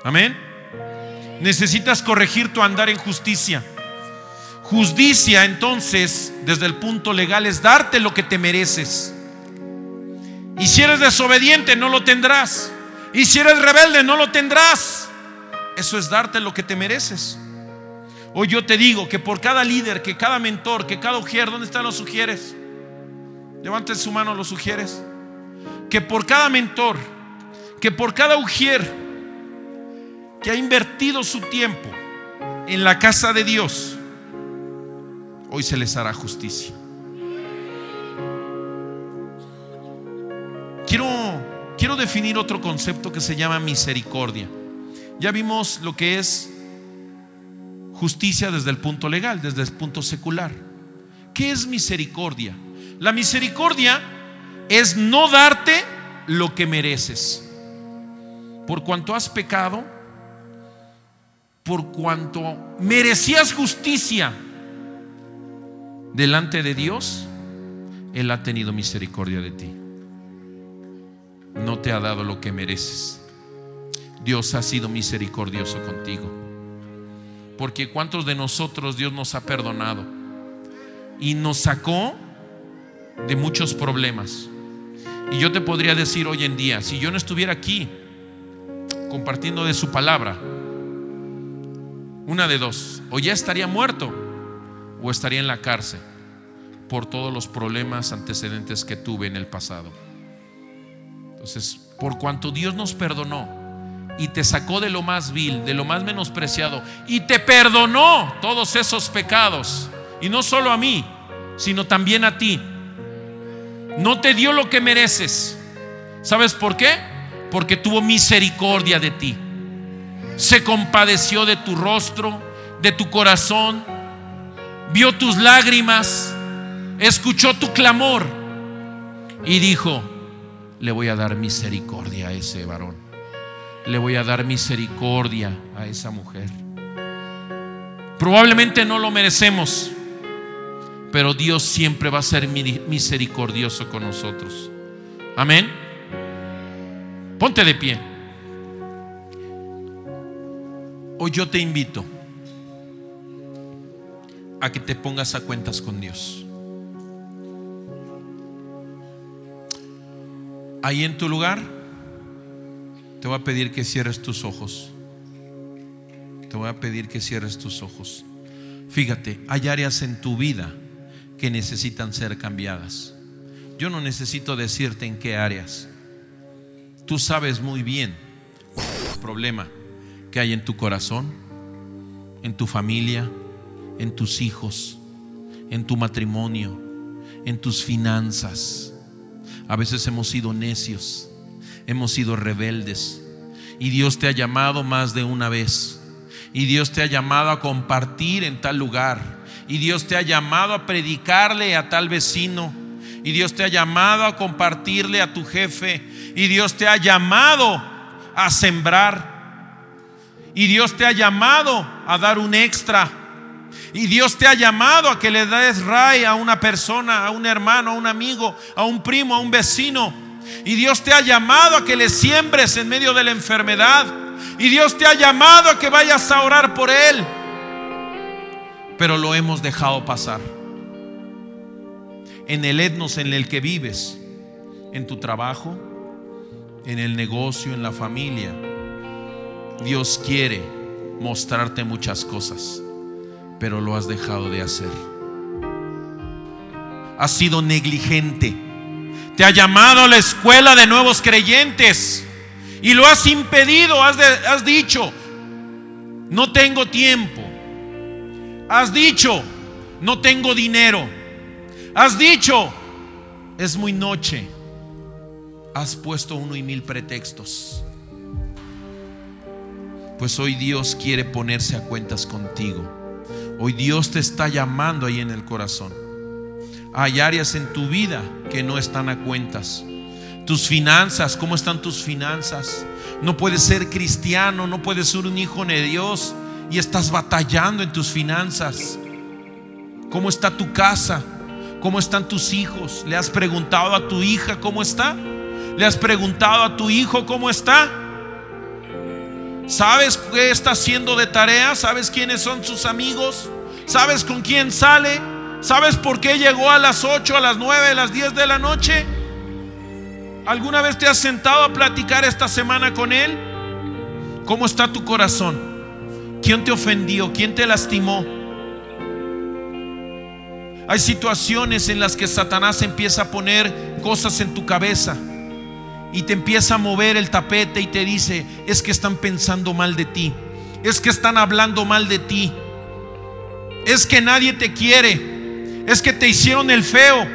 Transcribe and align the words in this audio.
Amén. 0.03 0.50
Necesitas 1.41 2.01
corregir 2.01 2.53
tu 2.53 2.61
andar 2.61 2.89
en 2.89 2.97
justicia. 2.97 3.63
Justicia 4.63 5.43
entonces, 5.43 6.33
desde 6.45 6.65
el 6.65 6.75
punto 6.75 7.11
legal, 7.13 7.45
es 7.45 7.61
darte 7.61 7.99
lo 7.99 8.13
que 8.13 8.23
te 8.23 8.37
mereces. 8.37 9.13
Y 10.57 10.67
si 10.67 10.81
eres 10.81 10.99
desobediente, 10.99 11.75
no 11.75 11.89
lo 11.89 12.03
tendrás. 12.03 12.71
Y 13.13 13.25
si 13.25 13.39
eres 13.39 13.59
rebelde, 13.59 14.03
no 14.03 14.15
lo 14.15 14.31
tendrás. 14.31 15.09
Eso 15.75 15.97
es 15.97 16.09
darte 16.09 16.39
lo 16.39 16.53
que 16.53 16.63
te 16.63 16.75
mereces. 16.75 17.37
Hoy 18.33 18.47
yo 18.47 18.65
te 18.65 18.77
digo 18.77 19.09
que 19.09 19.19
por 19.19 19.41
cada 19.41 19.63
líder, 19.63 20.01
que 20.01 20.15
cada 20.15 20.39
mentor, 20.39 20.87
que 20.87 20.99
cada 20.99 21.17
ujier, 21.17 21.51
¿dónde 21.51 21.65
están 21.65 21.83
los 21.83 21.97
sugieres? 21.97 22.55
Levanten 23.61 23.95
su 23.95 24.11
mano 24.11 24.33
los 24.33 24.47
sugieres 24.47 25.01
que 25.91 25.99
por 25.99 26.25
cada 26.25 26.49
mentor, 26.49 26.97
que 27.81 27.91
por 27.91 28.13
cada 28.13 28.37
ujier 28.37 29.10
que 30.41 30.49
ha 30.49 30.55
invertido 30.55 31.23
su 31.23 31.39
tiempo 31.41 31.89
en 32.67 32.83
la 32.83 32.97
casa 32.97 33.31
de 33.33 33.43
Dios, 33.43 33.95
hoy 35.49 35.63
se 35.63 35.77
les 35.77 35.95
hará 35.97 36.13
justicia. 36.13 36.73
Quiero, 40.87 41.07
quiero 41.77 41.95
definir 41.95 42.37
otro 42.37 42.59
concepto 42.59 43.11
que 43.11 43.21
se 43.21 43.35
llama 43.35 43.59
misericordia. 43.59 44.47
Ya 45.19 45.31
vimos 45.31 45.79
lo 45.83 45.95
que 45.95 46.17
es 46.17 46.51
justicia 47.93 48.49
desde 48.49 48.71
el 48.71 48.77
punto 48.77 49.07
legal, 49.07 49.41
desde 49.41 49.61
el 49.61 49.71
punto 49.73 50.01
secular. 50.01 50.51
¿Qué 51.33 51.51
es 51.51 51.67
misericordia? 51.67 52.55
La 52.99 53.11
misericordia 53.11 54.01
es 54.69 54.97
no 54.97 55.29
darte 55.29 55.83
lo 56.27 56.55
que 56.55 56.65
mereces. 56.65 57.47
Por 58.65 58.83
cuanto 58.83 59.13
has 59.13 59.29
pecado, 59.29 59.83
por 61.71 61.93
cuanto 61.93 62.57
merecías 62.79 63.53
justicia 63.53 64.33
delante 66.13 66.63
de 66.63 66.75
Dios, 66.75 67.25
Él 68.13 68.29
ha 68.29 68.43
tenido 68.43 68.73
misericordia 68.73 69.39
de 69.39 69.51
ti. 69.51 69.73
No 71.55 71.79
te 71.79 71.93
ha 71.93 72.01
dado 72.01 72.25
lo 72.25 72.41
que 72.41 72.51
mereces. 72.51 73.21
Dios 74.21 74.53
ha 74.53 74.61
sido 74.63 74.89
misericordioso 74.89 75.81
contigo. 75.83 76.29
Porque 77.57 77.89
cuántos 77.89 78.25
de 78.25 78.35
nosotros 78.35 78.97
Dios 78.97 79.13
nos 79.13 79.33
ha 79.33 79.45
perdonado 79.45 80.03
y 81.21 81.35
nos 81.35 81.59
sacó 81.59 82.15
de 83.29 83.37
muchos 83.37 83.73
problemas. 83.73 84.49
Y 85.31 85.39
yo 85.39 85.53
te 85.53 85.61
podría 85.61 85.95
decir 85.95 86.27
hoy 86.27 86.43
en 86.43 86.57
día, 86.57 86.81
si 86.81 86.99
yo 86.99 87.11
no 87.11 87.15
estuviera 87.15 87.53
aquí 87.53 87.87
compartiendo 89.09 89.63
de 89.63 89.73
su 89.73 89.89
palabra, 89.89 90.37
una 92.27 92.47
de 92.47 92.57
dos, 92.57 93.01
o 93.09 93.19
ya 93.19 93.33
estaría 93.33 93.67
muerto 93.67 94.13
o 95.01 95.11
estaría 95.11 95.39
en 95.39 95.47
la 95.47 95.61
cárcel 95.61 95.99
por 96.87 97.05
todos 97.05 97.33
los 97.33 97.47
problemas 97.47 98.11
antecedentes 98.11 98.85
que 98.85 98.95
tuve 98.95 99.27
en 99.27 99.35
el 99.35 99.47
pasado. 99.47 99.91
Entonces, 101.31 101.79
por 101.99 102.17
cuanto 102.17 102.51
Dios 102.51 102.75
nos 102.75 102.93
perdonó 102.93 103.47
y 104.19 104.27
te 104.27 104.43
sacó 104.43 104.79
de 104.79 104.89
lo 104.89 105.01
más 105.01 105.31
vil, 105.31 105.65
de 105.65 105.73
lo 105.73 105.85
más 105.85 106.03
menospreciado, 106.03 106.83
y 107.07 107.21
te 107.21 107.39
perdonó 107.39 108.33
todos 108.41 108.75
esos 108.75 109.09
pecados, 109.09 109.89
y 110.19 110.29
no 110.29 110.43
solo 110.43 110.69
a 110.69 110.77
mí, 110.77 111.03
sino 111.57 111.87
también 111.87 112.25
a 112.25 112.37
ti, 112.37 112.59
no 113.97 114.21
te 114.21 114.33
dio 114.33 114.51
lo 114.53 114.69
que 114.69 114.81
mereces. 114.81 115.57
¿Sabes 116.21 116.53
por 116.53 116.77
qué? 116.77 116.99
Porque 117.49 117.77
tuvo 117.77 118.01
misericordia 118.01 118.99
de 118.99 119.11
ti. 119.11 119.37
Se 120.37 120.63
compadeció 120.63 121.45
de 121.45 121.55
tu 121.55 121.75
rostro, 121.75 122.41
de 122.81 122.91
tu 122.91 123.09
corazón, 123.09 123.83
vio 124.93 125.15
tus 125.17 125.37
lágrimas, 125.37 126.35
escuchó 126.99 127.53
tu 127.55 127.71
clamor 127.73 128.25
y 129.45 129.59
dijo, 129.59 130.01
le 130.79 130.91
voy 130.91 131.09
a 131.09 131.15
dar 131.15 131.35
misericordia 131.35 132.29
a 132.29 132.33
ese 132.33 132.65
varón. 132.65 132.95
Le 133.85 133.97
voy 133.97 134.15
a 134.15 134.23
dar 134.23 134.43
misericordia 134.45 135.57
a 135.75 135.85
esa 135.85 136.11
mujer. 136.11 136.49
Probablemente 138.19 138.85
no 138.85 138.99
lo 138.99 139.09
merecemos 139.09 139.91
pero 141.11 141.33
Dios 141.33 141.63
siempre 141.63 142.09
va 142.09 142.19
a 142.19 142.23
ser 142.23 142.47
misericordioso 142.47 143.89
con 143.89 144.03
nosotros. 144.03 144.71
Amén. 145.35 145.69
Ponte 147.37 147.63
de 147.63 147.75
pie. 147.75 148.10
Hoy 151.23 151.29
yo 151.29 151.47
te 151.47 151.59
invito 151.59 152.03
a 154.59 154.71
que 154.71 154.79
te 154.79 154.95
pongas 154.95 155.35
a 155.35 155.41
cuentas 155.41 155.79
con 155.79 156.01
Dios. 156.01 156.43
Ahí 160.81 161.03
en 161.03 161.19
tu 161.19 161.29
lugar, 161.29 161.61
te 163.21 163.27
voy 163.27 163.37
a 163.37 163.43
pedir 163.43 163.71
que 163.71 163.83
cierres 163.83 164.23
tus 164.23 164.43
ojos. 164.43 164.89
Te 166.49 166.57
voy 166.57 166.67
a 166.67 166.79
pedir 166.79 167.07
que 167.07 167.21
cierres 167.21 167.59
tus 167.59 167.83
ojos. 167.83 168.25
Fíjate, 168.89 169.41
hay 169.47 169.67
áreas 169.67 170.01
en 170.01 170.21
tu 170.21 170.37
vida 170.37 170.73
que 171.37 171.51
necesitan 171.51 172.15
ser 172.15 172.39
cambiadas. 172.39 173.13
Yo 173.77 173.91
no 173.91 174.01
necesito 174.01 174.55
decirte 174.55 175.05
en 175.05 175.19
qué 175.19 175.37
áreas. 175.37 175.87
Tú 177.05 177.19
sabes 177.19 177.61
muy 177.61 177.83
bien 177.83 178.15
el 178.75 179.19
problema 179.19 179.67
que 180.31 180.39
hay 180.39 180.53
en 180.53 180.65
tu 180.65 180.77
corazón, 180.77 181.33
en 182.43 182.55
tu 182.55 182.67
familia, 182.67 183.29
en 183.99 184.15
tus 184.15 184.41
hijos, 184.41 184.97
en 185.69 185.85
tu 185.85 185.97
matrimonio, 185.97 186.79
en 187.45 187.59
tus 187.59 187.83
finanzas. 187.83 188.93
A 189.67 189.75
veces 189.75 190.05
hemos 190.07 190.27
sido 190.27 190.53
necios, 190.53 191.29
hemos 191.85 192.11
sido 192.11 192.35
rebeldes 192.35 193.21
y 193.81 193.89
Dios 193.89 194.19
te 194.19 194.27
ha 194.27 194.31
llamado 194.31 194.83
más 194.83 195.15
de 195.15 195.23
una 195.23 195.49
vez. 195.49 195.99
Y 196.53 196.65
Dios 196.65 196.91
te 196.91 197.01
ha 197.01 197.07
llamado 197.07 197.49
a 197.49 197.59
compartir 197.59 198.43
en 198.43 198.61
tal 198.61 198.77
lugar. 198.77 199.39
Y 199.67 199.79
Dios 199.79 200.05
te 200.05 200.15
ha 200.15 200.21
llamado 200.21 200.75
a 200.75 200.85
predicarle 200.85 201.75
a 201.75 201.89
tal 201.89 202.07
vecino. 202.07 202.71
Y 203.23 203.31
Dios 203.31 203.55
te 203.55 203.63
ha 203.63 203.69
llamado 203.69 204.25
a 204.25 204.35
compartirle 204.35 205.19
a 205.19 205.33
tu 205.33 205.43
jefe. 205.43 205.99
Y 206.35 206.47
Dios 206.47 206.75
te 206.75 206.87
ha 206.87 206.97
llamado 206.97 207.83
a 208.35 208.51
sembrar. 208.51 209.30
Y 210.53 210.67
Dios 210.67 210.95
te 210.97 211.05
ha 211.05 211.11
llamado 211.11 211.87
a 212.05 212.17
dar 212.17 212.37
un 212.37 212.53
extra. 212.53 213.09
Y 213.93 214.07
Dios 214.07 214.37
te 214.37 214.47
ha 214.47 214.53
llamado 214.53 215.09
a 215.09 215.19
que 215.19 215.31
le 215.31 215.45
des 215.45 215.81
ray 215.83 216.23
a 216.23 216.33
una 216.33 216.59
persona, 216.59 217.25
a 217.25 217.31
un 217.31 217.45
hermano, 217.45 217.91
a 217.91 217.93
un 217.93 218.07
amigo, 218.07 218.55
a 218.75 218.83
un 218.83 219.01
primo, 219.01 219.35
a 219.35 219.39
un 219.39 219.51
vecino. 219.51 220.13
Y 220.65 220.75
Dios 220.75 221.01
te 221.01 221.13
ha 221.13 221.21
llamado 221.21 221.77
a 221.77 221.85
que 221.85 221.95
le 221.95 222.09
siembres 222.09 222.77
en 222.77 222.89
medio 222.89 223.13
de 223.13 223.23
la 223.23 223.31
enfermedad. 223.31 224.05
Y 224.59 224.69
Dios 224.69 224.97
te 224.97 225.05
ha 225.05 225.13
llamado 225.13 225.69
a 225.69 225.79
que 225.79 225.89
vayas 225.89 226.31
a 226.31 226.41
orar 226.41 226.73
por 226.73 226.89
Él. 226.89 227.25
Pero 228.97 229.17
lo 229.17 229.33
hemos 229.35 229.61
dejado 229.61 230.05
pasar. 230.05 230.39
En 232.47 232.65
el 232.65 232.79
etnos 232.79 233.17
en 233.17 233.33
el 233.33 233.47
que 233.47 233.61
vives, 233.61 234.17
en 234.93 235.07
tu 235.07 235.17
trabajo, 235.17 235.77
en 236.85 236.99
el 236.99 237.15
negocio, 237.15 237.73
en 237.73 237.83
la 237.83 237.91
familia. 237.91 238.51
Dios 239.83 240.19
quiere 240.25 240.61
mostrarte 241.19 241.83
muchas 241.83 242.25
cosas, 242.25 242.81
pero 243.59 243.81
lo 243.81 243.95
has 243.95 244.07
dejado 244.07 244.49
de 244.49 244.61
hacer. 244.61 244.89
Has 247.17 247.31
sido 247.31 247.61
negligente. 247.61 248.55
Te 249.37 249.43
ha 249.43 249.51
llamado 249.51 250.01
a 250.01 250.07
la 250.07 250.17
escuela 250.17 250.75
de 250.75 250.87
nuevos 250.87 251.21
creyentes 251.21 252.25
y 252.81 252.93
lo 252.93 253.05
has 253.05 253.25
impedido. 253.27 254.03
Has, 254.03 254.17
has 254.19 254.65
dicho, 254.65 255.11
no 256.29 256.51
tengo 256.51 256.85
tiempo. 256.87 257.41
Has 258.69 258.93
dicho, 258.93 259.41
no 260.01 260.19
tengo 260.19 260.55
dinero. 260.55 261.07
Has 261.93 262.17
dicho, 262.17 262.71
es 263.57 263.77
muy 263.77 263.93
noche 263.93 264.47
has 265.73 265.95
puesto 265.95 266.35
uno 266.35 266.55
y 266.55 266.63
mil 266.63 266.83
pretextos. 266.83 267.80
Pues 270.21 270.37
hoy 270.37 270.53
Dios 270.53 270.95
quiere 271.01 271.25
ponerse 271.25 271.75
a 271.75 271.81
cuentas 271.81 272.27
contigo. 272.27 272.87
Hoy 273.57 273.73
Dios 273.73 274.11
te 274.11 274.19
está 274.19 274.47
llamando 274.49 275.07
ahí 275.07 275.19
en 275.19 275.31
el 275.31 275.43
corazón. 275.43 275.91
Hay 276.93 277.19
áreas 277.19 277.55
en 277.55 277.73
tu 277.73 277.87
vida 277.87 278.21
que 278.51 278.61
no 278.61 278.77
están 278.77 279.09
a 279.09 279.23
cuentas. 279.23 279.83
Tus 280.45 280.67
finanzas, 280.67 281.35
¿cómo 281.35 281.55
están 281.55 281.81
tus 281.81 282.03
finanzas? 282.03 282.85
No 283.23 283.35
puedes 283.35 283.63
ser 283.63 283.89
cristiano, 283.89 284.67
no 284.67 284.83
puedes 284.83 285.07
ser 285.07 285.25
un 285.25 285.39
hijo 285.39 285.65
de 285.65 285.81
Dios 285.81 286.35
y 286.69 286.77
estás 286.77 287.09
batallando 287.09 287.81
en 287.81 287.91
tus 287.91 288.09
finanzas. 288.09 288.99
¿Cómo 290.11 290.29
está 290.29 290.55
tu 290.55 290.71
casa? 290.71 291.23
¿Cómo 291.81 291.97
están 291.97 292.27
tus 292.27 292.53
hijos? 292.53 293.03
¿Le 293.07 293.17
has 293.17 293.31
preguntado 293.31 293.95
a 293.95 294.07
tu 294.07 294.21
hija 294.21 294.59
cómo 294.59 294.83
está? 294.83 295.15
¿Le 295.15 295.83
has 295.83 295.97
preguntado 295.97 296.61
a 296.61 296.77
tu 296.77 296.91
hijo 296.91 297.25
cómo 297.25 297.49
está? 297.49 298.00
¿Sabes 299.67 300.17
qué 300.17 300.51
está 300.51 300.71
haciendo 300.71 301.15
de 301.15 301.27
tarea? 301.27 301.75
¿Sabes 301.75 302.11
quiénes 302.11 302.41
son 302.41 302.63
sus 302.63 302.85
amigos? 302.85 303.49
¿Sabes 303.85 304.23
con 304.23 304.41
quién 304.41 304.71
sale? 304.71 305.21
¿Sabes 305.61 305.95
por 305.95 306.19
qué 306.19 306.37
llegó 306.37 306.69
a 306.69 306.79
las 306.79 307.03
8, 307.03 307.37
a 307.37 307.39
las 307.39 307.57
9, 307.57 307.87
a 307.87 307.93
las 307.93 308.11
10 308.11 308.35
de 308.35 308.47
la 308.47 308.59
noche? 308.59 309.05
¿Alguna 310.45 310.81
vez 310.81 310.97
te 310.97 311.07
has 311.07 311.17
sentado 311.17 311.63
a 311.63 311.73
platicar 311.73 312.25
esta 312.25 312.47
semana 312.47 312.93
con 312.93 313.13
él? 313.13 313.37
¿Cómo 314.45 314.65
está 314.65 314.91
tu 314.91 315.05
corazón? 315.05 316.39
¿Quién 316.41 316.63
te 316.63 316.71
ofendió? 316.71 317.31
¿Quién 317.31 317.53
te 317.53 317.65
lastimó? 317.65 318.25
Hay 320.87 320.99
situaciones 320.99 321.87
en 321.89 321.99
las 321.99 322.17
que 322.17 322.27
Satanás 322.27 322.81
empieza 322.81 323.21
a 323.23 323.31
poner 323.31 323.99
cosas 324.01 324.41
en 324.41 324.53
tu 324.53 324.65
cabeza 324.65 325.15
y 326.13 326.23
te 326.23 326.33
empieza 326.33 326.75
a 326.75 326.77
mover 326.77 327.17
el 327.17 327.29
tapete 327.29 327.81
y 327.81 327.87
te 327.87 328.05
dice, 328.05 328.45
es 328.67 328.81
que 328.81 328.91
están 328.91 329.15
pensando 329.17 329.73
mal 329.73 329.95
de 329.95 330.05
ti, 330.05 330.33
es 330.83 330.99
que 330.99 331.09
están 331.09 331.37
hablando 331.37 331.85
mal 331.85 332.07
de 332.07 332.19
ti, 332.19 332.51
es 333.85 334.05
que 334.05 334.21
nadie 334.21 334.53
te 334.53 334.73
quiere, 334.73 335.83
es 335.87 336.01
que 336.01 336.13
te 336.13 336.27
hicieron 336.27 336.69
el 336.69 336.83
feo. 336.83 337.27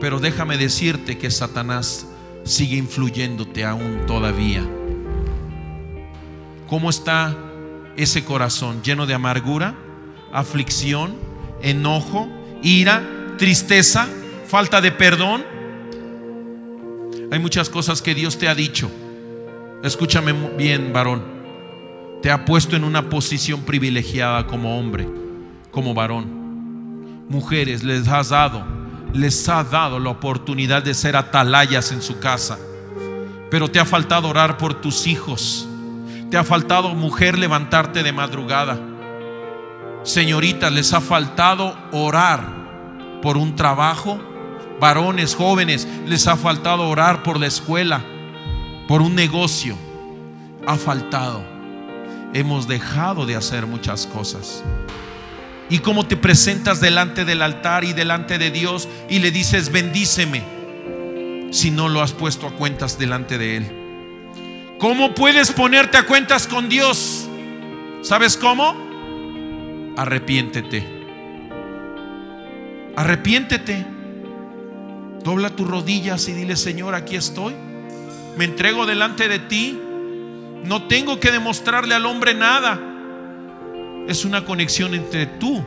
Pero 0.00 0.20
déjame 0.20 0.56
decirte 0.56 1.18
que 1.18 1.30
Satanás 1.30 2.06
sigue 2.44 2.76
influyéndote 2.76 3.64
aún 3.64 4.06
todavía. 4.06 4.64
¿Cómo 6.68 6.90
está 6.90 7.36
ese 7.96 8.24
corazón 8.24 8.82
lleno 8.82 9.06
de 9.06 9.14
amargura, 9.14 9.74
aflicción, 10.32 11.16
enojo, 11.62 12.28
ira, 12.62 13.02
tristeza, 13.38 14.06
falta 14.46 14.80
de 14.80 14.92
perdón? 14.92 15.57
Hay 17.30 17.38
muchas 17.38 17.68
cosas 17.68 18.00
que 18.00 18.14
Dios 18.14 18.38
te 18.38 18.48
ha 18.48 18.54
dicho. 18.54 18.90
Escúchame 19.82 20.32
bien, 20.56 20.92
varón. 20.92 21.22
Te 22.22 22.30
ha 22.30 22.44
puesto 22.44 22.74
en 22.74 22.84
una 22.84 23.10
posición 23.10 23.62
privilegiada 23.62 24.46
como 24.46 24.78
hombre, 24.78 25.06
como 25.70 25.92
varón. 25.92 27.26
Mujeres, 27.28 27.84
les 27.84 28.08
has 28.08 28.30
dado, 28.30 28.64
les 29.12 29.46
ha 29.48 29.62
dado 29.62 29.98
la 29.98 30.08
oportunidad 30.10 30.82
de 30.82 30.94
ser 30.94 31.16
atalayas 31.16 31.92
en 31.92 32.00
su 32.00 32.18
casa. 32.18 32.58
Pero 33.50 33.68
te 33.70 33.78
ha 33.78 33.84
faltado 33.84 34.28
orar 34.28 34.56
por 34.56 34.80
tus 34.80 35.06
hijos. 35.06 35.68
Te 36.30 36.38
ha 36.38 36.44
faltado, 36.44 36.94
mujer, 36.94 37.38
levantarte 37.38 38.02
de 38.02 38.12
madrugada. 38.12 38.80
Señorita, 40.02 40.70
les 40.70 40.94
ha 40.94 41.02
faltado 41.02 41.76
orar 41.92 43.20
por 43.20 43.36
un 43.36 43.54
trabajo 43.54 44.18
varones, 44.80 45.34
jóvenes, 45.34 45.86
les 46.06 46.26
ha 46.26 46.36
faltado 46.36 46.88
orar 46.88 47.22
por 47.22 47.38
la 47.38 47.46
escuela, 47.46 48.04
por 48.86 49.02
un 49.02 49.14
negocio. 49.14 49.76
Ha 50.66 50.76
faltado. 50.76 51.42
Hemos 52.34 52.68
dejado 52.68 53.26
de 53.26 53.36
hacer 53.36 53.66
muchas 53.66 54.06
cosas. 54.06 54.62
Y 55.70 55.80
cómo 55.80 56.06
te 56.06 56.16
presentas 56.16 56.80
delante 56.80 57.24
del 57.24 57.42
altar 57.42 57.84
y 57.84 57.92
delante 57.92 58.38
de 58.38 58.50
Dios 58.50 58.88
y 59.08 59.18
le 59.18 59.30
dices, 59.30 59.70
bendíceme, 59.70 60.42
si 61.50 61.70
no 61.70 61.88
lo 61.88 62.02
has 62.02 62.12
puesto 62.12 62.46
a 62.46 62.52
cuentas 62.52 62.98
delante 62.98 63.38
de 63.38 63.56
Él. 63.56 64.76
¿Cómo 64.78 65.14
puedes 65.14 65.52
ponerte 65.52 65.96
a 65.96 66.04
cuentas 66.04 66.46
con 66.46 66.68
Dios? 66.68 67.28
¿Sabes 68.02 68.36
cómo? 68.36 68.76
Arrepiéntete. 69.96 70.86
Arrepiéntete. 72.96 73.97
Dobla 75.22 75.50
tus 75.50 75.68
rodillas 75.68 76.28
y 76.28 76.32
dile, 76.32 76.56
Señor, 76.56 76.94
aquí 76.94 77.16
estoy. 77.16 77.54
Me 78.36 78.44
entrego 78.44 78.86
delante 78.86 79.28
de 79.28 79.38
ti. 79.38 79.78
No 80.64 80.84
tengo 80.84 81.20
que 81.20 81.30
demostrarle 81.30 81.94
al 81.94 82.06
hombre 82.06 82.34
nada. 82.34 82.80
Es 84.06 84.24
una 84.24 84.44
conexión 84.44 84.94
entre 84.94 85.26
tú 85.26 85.62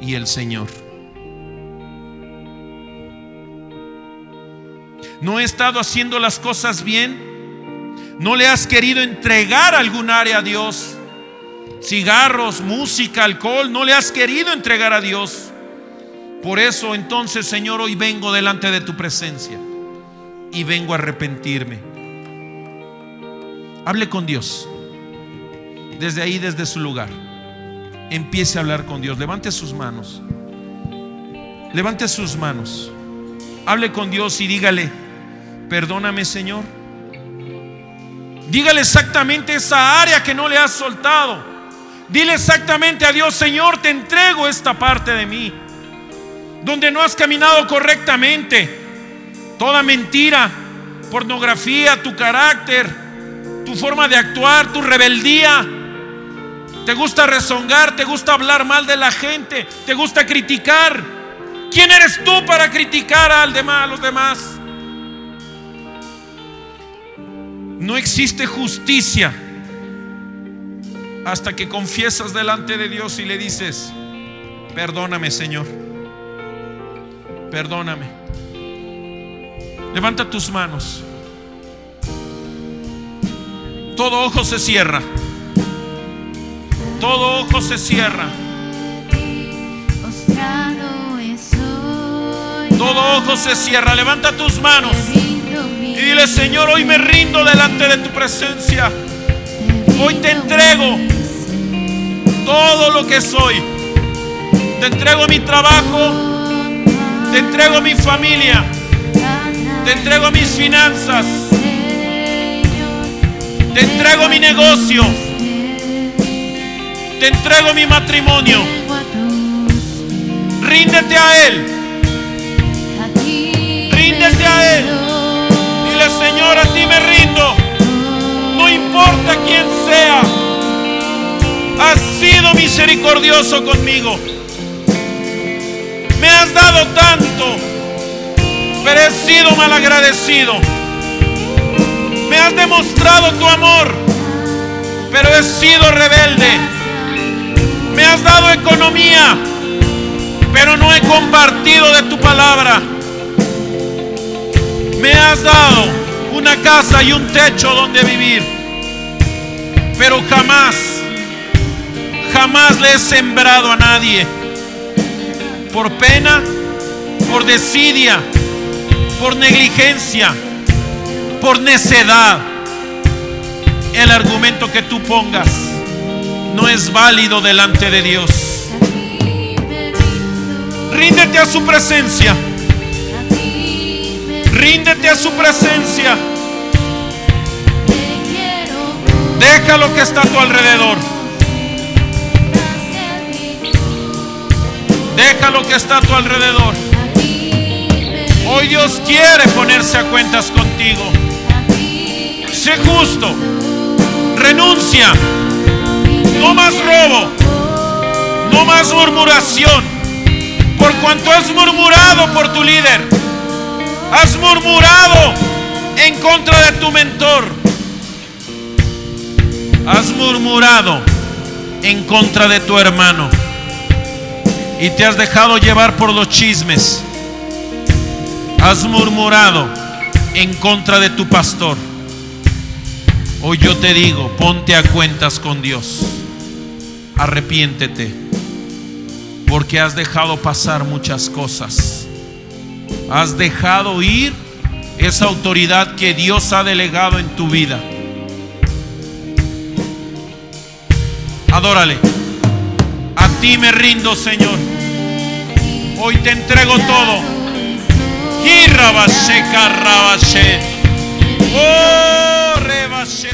y 0.00 0.14
el 0.14 0.26
Señor. 0.26 0.68
No 5.20 5.40
he 5.40 5.44
estado 5.44 5.80
haciendo 5.80 6.18
las 6.18 6.38
cosas 6.38 6.84
bien. 6.84 8.16
No 8.18 8.36
le 8.36 8.46
has 8.46 8.66
querido 8.66 9.02
entregar 9.02 9.74
algún 9.74 10.10
área 10.10 10.38
a 10.38 10.42
Dios. 10.42 10.96
Cigarros, 11.82 12.60
música, 12.60 13.24
alcohol. 13.24 13.70
No 13.70 13.84
le 13.84 13.92
has 13.92 14.12
querido 14.12 14.52
entregar 14.52 14.92
a 14.92 15.00
Dios. 15.00 15.52
Por 16.46 16.60
eso 16.60 16.94
entonces, 16.94 17.44
Señor, 17.44 17.80
hoy 17.80 17.96
vengo 17.96 18.30
delante 18.30 18.70
de 18.70 18.80
tu 18.80 18.96
presencia 18.96 19.58
y 20.52 20.62
vengo 20.62 20.92
a 20.92 20.94
arrepentirme. 20.94 21.80
Hable 23.84 24.08
con 24.08 24.26
Dios. 24.26 24.68
Desde 25.98 26.22
ahí, 26.22 26.38
desde 26.38 26.64
su 26.64 26.78
lugar. 26.78 27.08
Empiece 28.10 28.58
a 28.58 28.60
hablar 28.60 28.84
con 28.84 29.00
Dios. 29.00 29.18
Levante 29.18 29.50
sus 29.50 29.72
manos. 29.72 30.22
Levante 31.74 32.06
sus 32.06 32.36
manos. 32.36 32.92
Hable 33.66 33.90
con 33.90 34.12
Dios 34.12 34.40
y 34.40 34.46
dígale, 34.46 34.88
perdóname 35.68 36.24
Señor. 36.24 36.62
Dígale 38.52 38.82
exactamente 38.82 39.56
esa 39.56 40.00
área 40.00 40.22
que 40.22 40.32
no 40.32 40.48
le 40.48 40.56
has 40.56 40.70
soltado. 40.70 41.42
Dile 42.08 42.34
exactamente 42.34 43.04
a 43.04 43.10
Dios, 43.10 43.34
Señor, 43.34 43.82
te 43.82 43.90
entrego 43.90 44.46
esta 44.46 44.74
parte 44.74 45.10
de 45.10 45.26
mí 45.26 45.65
donde 46.62 46.90
no 46.90 47.02
has 47.02 47.14
caminado 47.14 47.66
correctamente. 47.66 48.84
Toda 49.58 49.82
mentira, 49.82 50.50
pornografía, 51.10 52.02
tu 52.02 52.14
carácter, 52.14 52.88
tu 53.64 53.74
forma 53.74 54.08
de 54.08 54.16
actuar, 54.16 54.72
tu 54.72 54.82
rebeldía. 54.82 55.66
Te 56.84 56.94
gusta 56.94 57.26
rezongar, 57.26 57.96
te 57.96 58.04
gusta 58.04 58.34
hablar 58.34 58.64
mal 58.64 58.86
de 58.86 58.96
la 58.96 59.10
gente, 59.10 59.66
te 59.84 59.94
gusta 59.94 60.24
criticar. 60.24 61.02
¿Quién 61.72 61.90
eres 61.90 62.22
tú 62.24 62.44
para 62.46 62.70
criticar 62.70 63.32
al 63.32 63.52
demás, 63.52 63.84
a 63.84 63.86
los 63.86 64.00
demás? 64.00 64.38
No 67.78 67.96
existe 67.96 68.46
justicia 68.46 69.32
hasta 71.26 71.56
que 71.56 71.68
confiesas 71.68 72.32
delante 72.32 72.78
de 72.78 72.88
Dios 72.88 73.18
y 73.18 73.24
le 73.24 73.36
dices, 73.36 73.92
perdóname 74.74 75.30
Señor, 75.30 75.66
perdóname. 77.50 78.06
Levanta 79.94 80.28
tus 80.28 80.50
manos. 80.50 81.02
Todo 83.96 84.24
ojo 84.24 84.44
se 84.44 84.58
cierra. 84.58 85.00
Todo 87.00 87.40
ojo 87.40 87.60
se 87.62 87.78
cierra. 87.78 88.28
Todo 92.76 93.16
ojo 93.16 93.36
se 93.36 93.56
cierra. 93.56 93.94
Levanta 93.94 94.32
tus 94.32 94.60
manos. 94.60 94.94
Y 95.80 95.98
dile, 95.98 96.26
Señor, 96.26 96.68
hoy 96.68 96.84
me 96.84 96.98
rindo 96.98 97.42
delante 97.42 97.88
de 97.88 97.96
tu 97.98 98.10
presencia. 98.10 98.92
Hoy 99.98 100.16
te 100.16 100.30
entrego 100.30 100.98
todo 102.44 102.90
lo 102.90 103.06
que 103.06 103.22
soy. 103.22 103.62
Te 104.78 104.86
entrego 104.86 105.26
mi 105.26 105.40
trabajo. 105.40 106.35
Te 107.32 107.38
entrego 107.38 107.80
mi 107.80 107.94
familia. 107.94 108.64
Te 109.84 109.92
entrego 109.92 110.30
mis 110.30 110.48
finanzas. 110.48 111.26
Te 113.74 113.80
entrego 113.80 114.28
mi 114.28 114.38
negocio. 114.38 115.04
Te 117.20 117.28
entrego 117.28 117.74
mi 117.74 117.86
matrimonio. 117.86 118.58
Ríndete 120.62 121.16
a 121.16 121.46
Él. 121.46 121.66
Ríndete 123.90 124.46
a 124.46 124.78
Él. 124.78 124.84
Dile, 125.88 126.10
Señor, 126.10 126.58
a 126.58 126.64
ti 126.74 126.86
me 126.86 127.00
rindo. 127.00 127.54
No 128.56 128.68
importa 128.68 129.36
quién 129.46 129.64
sea. 129.86 130.22
Has 131.78 132.00
sido 132.18 132.54
misericordioso 132.54 133.64
conmigo. 133.64 134.18
Me 136.20 136.28
has 136.28 136.52
dado 136.54 136.86
tanto, 136.88 137.56
pero 138.84 139.00
he 139.00 139.10
sido 139.10 139.54
malagradecido. 139.54 140.54
Me 142.30 142.38
has 142.38 142.56
demostrado 142.56 143.32
tu 143.32 143.46
amor, 143.46 143.94
pero 145.12 145.34
he 145.34 145.42
sido 145.42 145.90
rebelde. 145.90 146.58
Me 147.94 148.04
has 148.04 148.22
dado 148.22 148.50
economía, 148.50 149.36
pero 150.52 150.76
no 150.76 150.92
he 150.94 151.00
compartido 151.02 151.92
de 151.92 152.02
tu 152.04 152.18
palabra. 152.18 152.82
Me 155.00 155.12
has 155.12 155.42
dado 155.42 155.86
una 156.32 156.56
casa 156.56 157.02
y 157.02 157.12
un 157.12 157.26
techo 157.28 157.74
donde 157.74 158.02
vivir, 158.02 158.42
pero 159.98 160.22
jamás, 160.28 160.74
jamás 162.32 162.80
le 162.80 162.94
he 162.94 162.98
sembrado 162.98 163.70
a 163.70 163.76
nadie. 163.76 164.45
Por 165.76 165.92
pena, 165.98 166.42
por 167.30 167.44
desidia, 167.44 168.18
por 169.20 169.36
negligencia, 169.36 170.34
por 171.42 171.60
necedad. 171.60 172.38
El 173.92 174.10
argumento 174.10 174.72
que 174.72 174.80
tú 174.80 175.02
pongas 175.02 175.46
no 176.54 176.66
es 176.66 176.90
válido 176.94 177.42
delante 177.42 177.90
de 177.90 178.00
Dios. 178.00 178.30
Ríndete 180.94 181.36
a 181.36 181.44
su 181.44 181.62
presencia. 181.66 182.34
Ríndete 184.54 185.10
a 185.10 185.14
su 185.14 185.30
presencia. 185.32 186.16
Deja 189.38 189.76
lo 189.76 189.94
que 189.94 190.00
está 190.00 190.22
a 190.22 190.26
tu 190.26 190.38
alrededor. 190.40 190.96
Deja 195.26 195.50
lo 195.50 195.66
que 195.66 195.74
está 195.74 195.96
a 195.96 196.00
tu 196.00 196.14
alrededor. 196.14 196.72
Hoy 198.46 198.68
Dios 198.68 199.02
quiere 199.04 199.48
ponerse 199.56 199.98
a 199.98 200.04
cuentas 200.04 200.52
contigo. 200.52 201.02
Sé 202.52 202.76
justo. 202.76 203.34
Renuncia. 204.36 205.12
No 206.40 206.54
más 206.54 206.74
robo. 206.78 207.32
No 208.52 208.64
más 208.66 208.92
murmuración. 208.94 209.82
Por 210.78 210.94
cuanto 210.98 211.32
has 211.32 211.50
murmurado 211.50 212.32
por 212.32 212.52
tu 212.52 212.62
líder. 212.62 213.08
Has 214.12 214.36
murmurado 214.36 215.34
en 215.96 216.14
contra 216.20 216.66
de 216.66 216.72
tu 216.78 216.92
mentor. 216.92 217.48
Has 219.88 220.06
murmurado 220.10 221.00
en 221.82 222.04
contra 222.04 222.46
de 222.46 222.60
tu 222.60 222.78
hermano. 222.78 223.28
Y 224.78 224.90
te 224.90 225.06
has 225.06 225.16
dejado 225.16 225.56
llevar 225.56 225.96
por 225.96 226.12
los 226.12 226.28
chismes. 226.28 227.02
Has 228.62 228.84
murmurado 228.84 229.66
en 230.34 230.52
contra 230.54 231.00
de 231.00 231.08
tu 231.08 231.26
pastor. 231.26 231.76
Hoy 233.40 233.58
yo 233.58 233.76
te 233.76 233.94
digo, 233.94 234.30
ponte 234.36 234.74
a 234.74 234.82
cuentas 234.82 235.40
con 235.40 235.62
Dios. 235.62 236.04
Arrepiéntete. 237.16 238.12
Porque 239.46 239.80
has 239.80 239.96
dejado 239.96 240.36
pasar 240.42 240.84
muchas 240.84 241.30
cosas. 241.30 242.06
Has 243.10 243.38
dejado 243.38 244.02
ir 244.02 244.34
esa 244.98 245.26
autoridad 245.26 245.94
que 245.94 246.12
Dios 246.12 246.52
ha 246.52 246.64
delegado 246.64 247.18
en 247.18 247.28
tu 247.36 247.48
vida. 247.48 247.80
Adórale 251.50 252.15
ti 253.46 253.56
me 253.58 253.70
rindo, 253.70 254.16
Señor. 254.16 254.58
Hoy 256.00 256.16
te 256.16 256.32
entrego 256.32 256.76
todo. 256.80 257.22
Oh, 261.54 262.54
rebashe 262.58 263.30